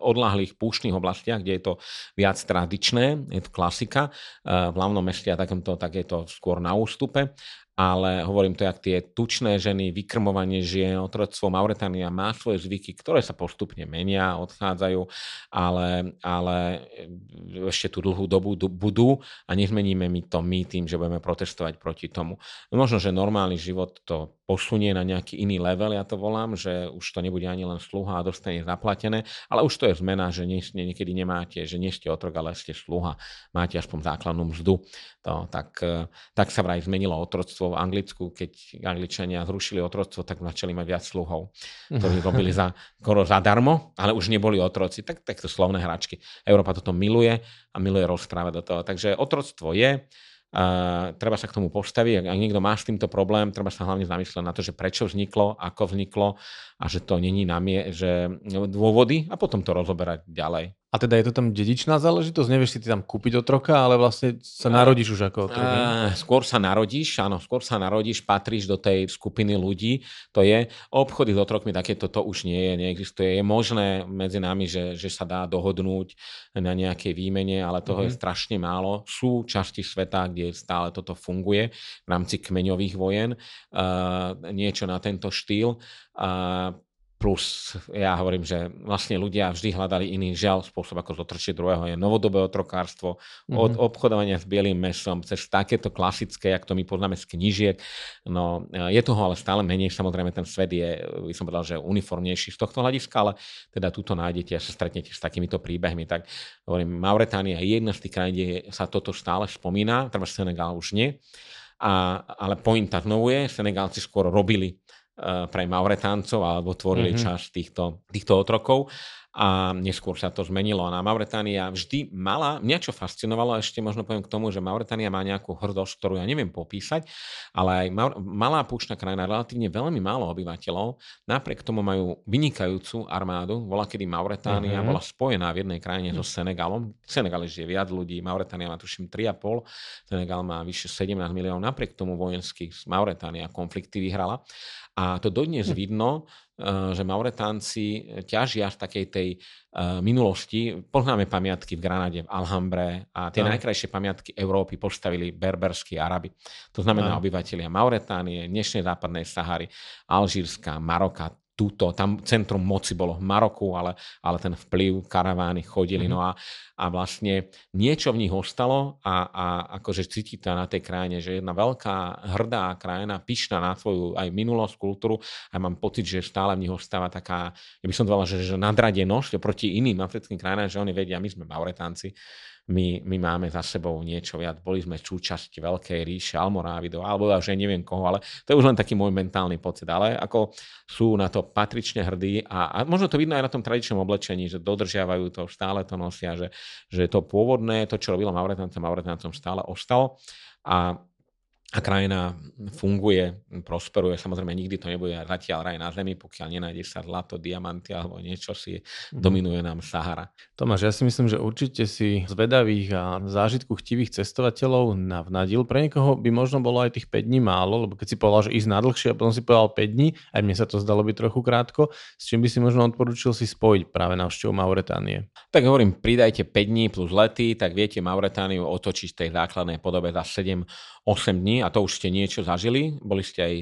[0.00, 1.72] odlahlých púštnych oblastiach, kde je to
[2.16, 4.08] viac tradičné, je to klasika.
[4.42, 7.36] E, v hlavnom meste a takomto, tak je to skôr na ústupe
[7.76, 13.20] ale hovorím to, jak tie tučné ženy, vykrmovanie žien, otroctvo Mauretania má svoje zvyky, ktoré
[13.20, 15.04] sa postupne menia, odchádzajú,
[15.52, 16.88] ale, ale
[17.68, 22.08] ešte tú dlhú dobu budú a nezmeníme my to my tým, že budeme protestovať proti
[22.08, 22.40] tomu.
[22.72, 27.02] Možno, že normálny život to posunie na nejaký iný level, ja to volám, že už
[27.02, 30.62] to nebude ani len sluha a dostane zaplatené, ale už to je zmena, že nie,
[30.62, 33.18] niekedy nemáte, že nie ste otrok, ale ste sluha.
[33.50, 34.80] Máte aspoň základnú mzdu.
[35.26, 36.06] To, tak, e,
[36.38, 41.04] tak sa vraj zmenilo otroctvo v Anglicku, keď Angličania zrušili otroctvo, tak začali mať viac
[41.06, 41.50] sluhov,
[41.88, 42.70] ktorí robili za,
[43.00, 45.02] skoro zadarmo, ale už neboli otroci.
[45.02, 46.20] Tak, tak to slovné hračky.
[46.46, 47.38] Európa toto miluje
[47.72, 48.80] a miluje rozprávať do toho.
[48.86, 50.04] Takže otroctvo je,
[50.56, 52.22] Uh, treba sa k tomu postaviť.
[52.22, 55.04] Ak, ak niekto má s týmto problém, treba sa hlavne zamyslieť na to, že prečo
[55.04, 56.38] vzniklo, ako vzniklo
[56.78, 60.72] a že to není na mie, že dôvody a potom to rozoberať ďalej.
[60.96, 62.48] A teda je to tam dedičná záležitosť?
[62.48, 65.60] Nevieš si ty tam kúpiť otroka, ale vlastne sa narodíš už ako otrok?
[65.60, 70.08] Uh, skôr sa narodíš, áno, skôr sa narodíš, patríš do tej skupiny ľudí.
[70.32, 73.36] To je, obchody s otrokmi takéto to už nie je, neexistuje.
[73.36, 76.16] Je možné medzi nami, že, že sa dá dohodnúť
[76.56, 78.08] na nejakej výmene, ale toho mm-hmm.
[78.08, 78.20] je mhm.
[78.24, 79.04] strašne málo.
[79.04, 83.36] Sú časti sveta, kde stále toto funguje v rámci kmeňových vojen.
[83.68, 85.76] Uh, niečo na tento štýl.
[86.16, 86.72] Uh,
[87.16, 91.88] Plus ja hovorím, že vlastne ľudia vždy hľadali iný žiaľ spôsob, ako zotrčiť druhého.
[91.88, 93.56] Je novodobé otrokárstvo, mm-hmm.
[93.56, 97.76] od obchodovania s bielým mesom, cez takéto klasické, jak to my poznáme z knižiek.
[98.28, 99.88] No, je toho ale stále menej.
[99.88, 103.32] Samozrejme, ten svet je, by som povedal, že uniformnejší z tohto hľadiska, ale
[103.72, 106.04] teda túto nájdete a sa stretnete s takýmito príbehmi.
[106.04, 106.28] Tak
[106.68, 110.92] hovorím, Mauretánia je jedna z tých krajín, kde sa toto stále spomína, treba Senegal už
[110.92, 111.16] nie.
[111.76, 114.80] A, ale pointa znovu je, Senegálci skôr robili
[115.16, 117.24] pre Mauretáncov alebo tvorili mm-hmm.
[117.24, 118.92] časť týchto, týchto otrokov
[119.36, 120.80] a neskôr sa to zmenilo.
[120.88, 125.20] A Mauretánia vždy mala, mňa čo fascinovalo, ešte možno poviem k tomu, že Mauretánia má
[125.20, 127.04] nejakú hrdosť, ktorú ja neviem popísať,
[127.52, 130.96] ale aj Maur- malá púšna krajina, relatívne veľmi málo obyvateľov,
[131.28, 133.60] napriek tomu majú vynikajúcu armádu.
[133.60, 134.88] Bola, kedy Mauretánia mm-hmm.
[134.88, 136.24] bola spojená v jednej krajine mm-hmm.
[136.24, 136.96] so Senegalom.
[136.96, 139.68] V Senegale žije viac ľudí, Mauretánia má tuším 3,5,
[140.08, 144.40] Senegal má vyše 17 miliónov, napriek tomu vojenský Mauretánia konflikty vyhrala.
[144.96, 145.76] A to dodnes hm.
[145.76, 146.24] vidno,
[146.56, 147.84] eh, že Mauretánci
[148.24, 150.72] ťažia z takej tej eh, minulosti.
[150.72, 153.52] Poznáme pamiatky v Granade, v Alhambre a tie no.
[153.52, 156.32] najkrajšie pamiatky Európy postavili berberskí Arabi.
[156.72, 157.20] To znamená no.
[157.20, 159.68] obyvateľia Mauretánie, dnešnej západnej Sahary,
[160.08, 166.04] Alžírska, Maroka, túto, tam centrum moci bolo v Maroku, ale, ale ten vplyv, karavány chodili,
[166.04, 166.12] mm-hmm.
[166.12, 166.36] no a,
[166.76, 169.46] a vlastne niečo v nich ostalo a, a
[169.80, 174.76] akože cítite na tej krajine, že jedna veľká hrdá krajina, pyšná na svoju aj minulosť,
[174.76, 175.16] kultúru
[175.48, 178.60] a mám pocit, že stále v nich ostáva taká, ja by som povedal, že, že
[178.60, 182.12] nadradenosť proti iným africkým krajinám, že oni vedia, my sme Mauretánci,
[182.66, 184.58] my, my máme za sebou niečo viac.
[184.58, 188.76] Boli sme súčasť veľkej ríše Almorávidov, alebo už neviem koho, ale to je už len
[188.76, 189.86] taký môj mentálny pocit.
[189.86, 190.50] Ale ako
[190.82, 194.50] sú na to patrične hrdí a, a možno to vidno aj na tom tradičnom oblečení,
[194.50, 196.50] že dodržiavajú to, stále to nosia, že,
[196.90, 200.18] že to pôvodné, to, čo robilo Mauretáncom, Mauretáncom stále ostalo.
[200.66, 200.98] A
[201.74, 202.38] a krajina
[202.78, 204.14] funguje, prosperuje.
[204.14, 208.54] Samozrejme, nikdy to nebude zatiaľ raj na zemi, pokiaľ nenájde sa zlato, diamanty alebo niečo
[208.54, 209.18] si mm.
[209.18, 210.30] dominuje nám Sahara.
[210.54, 215.66] Tomáš, ja si myslím, že určite si zvedavých a zážitku chtivých cestovateľov navnadil.
[215.66, 218.54] Pre niekoho by možno bolo aj tých 5 dní málo, lebo keď si povedal, že
[218.54, 221.16] ísť na dlhšie a potom si povedal 5 dní, aj mne sa to zdalo byť
[221.18, 221.82] trochu krátko,
[222.14, 225.26] s čím by si možno odporúčil si spojiť práve návštevu Mauretánie.
[225.50, 230.22] Tak hovorím, pridajte 5 dní plus lety, tak viete Mauretániu otočiť tej základnej podobe za
[230.22, 230.62] 7
[231.06, 232.98] 8 dní a to už ste niečo zažili.
[232.98, 233.54] Boli ste aj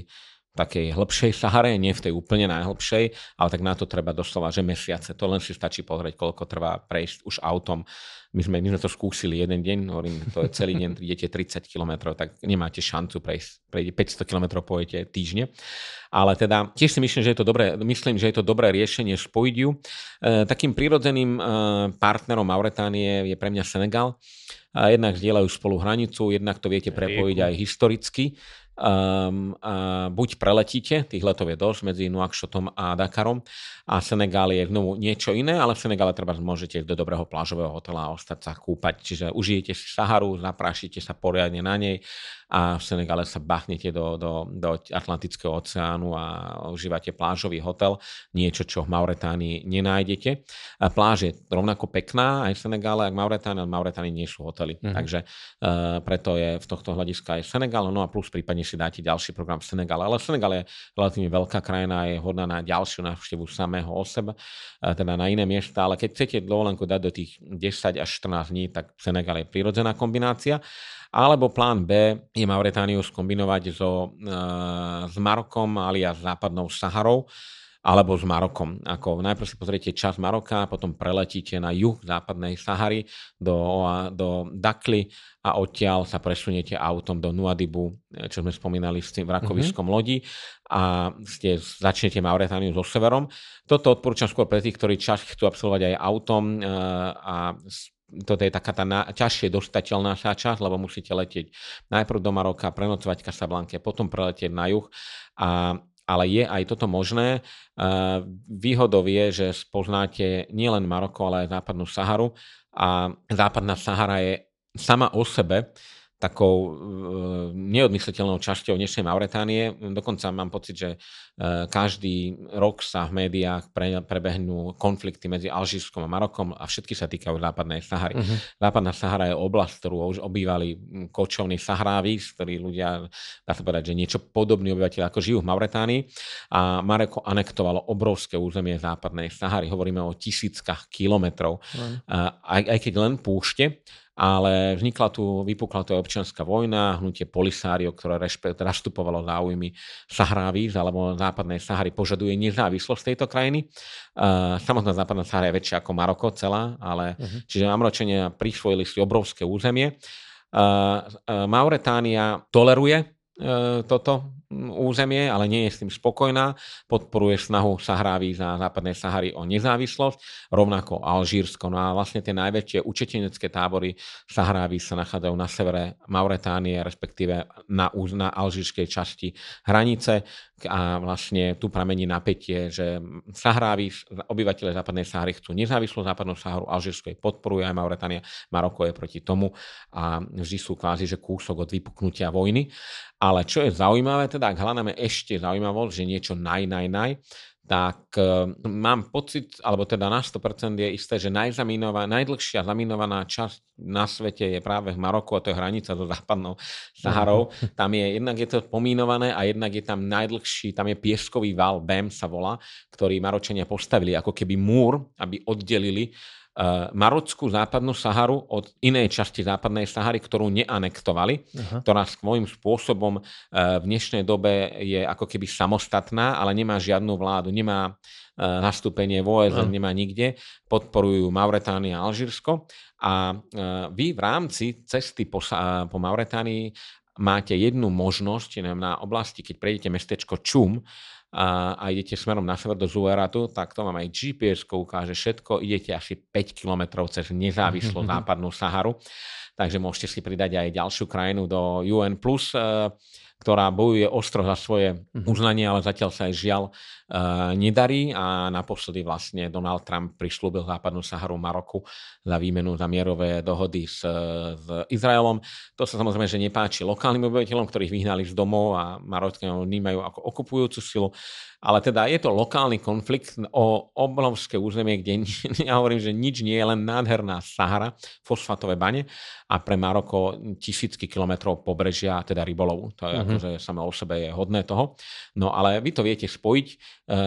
[0.55, 3.05] takej hĺbšej Sahare, nie v tej úplne najhlbšej,
[3.43, 5.11] ale tak na to treba doslova, že mesiace.
[5.19, 7.83] To len si stačí pozrieť, koľko trvá prejsť už autom.
[8.35, 11.71] My sme, my sme to skúsili jeden deň, hovorím, to je celý deň, idete 30
[11.71, 15.55] km, tak nemáte šancu prejsť, prejde 500 km pojete týždne.
[16.15, 19.15] Ale teda tiež si myslím, že je to dobré, myslím, že je to dobré riešenie
[19.19, 19.71] spojiť ju.
[19.71, 19.77] E,
[20.47, 21.41] takým prirodzeným e,
[21.99, 24.19] partnerom Mauretánie je pre mňa Senegal.
[24.75, 28.35] E, jednak zdieľajú spolu hranicu, jednak to viete prepojiť aj historicky
[28.77, 33.43] um, uh, buď preletíte, tých letov je dosť medzi Nuakšotom a Dakarom
[33.85, 37.71] a Senegal je znovu niečo iné, ale v Senegále treba môžete ísť do dobrého plážového
[37.71, 38.95] hotela a ostať sa kúpať.
[39.05, 42.01] Čiže užijete si Saharu, zaprášite sa poriadne na nej
[42.55, 46.25] a v Senegále sa bachnete do, do, do Atlantického oceánu a
[46.71, 47.97] užívate plážový hotel,
[48.37, 50.45] niečo, čo v Mauretánii nenájdete.
[50.81, 54.77] A pláž je rovnako pekná aj v Senegále, ak Mauretánii, ale Mauretánii nie sú hotely.
[54.81, 54.95] Mm-hmm.
[54.95, 59.05] Takže uh, preto je v tohto hľadiska aj Senegal, no a plus prípadne si dáte
[59.05, 60.09] ďalší program v Senegále.
[60.09, 60.62] Ale Senegal je
[60.97, 64.35] relatívne veľká krajina, je hodná na ďalšiu návštevu samého o uh,
[64.82, 68.65] teda na iné miesta, ale keď chcete dovolenku dať do tých 10 až 14 dní,
[68.73, 70.59] tak Senegal je prirodzená kombinácia.
[71.15, 74.35] Alebo plán B je Mauretániu skombinovať so, e,
[75.07, 77.31] s Marokom alias západnou Saharou
[77.85, 78.81] alebo s Marokom.
[78.81, 83.05] Ako najprv si pozriete čas Maroka, potom preletíte na juh západnej Sahary
[83.36, 83.85] do,
[84.16, 85.12] do Dakly
[85.44, 87.93] a odtiaľ sa presuniete autom do Nuadibu,
[88.32, 90.01] čo sme spomínali s tým vrakoviskom mm-hmm.
[90.01, 90.24] lodi
[90.73, 93.28] a ste, začnete Mauretániu so severom.
[93.69, 96.59] Toto odporúčam skôr pre tých, ktorí čas chcú absolvovať aj autom e,
[97.20, 97.52] a
[98.24, 101.52] toto je taká tá na, ťažšie dostateľná časť, lebo musíte letieť
[101.93, 104.86] najprv do Maroka, prenocovať Casablanke, potom preletieť na juh.
[105.36, 107.41] A, ale je aj toto možné.
[108.49, 112.29] Výhodou je, že spoznáte nielen Maroko, ale aj západnú Saharu.
[112.77, 114.35] A západná Sahara je
[114.75, 115.73] sama o sebe
[116.25, 116.69] takou e,
[117.53, 119.77] neodmysliteľnou časťou dnešnej Mauretánie.
[119.93, 120.99] Dokonca mám pocit, že e,
[121.69, 127.05] každý rok sa v médiách pre, prebehnú konflikty medzi Alžírskom a Marokom a všetky sa
[127.05, 128.17] týkajú západnej Sahary.
[128.17, 128.37] Uh-huh.
[128.57, 130.81] Západná Sahara je oblasť, ktorú už obývali
[131.13, 133.05] kočovní Sahrávi, ktorí ľudia,
[133.45, 136.01] dá sa povedať, že niečo podobný obyvateľ ako žijú v Mauretánii.
[136.57, 139.69] A Mareko anektovalo obrovské územie západnej Sahary.
[139.69, 141.61] Hovoríme o tisíckach kilometrov.
[141.61, 142.01] Uh-huh.
[142.41, 143.85] Aj, aj keď len púšte,
[144.15, 148.23] ale vznikla tu, vypukla tu občianská vojna, hnutie Polisario, ktoré
[148.62, 149.74] rastupovalo záujmy
[150.07, 153.66] Sahrávíz alebo západnej Sahary, požaduje nezávislosť tejto krajiny.
[154.15, 157.43] Uh, samotná západná Sahara je väčšia ako Maroko celá, ale uh-huh.
[157.51, 159.99] čiže Amročania prisvojili si obrovské územie.
[160.55, 163.14] Uh, uh, Mauretánia toleruje
[163.90, 166.55] toto územie, ale nie je s tým spokojná.
[166.86, 171.66] Podporuje snahu Sahráví za západnej Sahary o nezávislosť, rovnako Alžírsko.
[171.66, 173.98] No a vlastne tie najväčšie učetenecké tábory
[174.31, 179.35] Sahráví sa nachádzajú na severe Mauretánie, respektíve na, na alžírskej časti
[179.66, 180.23] hranice
[180.71, 183.03] a vlastne tu pramení napätie, že
[183.35, 183.91] Sahrávi,
[184.31, 188.23] obyvateľe západnej Sahary chcú nezávislú západnú Saharu, Alžírsko jej podporuje aj Mauretánia,
[188.55, 189.51] Maroko je proti tomu
[189.91, 192.71] a vždy sú kvázi, že kúsok od vypuknutia vojny.
[193.19, 197.11] Ale čo je zaujímavé, teda ak hľadáme ešte zaujímavosť, že niečo naj, naj, naj,
[197.65, 204.05] tak uh, mám pocit, alebo teda na 100% je isté, že najdlhšia zaminovaná časť na
[204.05, 206.61] svete je práve v Maroku a to je hranica so západnou
[206.93, 207.49] Saharou.
[207.49, 207.73] Uh-huh.
[207.73, 211.81] Tam je, jednak je to pomínované a jednak je tam najdlhší, tam je pieskový val,
[211.81, 212.61] BEM sa volá,
[212.93, 216.44] ktorý Maročania postavili ako keby múr, aby oddelili Eh,
[216.95, 221.83] Marockú západnú Saharu od inej časti západnej Sahary, ktorú neanektovali, Aha.
[221.83, 227.51] ktorá svojím spôsobom eh, v dnešnej dobe je ako keby samostatná, ale nemá žiadnu vládu,
[227.51, 230.39] nemá eh, nastúpenie v OSN, nemá nikde,
[230.71, 232.71] podporujú Mauretánia a Alžírsko.
[233.05, 233.37] A
[233.93, 235.37] vy v rámci cesty po,
[235.93, 236.73] po Mauretánii
[237.21, 240.83] máte jednu možnosť na oblasti, keď prejdete mestečko Čum,
[241.35, 245.59] a, a idete smerom na sever do Zueratu, tak to vám aj GPS ukáže všetko.
[245.59, 248.94] Idete asi 5 km cez nezávislú západnú Saharu,
[249.59, 252.15] takže môžete si pridať aj ďalšiu krajinu do UN+.
[252.23, 252.94] Uh,
[253.43, 255.28] ktorá bojuje ostro za svoje mhm.
[255.28, 261.05] uznanie, ale zatiaľ sa aj žiaľ uh, nedarí a naposledy vlastne Donald Trump prišľúbil západnú
[261.05, 261.85] Saharu Maroku
[262.24, 264.01] za výmenu za mierové dohody s,
[264.56, 265.44] s Izraelom.
[265.77, 270.20] To sa samozrejme, že nepáči lokálnym obyvateľom, ktorých vyhnali z domov a Marockanov vnímajú ako
[270.24, 271.09] okupujúcu silu.
[271.65, 275.24] Ale teda je to lokálny konflikt o obrovské územie, kde
[275.69, 279.09] ja hovorím, že nič nie je len nádherná Sahara, fosfátové bane
[279.48, 282.93] a pre Maroko tisícky kilometrov pobrežia, teda rybolov.
[283.01, 283.24] To je mm.
[283.25, 283.41] Mm-hmm.
[283.41, 284.95] akože samo o sebe je hodné toho.
[285.35, 286.77] No ale vy to viete spojiť, e,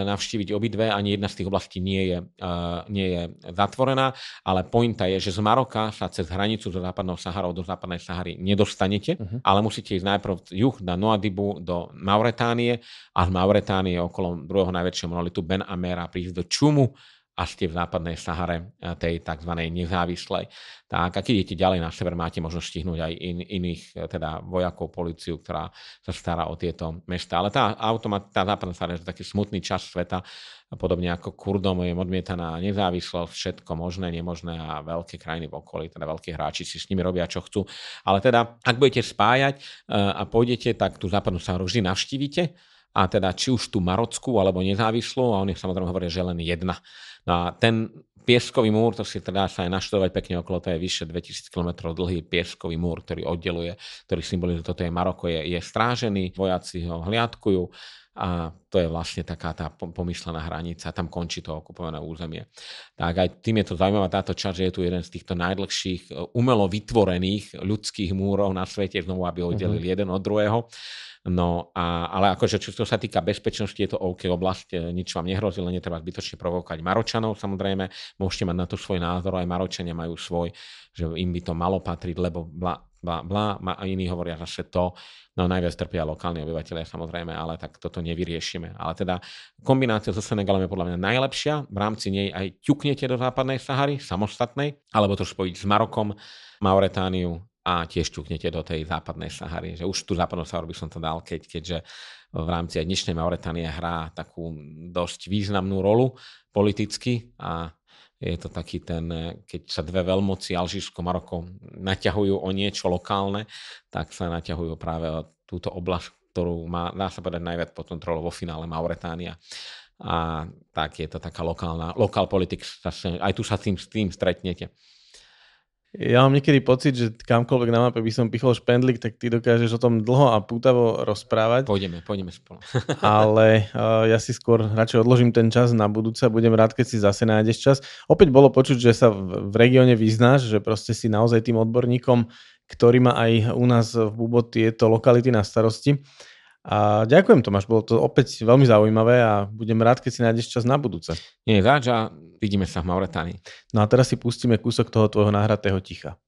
[0.05, 2.49] navštíviť obidve, ani jedna z tých oblastí nie je, e,
[2.93, 3.21] nie je
[3.51, 4.13] zatvorená,
[4.45, 8.37] ale pointa je, že z Maroka sa cez hranicu do západnou Saharou do západnej Sahary
[8.37, 9.41] nedostanete, mm-hmm.
[9.41, 12.79] ale musíte ísť najprv juh na Noadibu do Mauretánie
[13.17, 16.93] a z Mauretánie okolo druhého najväčšieho monolitu Ben Amera prísť do Čumu,
[17.37, 19.51] a ste v západnej Sahare, eh, tej tzv.
[19.53, 20.49] nezávislej.
[20.89, 24.41] Tak a keď idete ďalej na sever, máte možnosť stihnúť aj in, iných eh, teda
[24.41, 25.69] vojakov, policiu, ktorá
[26.01, 27.37] sa stará o tieto mesta.
[27.37, 30.25] Ale tá, automat, tá západná Sahara je taký smutný čas sveta,
[30.75, 36.03] podobne ako Kurdom je odmietaná nezávislosť, všetko možné, nemožné a veľké krajiny v okolí, teda
[36.03, 37.63] veľkí hráči si s nimi robia, čo chcú.
[38.03, 42.43] Ale teda, ak budete spájať eh, a pôjdete, tak tú západnú Saharu vždy navštívite
[42.97, 46.81] a teda či už tú marockú alebo nezávislú, a oni samozrejme hovoria, že len jedna.
[47.27, 47.91] No a ten
[48.27, 51.95] pieskový múr, to si teda sa aj naštudovať pekne okolo, to je vyše 2000 km
[51.95, 57.07] dlhý pieskový múr, ktorý oddeluje, ktorý symbolizuje, toto je Maroko, je, je strážený, vojaci ho
[57.07, 57.71] hliadkujú
[58.17, 62.49] a to je vlastne taká tá pomyslená hranica, tam končí to okupované územie.
[62.97, 66.33] Tak aj tým je to zaujímavá táto časť, že je tu jeden z týchto najdlhších
[66.33, 69.93] umelo vytvorených ľudských múrov na svete, znovu aby oddelili uh-huh.
[69.93, 70.65] jeden od druhého.
[71.27, 75.11] No a, ale akože čo, čo sa týka bezpečnosti, je to OK oblasť, e, nič
[75.11, 79.43] vám nehrozí, len netreba zbytočne provokovať Maročanov samozrejme, môžete mať na to svoj názor, aj
[79.43, 80.55] Maročania majú svoj,
[80.95, 84.95] že im by to malo patriť, lebo bla, bla, bla, a iní hovoria zase to,
[85.35, 88.79] no najviac trpia lokálni obyvateľia samozrejme, ale tak toto nevyriešime.
[88.79, 89.19] Ale teda
[89.67, 93.99] kombinácia so Senegalom je podľa mňa najlepšia, v rámci nej aj ťuknete do západnej Sahary,
[93.99, 96.15] samostatnej, alebo to spojiť s Marokom,
[96.63, 99.75] Mauretániu, a tiež čuknete do tej západnej Sahary.
[99.75, 101.77] Že už tú západnú Saharu by som to dal, keď, keďže
[102.31, 104.55] v rámci aj dnešnej Mauretánie hrá takú
[104.95, 106.15] dosť významnú rolu
[106.55, 107.75] politicky a
[108.17, 109.05] je to taký ten,
[109.45, 111.45] keď sa dve veľmoci, Alžírsko, Maroko,
[111.77, 113.45] naťahujú o niečo lokálne,
[113.93, 118.25] tak sa naťahujú práve o túto oblasť, ktorú má, dá sa povedať, najviac pod kontrolou
[118.25, 119.37] vo finále Mauretánia.
[120.01, 122.65] A tak je to taká lokálna, lokál politik,
[123.21, 124.73] aj tu sa s tým, s tým stretnete.
[125.97, 129.75] Ja mám niekedy pocit, že kamkoľvek na mape by som pichol špendlík, tak ty dokážeš
[129.75, 131.65] o tom dlho a pútavo rozprávať.
[131.65, 132.61] Pôjdeme, pôjdeme spolu.
[133.01, 136.85] Ale uh, ja si skôr radšej odložím ten čas na budúce a budem rád, keď
[136.85, 137.77] si zase nájdeš čas.
[138.05, 142.29] Opäť bolo počuť, že sa v, v regióne vyznáš, že proste si naozaj tým odborníkom,
[142.69, 145.97] ktorý má aj u nás v Bubo tieto lokality na starosti.
[146.67, 150.67] A ďakujem Tomáš, bolo to opäť veľmi zaujímavé a budem rád, keď si nájdeš čas
[150.67, 151.15] na budúce.
[151.47, 152.11] Nie, zač a
[152.43, 153.39] vidíme sa v Mauretánii.
[153.71, 156.19] No a teraz si pustíme kúsok toho tvojho náhratého ticha.